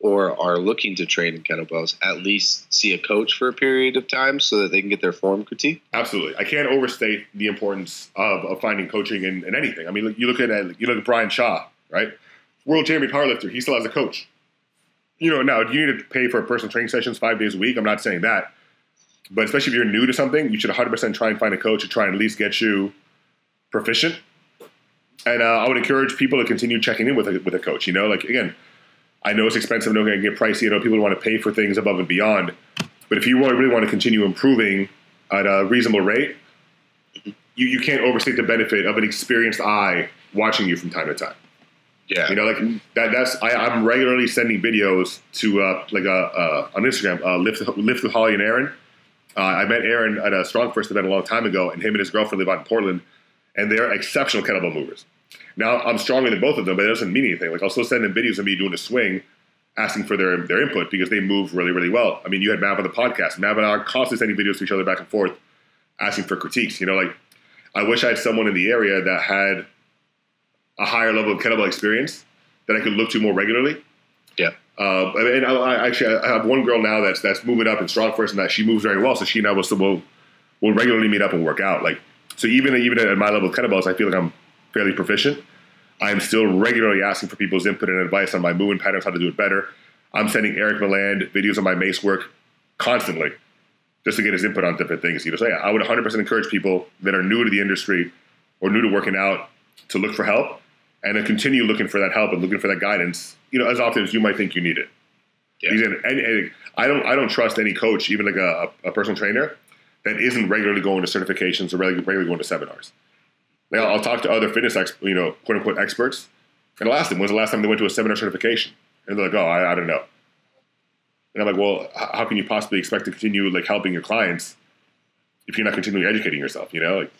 [0.00, 3.96] or are looking to train in kettlebells at least see a coach for a period
[3.96, 7.46] of time so that they can get their form critique Absolutely, I can't overstate the
[7.46, 9.88] importance of, of finding coaching in, in anything.
[9.88, 10.48] I mean, you look at
[10.80, 12.12] you look at Brian Shaw, right?
[12.64, 13.50] World champion powerlifter.
[13.50, 14.28] He still has a coach.
[15.18, 17.58] You know, now do you need to pay for personal training sessions five days a
[17.58, 17.76] week?
[17.76, 18.52] I'm not saying that,
[19.30, 21.58] but especially if you're new to something, you should 100 percent try and find a
[21.58, 22.92] coach to try and at least get you
[23.70, 24.18] proficient.
[25.26, 27.86] And uh, I would encourage people to continue checking in with a, with a coach.
[27.86, 28.54] You know, like again,
[29.28, 29.92] I know it's expensive.
[29.92, 30.66] I know it can get pricey.
[30.66, 32.54] I know people want to pay for things above and beyond.
[33.10, 34.88] But if you really, really want to continue improving
[35.30, 36.34] at a reasonable rate,
[37.24, 41.14] you, you can't overstate the benefit of an experienced eye watching you from time to
[41.14, 41.34] time.
[42.06, 42.56] yeah You know, like
[42.94, 43.12] that.
[43.12, 47.22] That's I, I'm regularly sending videos to uh, like uh, uh, on Instagram.
[47.22, 48.72] Uh, lift lift with Holly and Aaron.
[49.36, 52.00] Uh, I met Aaron at a StrongFirst event a long time ago, and him and
[52.00, 53.02] his girlfriend live out in Portland,
[53.56, 55.04] and they're exceptional kettlebell movers.
[55.58, 57.50] Now I'm stronger than both of them, but it doesn't mean anything.
[57.50, 59.22] Like I'll still send them videos of me doing a swing,
[59.76, 62.22] asking for their their input because they move really really well.
[62.24, 63.38] I mean, you had Mav on the podcast.
[63.38, 65.32] Mav and I are constantly sending videos to each other back and forth,
[66.00, 66.80] asking for critiques.
[66.80, 67.14] You know, like
[67.74, 69.66] I wish I had someone in the area that had
[70.78, 72.24] a higher level of kettlebell experience
[72.68, 73.82] that I could look to more regularly.
[74.38, 74.50] Yeah.
[74.78, 77.86] Uh, and I, I actually I have one girl now that's that's moving up in
[77.86, 79.16] StrongFirst, and that she moves very well.
[79.16, 80.02] So she and I will still will,
[80.60, 81.82] will regularly meet up and work out.
[81.82, 81.98] Like
[82.36, 84.32] so, even even at my level of kettlebells, I feel like I'm
[84.72, 85.42] fairly proficient.
[86.00, 89.18] I'm still regularly asking for people's input and advice on my movement patterns, how to
[89.18, 89.68] do it better.
[90.14, 92.30] I'm sending Eric Miland videos of my mace work
[92.78, 93.30] constantly
[94.04, 95.24] just to get his input on different things.
[95.24, 98.12] You know, so yeah, I would 100% encourage people that are new to the industry
[98.60, 99.50] or new to working out
[99.88, 100.60] to look for help
[101.02, 103.36] and to continue looking for that help and looking for that guidance.
[103.50, 104.88] You know, as often as you might think you need it.
[105.62, 105.70] Yeah.
[105.70, 109.56] And- and I don't I don't trust any coach, even like a, a personal trainer,
[110.04, 112.92] that isn't regularly going to certifications or regularly going to seminars.
[113.70, 116.28] Like, I'll, talk to other fitness, ex, you know, quote unquote experts,
[116.80, 118.72] and I'll ask them, when's the last time they went to a seminar certification?
[119.06, 120.02] And they're like, oh, I, I don't know.
[121.34, 124.56] And I'm like, well, how can you possibly expect to continue like helping your clients
[125.46, 126.72] if you're not continually educating yourself?
[126.72, 127.12] You know, like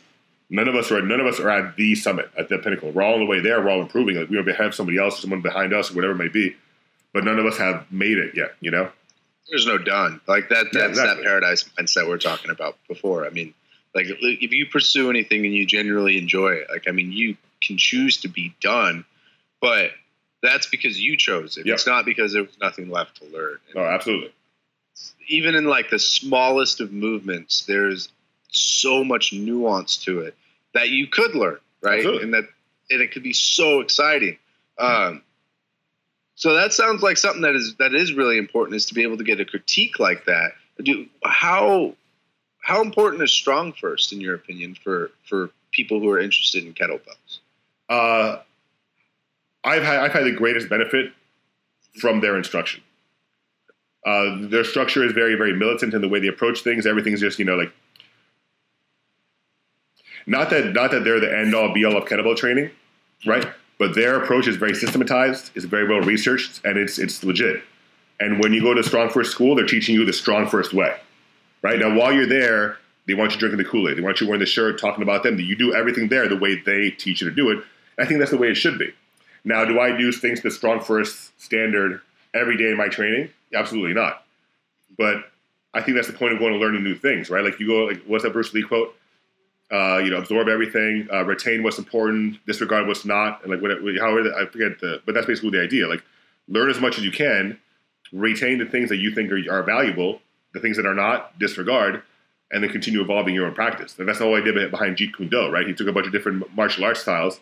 [0.51, 2.91] none of us are none of us are at the summit at the pinnacle.
[2.91, 3.61] We're all on the way there.
[3.61, 4.16] We're all improving.
[4.16, 6.57] Like we may have somebody else or someone behind us or whatever it may be,
[7.12, 8.55] but none of us have made it yet.
[8.61, 8.91] You know.
[9.51, 10.66] there's no done like that.
[10.73, 11.23] Yeah, That's exactly.
[11.23, 13.27] that paradise mindset we're talking about before.
[13.27, 13.55] I mean,
[14.07, 17.77] like if you pursue anything and you genuinely enjoy it, like I mean, you can
[17.77, 19.05] choose to be done,
[19.61, 19.91] but
[20.43, 21.66] that's because you chose it.
[21.66, 21.75] Yep.
[21.75, 23.59] It's not because there was nothing left to learn.
[23.75, 24.33] Oh, absolutely.
[25.29, 28.09] even in like the smallest of movements, there's
[28.51, 30.35] so much nuance to it
[30.75, 31.99] that you could learn, right?
[31.99, 32.23] Absolutely.
[32.25, 32.45] And that
[32.91, 34.39] and it could be so exciting.
[34.79, 35.23] Um,
[36.35, 39.19] so that sounds like something that is that is really important is to be able
[39.19, 40.53] to get a critique like that.
[40.81, 41.95] Do how
[42.69, 47.39] how important is StrongFirst in your opinion for for people who are interested in kettlebells?
[47.89, 48.40] Uh,
[49.65, 51.12] I've had I've had the greatest benefit
[51.99, 52.82] from their instruction.
[54.05, 56.86] Uh, their structure is very very militant in the way they approach things.
[56.86, 57.73] Everything's just you know like
[60.27, 62.70] not that not that they're the end all be all of kettlebell training,
[63.27, 63.47] right?
[63.78, 67.62] But their approach is very systematized, it's very well researched, and it's it's legit.
[68.20, 70.97] And when you go to StrongFirst School, they're teaching you the StrongFirst way,
[71.63, 71.79] right?
[71.79, 73.97] Now, while you're there, they want you drinking the Kool Aid.
[73.97, 75.39] They want you wearing the shirt, talking about them.
[75.39, 77.65] You do everything there the way they teach you to do it.
[77.99, 78.93] I think that's the way it should be.
[79.45, 82.01] Now, do I do things to StrongFirst standard
[82.35, 83.31] every day in my training?
[83.55, 84.25] Absolutely not.
[84.97, 85.25] But
[85.75, 87.45] I think that's the point of going and learning new things, right?
[87.45, 88.95] Like you go, like what's that Bruce Lee quote?
[89.71, 93.73] Uh, you know, absorb everything, uh, retain what's important, disregard what's not, and like what,
[94.01, 95.87] however I forget the, but that's basically the idea.
[95.87, 96.03] Like
[96.49, 97.59] learn as much as you can,
[98.13, 100.21] retain the things that you think are, are valuable,
[100.55, 102.03] the things that are not, disregard,
[102.51, 103.99] and then continue evolving your own practice.
[103.99, 105.66] And that's the whole idea behind Jeet Kune Do, right?
[105.66, 107.41] He took a bunch of different martial arts styles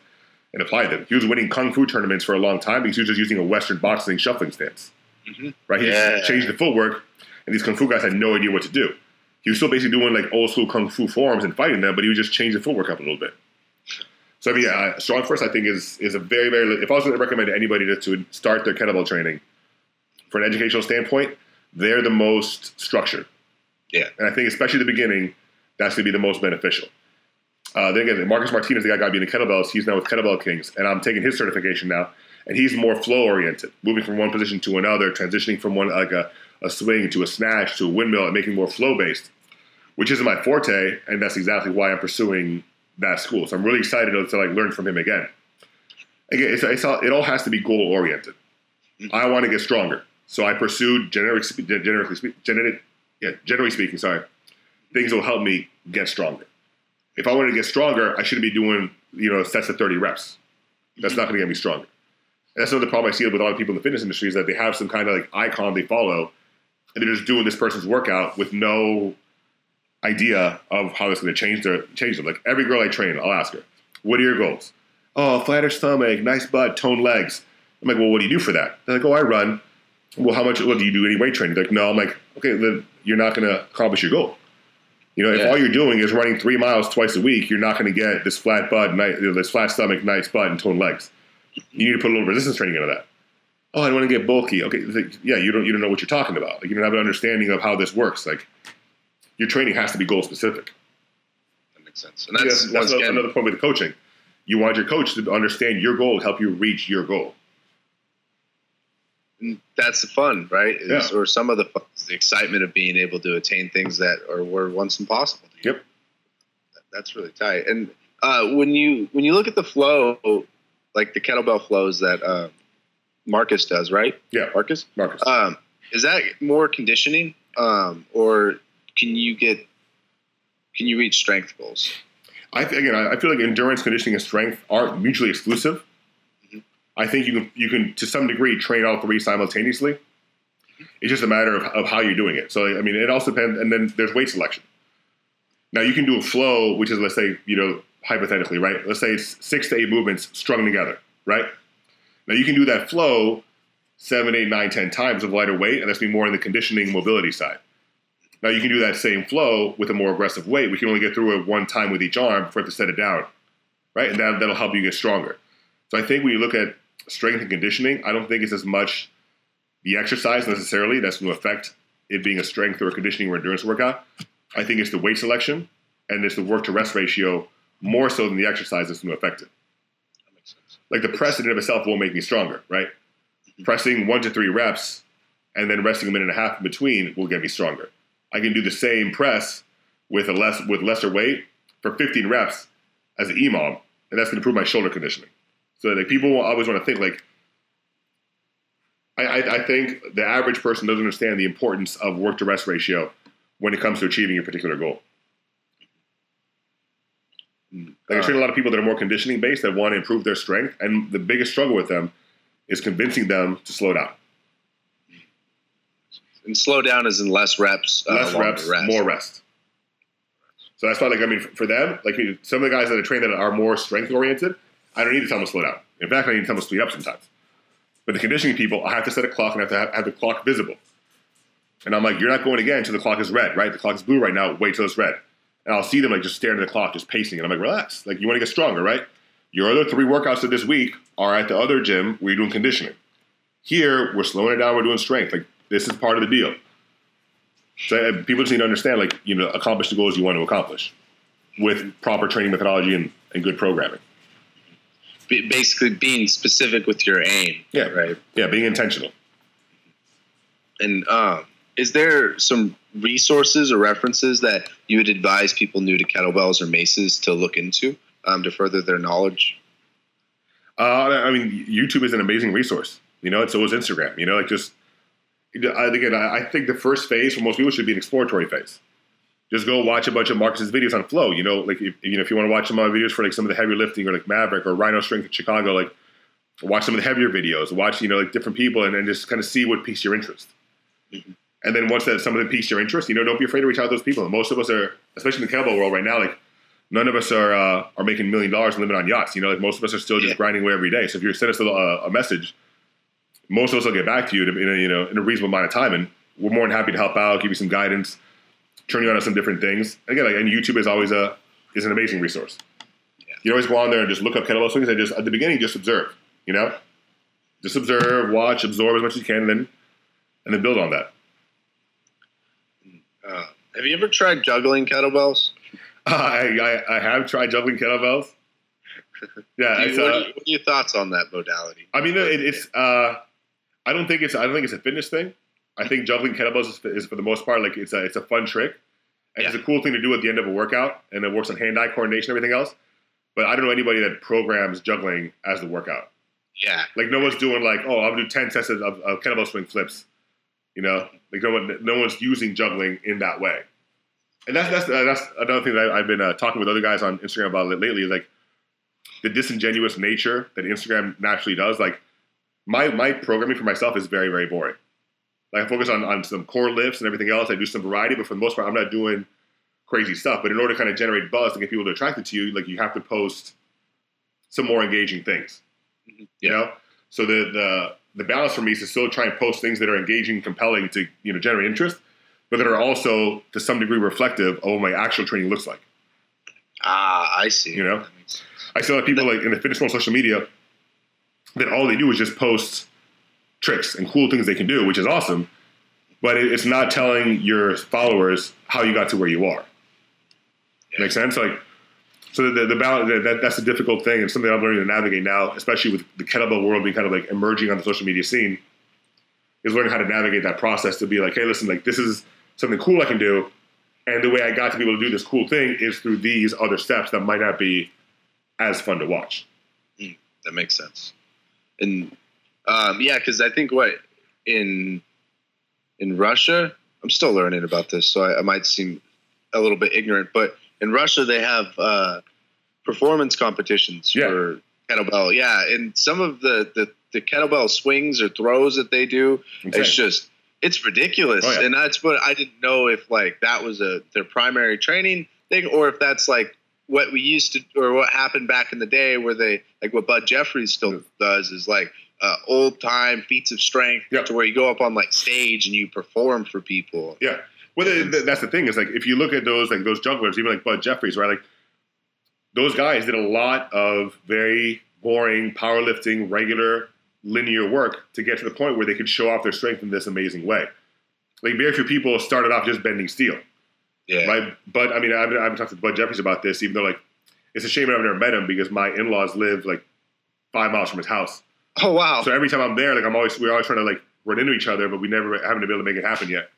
[0.52, 1.06] and applied them.
[1.08, 3.38] He was winning kung fu tournaments for a long time because he was just using
[3.38, 4.90] a Western boxing shuffling stance,
[5.28, 5.54] Mhm.
[5.68, 5.80] right?
[5.80, 6.16] He Yeah.
[6.16, 7.02] just changed the footwork,
[7.46, 8.94] and these kung fu guys had no idea what to do.
[9.42, 12.02] He was still basically doing like old school kung fu forms and fighting them, but
[12.02, 13.34] he would just change the footwork up a little bit.
[14.40, 16.74] So I mean, yeah, StrongFirst I think is is a very very.
[16.82, 19.40] If I was going to recommend anybody to, to start their kettlebell training
[20.30, 21.36] for an educational standpoint,
[21.76, 23.26] they're the most structured.
[23.92, 24.08] Yeah.
[24.18, 25.34] and I think especially at the beginning,
[25.78, 26.88] that's going to be the most beneficial.
[27.74, 29.70] Uh, then again, Marcus Martinez, the guy got me into kettlebells.
[29.70, 32.10] He's now with Kettlebell Kings, and I'm taking his certification now.
[32.46, 36.12] And he's more flow oriented, moving from one position to another, transitioning from one like
[36.12, 36.30] a,
[36.62, 39.30] a swing to a snatch to a windmill, and making more flow based,
[39.96, 42.62] which isn't my forte, and that's exactly why I'm pursuing
[42.98, 43.46] that school.
[43.46, 45.28] So I'm really excited to, to like learn from him again.
[46.32, 48.34] Again, it's, it's all, it all has to be goal oriented.
[49.12, 51.44] I want to get stronger, so I pursued generic,
[52.42, 52.80] generically
[53.20, 54.22] yeah, generally speaking, sorry,
[54.92, 56.46] things that will help me get stronger.
[57.16, 59.96] If I wanted to get stronger, I shouldn't be doing you know sets of 30
[59.96, 60.38] reps.
[60.98, 61.86] That's not going to get me stronger.
[62.54, 64.28] And that's another problem I see with a lot of people in the fitness industry
[64.28, 66.32] is that they have some kind of like icon they follow,
[66.94, 69.14] and they're just doing this person's workout with no
[70.04, 72.26] idea of how it's going to change their change them.
[72.26, 73.62] Like every girl I train, I'll ask her,
[74.02, 74.72] "What are your goals?"
[75.14, 77.44] Oh, flatter stomach, nice butt, toned legs.
[77.82, 79.60] I'm like, "Well, what do you do for that?" They're like, "Oh, I run."
[80.16, 80.60] Well, how much?
[80.60, 81.54] Well, do you do any weight training?
[81.54, 84.36] They're like, "No." I'm like, "Okay, then you're not going to accomplish your goal."
[85.14, 85.48] You know, if Yeah.
[85.50, 88.24] all you're doing is running three miles twice a week, you're not going to get
[88.24, 91.10] this flat butt, ni- this flat stomach, nice butt, and toned legs.
[91.72, 93.06] You need to put a little resistance training into that.
[93.72, 94.62] Oh, I want to get bulky.
[94.62, 96.60] Okay, like, yeah, you don't you don't know what you're talking about.
[96.60, 98.26] Like, you don't have an understanding of how this works.
[98.26, 98.46] Like
[99.38, 100.72] your training has to be goal specific.
[101.76, 102.26] That makes sense.
[102.28, 103.92] And that's, That's, that's another, again, another point with the coaching.
[104.46, 107.34] You want your coach to understand your goal, help you reach your goal.
[109.76, 110.76] That's the fun, right?
[110.80, 111.18] Is- Yeah.
[111.18, 114.42] Or some of the fun, the excitement of being able to attain things that are
[114.44, 115.48] were once impossible.
[115.62, 115.68] To.
[115.72, 115.84] Yep.
[116.92, 117.66] That's really tight.
[117.66, 117.90] And
[118.22, 120.18] uh, when you when you look at the flow,
[120.94, 122.48] like the kettlebell flows that uh,
[123.26, 124.14] Marcus does, right?
[124.30, 125.22] Yeah, Marcus, Marcus.
[125.26, 125.58] um,
[125.92, 128.54] is that more conditioning, um, or
[128.96, 129.58] can you get
[130.76, 131.92] can you reach strength goals?
[132.52, 135.84] I th- again, I feel like endurance, conditioning, and strength aren't mutually exclusive.
[136.96, 139.98] I think you can you can to some degree train all three simultaneously.
[141.00, 142.52] It's just a matter of, of how you're doing it.
[142.52, 143.58] So I mean, it also depends.
[143.58, 144.62] And then there's weight selection.
[145.72, 148.86] Now you can do a flow, which is let's say you know hypothetically, right?
[148.86, 151.44] Let's say it's six to eight movements strung together, right?
[152.26, 153.42] Now you can do that flow
[153.98, 156.92] seven, eight, nine, ten times with lighter weight, and that's be more in the conditioning
[156.92, 157.58] mobility side.
[158.42, 160.70] Now you can do that same flow with a more aggressive weight.
[160.70, 162.76] We can only get through it one time with each arm before we have to
[162.76, 163.24] set it down,
[163.94, 164.10] right?
[164.10, 165.38] And that, that'll help you get stronger.
[165.90, 166.76] So I think when you look at
[167.08, 169.10] strength and conditioning, I don't think it's as much
[169.84, 171.74] the exercise necessarily that's going to affect
[172.08, 174.04] it being a strength or a conditioning or endurance workout.
[174.56, 175.68] I think it's the weight selection
[176.08, 177.48] and it's the work to rest ratio
[177.80, 179.48] more so than the exercise that's going to affect it.
[180.90, 182.88] Like the press in and of itself won't make me stronger, right?
[183.64, 185.02] Pressing one to three reps
[185.54, 187.90] and then resting a minute and a half in between will get me stronger.
[188.32, 189.64] I can do the same press
[190.08, 191.44] with a less with lesser weight
[191.82, 192.66] for 15 reps
[193.18, 193.80] as an EMOM,
[194.10, 195.30] and that's going to improve my shoulder conditioning.
[195.78, 197.22] So like people always want to think like
[199.18, 202.66] I, I, I think the average person doesn't understand the importance of work to rest
[202.66, 203.10] ratio
[203.58, 205.00] when it comes to achieving a particular goal.
[207.72, 209.96] Like I train a lot of people that are more conditioning based that want to
[209.96, 212.12] improve their strength, and the biggest struggle with them
[212.68, 214.10] is convincing them to slow down.
[216.44, 218.86] And slow down is in less reps, uh, Less longer reps, rest.
[218.86, 219.42] more rest.
[220.76, 223.02] So that's why, like, I mean, for them, like some of the guys that I
[223.02, 224.54] train that are more strength oriented,
[224.96, 225.78] I don't need to tell them to slow down.
[226.00, 227.28] In fact, I need to tell them to speed up sometimes.
[228.06, 229.94] But the conditioning people, I have to set a clock and I have to have,
[229.94, 230.74] have the clock visible.
[231.84, 233.72] And I'm like, you're not going again until the clock is red, right?
[233.72, 234.54] The clock is blue right now.
[234.54, 235.14] Wait till it's red.
[235.64, 237.38] And I'll see them like just staring at the clock, just pacing.
[237.38, 238.06] And I'm like, relax.
[238.06, 239.02] Like, you want to get stronger, right?
[239.52, 242.50] Your other three workouts of this week are at the other gym where you're doing
[242.50, 242.94] conditioning.
[243.62, 244.76] Here, we're slowing it down.
[244.76, 245.32] We're doing strength.
[245.32, 246.54] Like, this is part of the deal.
[247.78, 250.36] So uh, people just need to understand, like, you know, accomplish the goals you want
[250.36, 250.94] to accomplish
[251.58, 254.00] with proper training methodology and, and good programming.
[255.28, 257.64] Basically, being specific with your aim.
[257.72, 257.88] Yeah.
[257.88, 258.16] Right.
[258.34, 259.10] Yeah, being intentional.
[260.78, 261.46] And um,
[261.76, 266.66] is there some resources or references that you would advise people new to kettlebells or
[266.66, 269.58] maces to look into um, to further their knowledge?
[270.78, 273.00] Uh, I mean, YouTube is an amazing resource.
[273.22, 274.16] You know, and so is Instagram.
[274.18, 274.72] You know, like just
[275.54, 278.78] I again, I think the first phase for most people should be an exploratory phase.
[279.52, 281.30] Just go watch a bunch of Marcus's videos on Flow.
[281.30, 283.12] You know, like if, you know, if you want to watch some of my videos
[283.12, 285.72] for like some of the heavy lifting or like Maverick or Rhino Strength in Chicago,
[285.72, 285.94] like
[286.62, 287.70] watch some of the heavier videos.
[287.70, 290.14] Watch you know like different people and then just kind of see what piques your
[290.14, 290.48] interest.
[291.64, 293.60] And then once that some of them piques your interest, you know, don't be afraid
[293.62, 294.28] to reach out to those people.
[294.28, 296.38] Most of us are, especially in the kettlebell world right now, like
[296.90, 299.36] none of us are uh, are making million dollars and living on yachts.
[299.36, 300.36] You know, like most of us are still just Yeah.
[300.36, 301.06] grinding away every day.
[301.06, 302.54] So if you send us a, a message,
[303.48, 305.54] most of us will get back to you in a, you know in a reasonable
[305.56, 306.08] amount of time, and
[306.38, 308.18] we're more than happy to help out, give you some guidance,
[308.88, 309.98] turn you on to some different things.
[310.08, 311.36] Again, like and YouTube is always a
[311.74, 312.58] is an amazing resource.
[313.42, 315.30] You always go on there and just look up kettlebell swings and just at the
[315.30, 316.12] beginning just observe.
[316.46, 316.74] You know,
[317.62, 319.68] just observe, watch, absorb as much as you can, and then
[320.44, 321.12] and then build on that.
[323.28, 323.44] Uh,
[323.74, 325.50] have you ever tried juggling kettlebells?
[326.06, 326.56] I,
[326.88, 328.26] I I have tried juggling kettlebells.
[329.58, 331.88] Yeah, you- what, uh, are, what are your thoughts on that modality?
[331.94, 332.68] I mean, it, it's.
[332.74, 333.14] Uh,
[333.86, 334.34] I don't think it's.
[334.34, 335.32] I don't think it's a fitness thing.
[335.78, 338.22] I think juggling kettlebells is, is for the most part like it's a it's a
[338.22, 338.74] fun trick,
[339.36, 341.32] and it's a cool thing to do at the end of a workout, and it
[341.32, 342.74] works on hand-eye coordination, and everything else.
[343.34, 346.10] But I don't know anybody that programs juggling as the workout.
[346.62, 349.66] Yeah, Like no one's doing like, oh, I'll do ten sets of, of, kettlebell swing
[349.66, 350.06] flips.
[350.74, 353.60] You know, like no one no one's using juggling in that way.
[354.46, 356.80] And that's that's uh, that's another thing that I, I've been uh, talking with other
[356.80, 358.02] guys on Instagram about lately.
[358.02, 358.26] Is like
[359.22, 361.78] the disingenuous nature that Instagram naturally does.
[361.78, 362.00] Like
[362.66, 364.76] my my programming for myself is very very boring.
[365.56, 367.50] Like I focus on on some core lifts and everything else.
[367.50, 369.24] I do some variety, but for the most part, I'm not doing
[369.86, 370.40] crazy stuff.
[370.42, 372.54] But in order to kind of generate buzz and get people to attracted to you,
[372.54, 373.54] like you have to post
[374.50, 375.62] some more engaging things.
[376.40, 376.72] You know,
[377.08, 379.88] so the the the balance for me is to still try and post things that
[379.88, 381.96] are engaging, compelling to you know generate interest,
[382.50, 385.80] but that are also to some degree reflective of what my actual training looks like.
[386.82, 387.74] Ah, I see.
[387.74, 387.98] You know?
[388.00, 388.44] That makes sense.
[388.74, 390.46] I still have people like in the fitness world, social media,
[391.54, 392.86] that all they do is just post
[393.66, 395.50] tricks and cool things they can do, which is awesome.
[396.22, 399.64] But it's not telling your followers how you got to where you are.
[400.98, 401.36] Make sense?
[401.36, 401.60] Like,
[402.32, 404.86] so the, the balance that, that that's a difficult thing and something I'm learning to
[404.86, 408.06] navigate now, especially with the kettlebell world being kind of like emerging on the social
[408.06, 408.58] media scene,
[409.64, 412.24] is learning how to navigate that process to be like, hey, listen, like this is
[412.56, 413.50] something cool I can do,
[414.06, 416.18] and the way I got to be able to do this cool thing is through
[416.18, 417.90] these other steps that might not be
[418.58, 419.46] as fun to watch.
[420.00, 421.12] Mm, that makes sense.
[421.80, 422.16] And
[422.66, 423.94] um, yeah, because I think what
[424.44, 425.02] in
[425.98, 426.72] in Russia,
[427.02, 429.00] I'm still learning about this, so I, I might seem
[429.52, 432.20] a little bit ignorant, but in Russia they have uh,
[432.84, 434.28] performance competitions Yeah.
[434.28, 434.60] for
[434.90, 435.34] kettlebell.
[435.34, 439.80] Yeah, and some of the, the the kettlebell swings or throws that they do, Insane.
[439.80, 440.28] it's just
[440.62, 441.66] it's ridiculous, Oh, yeah.
[441.66, 445.66] and that's what I didn't know if like that was a their primary training thing
[445.66, 446.56] or if that's like
[446.88, 450.06] what we used to or what happened back in the day where they like what
[450.06, 454.22] Bud Jeffries still does is like uh, old time feats of strength Yeah.
[454.22, 457.16] to where you go up on like stage and you perform for people.
[457.20, 457.38] Yeah.
[457.76, 460.00] Well, th- th- that's the thing is like if you look at those like those
[460.00, 461.28] jugglers, even like Bud Jeffries, right?
[461.28, 461.42] Like
[462.54, 466.88] those guys did a lot of very boring powerlifting, regular
[467.22, 469.90] linear work to get to the point where they could show off their strength in
[469.90, 470.64] this amazing way.
[471.42, 473.38] Like very few people started off just bending steel,
[474.08, 474.24] Yeah.
[474.26, 474.54] right?
[474.66, 476.98] But I mean, I've I've talking to Bud Jeffries about this, even though like
[477.54, 479.84] it's a shame I've never met him because my in-laws live like
[480.52, 481.42] five miles from his house.
[481.82, 482.22] Oh wow.
[482.22, 484.52] So every time I'm there, like I'm always we're always trying to like run into
[484.52, 486.48] each other, but we never haven't been able to make it happen yet.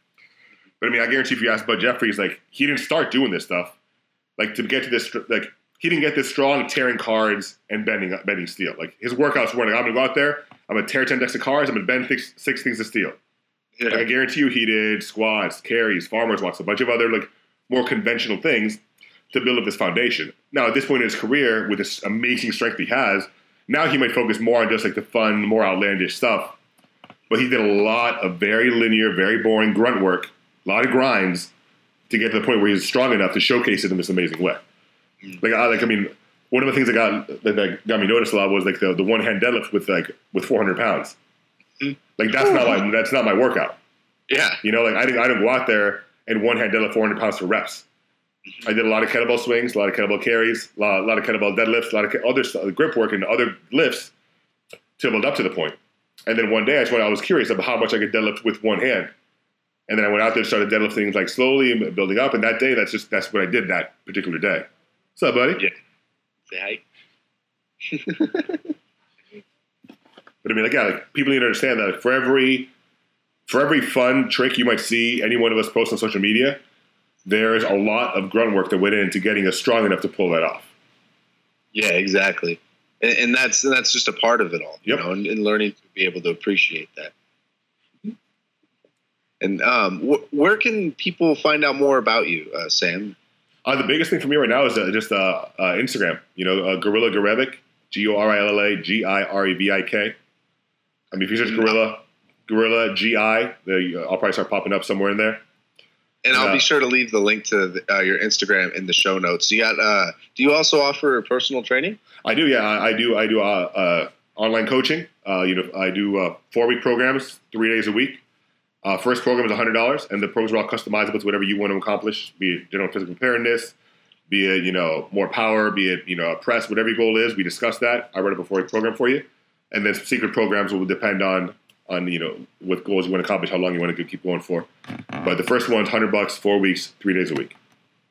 [0.80, 3.30] But I mean, I guarantee if you ask Bud Jeffries, like he didn't start doing
[3.30, 3.76] this stuff,
[4.38, 5.44] like to get to this, like
[5.78, 8.74] he didn't get this strong tearing cards and bending bending steel.
[8.78, 11.34] Like his workouts weren't like I'm gonna go out there, I'm gonna tear ten decks
[11.34, 11.68] of cards.
[11.68, 13.12] I'm gonna bend six, six things of steel.
[13.80, 13.90] Yeah.
[13.90, 17.28] Like I guarantee you, he did squats, carries, farmers walks, a bunch of other like
[17.68, 18.78] more conventional things
[19.32, 20.32] to build up this foundation.
[20.52, 23.28] Now, at this point in his career, with this amazing strength he has,
[23.68, 26.56] now he might focus more on just like the fun, more outlandish stuff.
[27.30, 30.30] But he did a lot of very linear, very boring grunt work,
[30.64, 31.50] a lot of grinds
[32.08, 34.42] to get to the point where he's strong enough to showcase it in this amazing
[34.42, 34.56] way.
[35.22, 35.42] Mm.
[35.42, 36.08] Like, I, like I mean,
[36.48, 38.94] one of the things that got that, got me noticed a lot was like the,
[38.94, 41.16] the one hand deadlift with like with 400 pounds.
[41.82, 41.96] Mm.
[42.16, 43.76] Like that's not my that's not my workout.
[44.30, 44.50] yeah.
[44.62, 47.20] You know, like I didn't I didn't go out there and one hand deadlift 400
[47.20, 47.84] pounds for reps.
[48.66, 51.06] I did a lot of kettlebell swings, a lot of kettlebell carries, a lot, a
[51.06, 54.12] lot of kettlebell deadlifts, a lot of other stuff, grip work and other lifts
[54.98, 55.74] to build up to the point.
[56.26, 58.12] And then one day I just went, I was curious about how much I could
[58.12, 59.08] deadlift with one hand.
[59.88, 62.34] And then I went out there and started deadlifting like slowly and building up.
[62.34, 64.64] And that day, that's just that's what I did that particular day.
[65.12, 65.56] What's up, buddy?
[65.62, 65.70] Yeah.
[66.50, 66.82] Say
[67.80, 67.98] hi.
[70.48, 72.70] But I mean, like, yeah, like people need to understand that for every
[73.46, 76.58] for every fun trick you might see any one of us post on social media,
[77.28, 80.08] there is a lot of grunt work that went into getting us strong enough to
[80.08, 80.64] pull that off.
[81.72, 82.58] Yeah, exactly.
[83.02, 85.04] And, and that's and that's just a part of it all, you Yep.
[85.04, 87.12] know, and, and learning to be able to appreciate that.
[89.40, 93.14] And um, wh- where can people find out more about you, uh, Sam?
[93.64, 96.18] Uh, the biggest thing for me right now is uh, just uh, uh, Instagram.
[96.34, 97.56] You know, uh, Gorilla Girevik,
[97.90, 100.16] G O R I L L A G I R E V I K.
[101.12, 102.00] I mean, if you search Gorilla,
[102.48, 105.40] Gorilla G I, I'll probably start popping up somewhere in there.
[106.28, 106.52] And I'll Yeah.
[106.52, 109.50] be sure to leave the link to the, uh, your Instagram in the show notes.
[109.50, 109.78] You got?
[109.78, 111.98] Uh, do you also offer personal training?
[112.24, 113.16] I do, yeah, I, I do.
[113.16, 115.06] I do uh, uh, online coaching.
[115.26, 118.20] Uh, you know, I do uh, four week programs, three days a week.
[118.84, 121.58] Uh, first program is hundred dollars, and the programs are all customizable to whatever you
[121.58, 123.74] want to accomplish, be it general physical preparedness,
[124.28, 127.16] be it you know more power, be it you know a press, whatever your goal
[127.16, 127.36] is.
[127.36, 128.10] We discuss that.
[128.14, 129.24] I write up a four week program for you,
[129.72, 131.54] and then secret programs will depend on
[131.88, 134.22] on you know what goals you want to accomplish, how long you want to keep
[134.22, 134.66] going for.
[135.08, 137.56] But the first one's hundred bucks, four weeks, three days a week.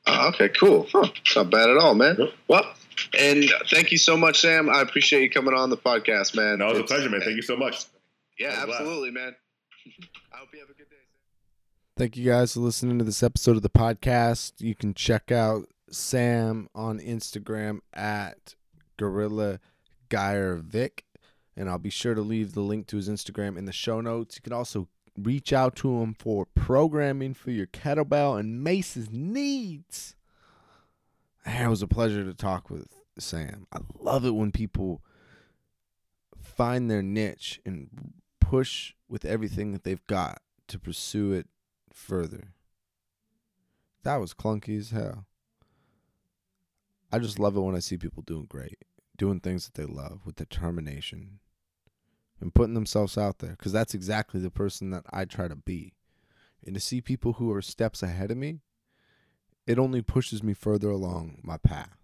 [0.08, 0.88] Oh, okay, cool.
[0.92, 2.16] Huh, not bad at all, man.
[2.18, 2.30] Yep.
[2.48, 2.74] Well,
[3.18, 4.70] and thank you so much, Sam.
[4.70, 6.60] I appreciate you coming on the podcast, man.
[6.60, 7.22] That was a pleasure, man.
[7.22, 7.86] Thank you so much.
[8.40, 8.70] Yeah, I was glad.
[8.70, 9.36] absolutely, man.
[10.34, 10.96] I hope you have a good day.
[10.96, 11.98] Sam.
[11.98, 14.54] Thank you guys for listening to this episode of the podcast.
[14.60, 18.56] You can check out Sam on Instagram at
[18.98, 19.60] Gorilla
[20.10, 21.02] Girevik,
[21.58, 24.36] and I'll be sure to leave the link to his Instagram in the show notes.
[24.36, 30.16] You can also reach out to him for programming for your kettlebell and mace's needs.
[31.46, 33.66] It was a pleasure to talk with Sam.
[33.74, 35.02] I love it when people
[36.40, 37.90] find their niche and
[38.40, 41.48] push with everything that they've got to pursue it
[41.92, 42.54] further.
[44.04, 45.26] That was clunky as hell.
[47.12, 48.84] I just love it when I see people doing great,
[49.18, 51.40] doing things that they love with determination
[52.40, 55.94] and putting themselves out there because that's exactly the person that I try to be.
[56.66, 58.60] And to see people who are steps ahead of me,
[59.66, 61.98] it only pushes me further along my path.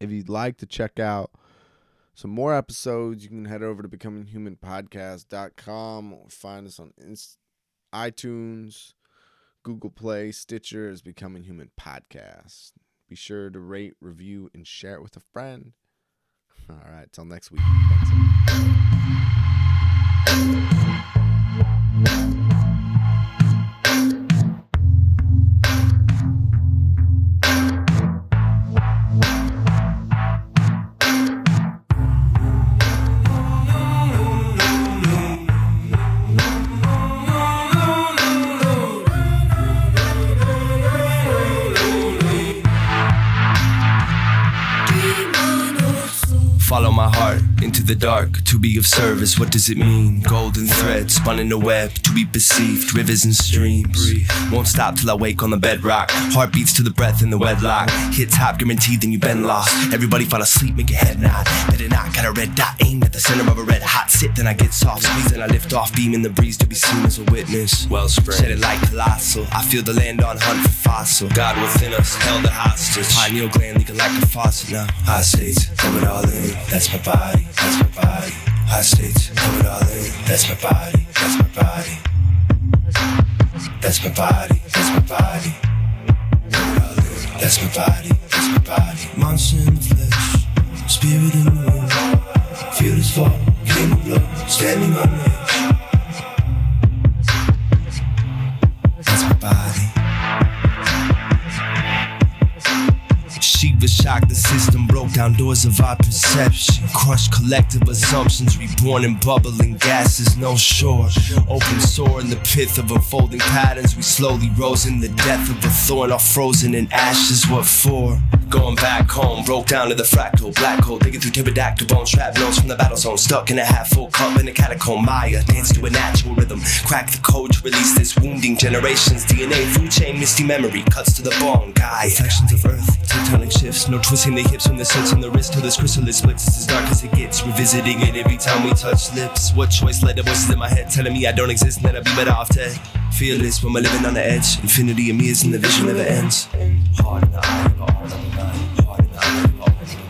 [0.00, 1.30] If you'd like to check out
[2.14, 7.38] some more episodes, you can head over to becominghumanpodcast.com or find us on Inst-
[7.94, 8.92] iTunes,
[9.62, 12.72] Google Play, Stitcher as Becoming Human Podcast.
[13.08, 15.72] Be sure to rate, review, and share it with a friend.
[16.68, 17.60] All right, till next week.
[22.04, 22.36] Thanks.
[46.76, 49.38] Follow my heart into the dark to be of service.
[49.38, 50.20] What does it mean?
[50.22, 52.94] Golden thread spun in a web to be perceived.
[52.94, 54.12] Rivers and streams
[54.50, 56.10] won't stop till I wake on the bedrock.
[56.10, 57.90] Heartbeats to the breath in the wedlock.
[58.12, 59.92] Hit top guaranteed, then you've been lost.
[59.92, 61.44] Everybody fall asleep, make your head nod.
[61.68, 64.34] Better not got a red dot aimed at the center of a red hot sit.
[64.34, 66.74] Then I get soft squeeze and I lift off, beam in the breeze to be
[66.74, 67.88] seen as a witness.
[67.88, 69.46] Well spread, shed it like colossal.
[69.52, 71.28] I feel the land on hunt for fossil.
[71.30, 73.08] God within us, held a hostage.
[73.14, 74.86] Pineal gland leaking like a faucet now.
[75.04, 76.50] High states, throw it all in.
[76.70, 78.32] That's my body, that's my body.
[78.68, 80.12] High states, throw it all in.
[80.26, 81.96] That's my body, that's my body.
[83.80, 85.52] That's my body, that's my body.
[87.40, 89.04] That's my body, that's my body.
[89.16, 90.46] Monster in the flesh,
[90.90, 91.88] spirit in the room.
[92.72, 95.76] Feel this fall, came a blow, standing on edge.
[99.04, 99.95] That's my body.
[103.86, 106.88] the shock, the system broke down doors of our perception.
[106.92, 111.08] Crushed collective assumptions, reborn in bubbling gases, no shore.
[111.48, 115.64] Open sore in the pith of unfolding patterns, we slowly rose in the death of
[115.64, 117.48] a thorn, all frozen in ashes.
[117.48, 118.18] What for?
[118.48, 122.46] Going back home, broke down to the fractal, black hole, digging through pterodactyl bone, shrapnels
[122.46, 125.04] notes from the battle zone, stuck in a half full cup in a catacomb.
[125.04, 129.64] Maya, dance to a natural rhythm, crack the code to release this wounding generation's DNA.
[129.74, 132.08] Food chain, misty memory, cuts to the bone, guy.
[132.08, 133.75] Sections of earth, tectonic shift.
[133.84, 136.36] No twisting the hips when the sets on the wrist till this crystal is split.
[136.36, 137.44] It's as dark as it gets.
[137.44, 139.52] Revisiting it every time we touch lips.
[139.52, 141.94] What choice led the voices in my head telling me I don't exist and that
[141.94, 142.76] I'd be better off dead?
[143.12, 144.58] Fearless when we're living on the edge.
[144.60, 146.48] Infinity and me is in the vision never ends.
[146.96, 147.42] Hard in the eye,
[147.78, 150.05] hard in the hard in the eye, hard in the.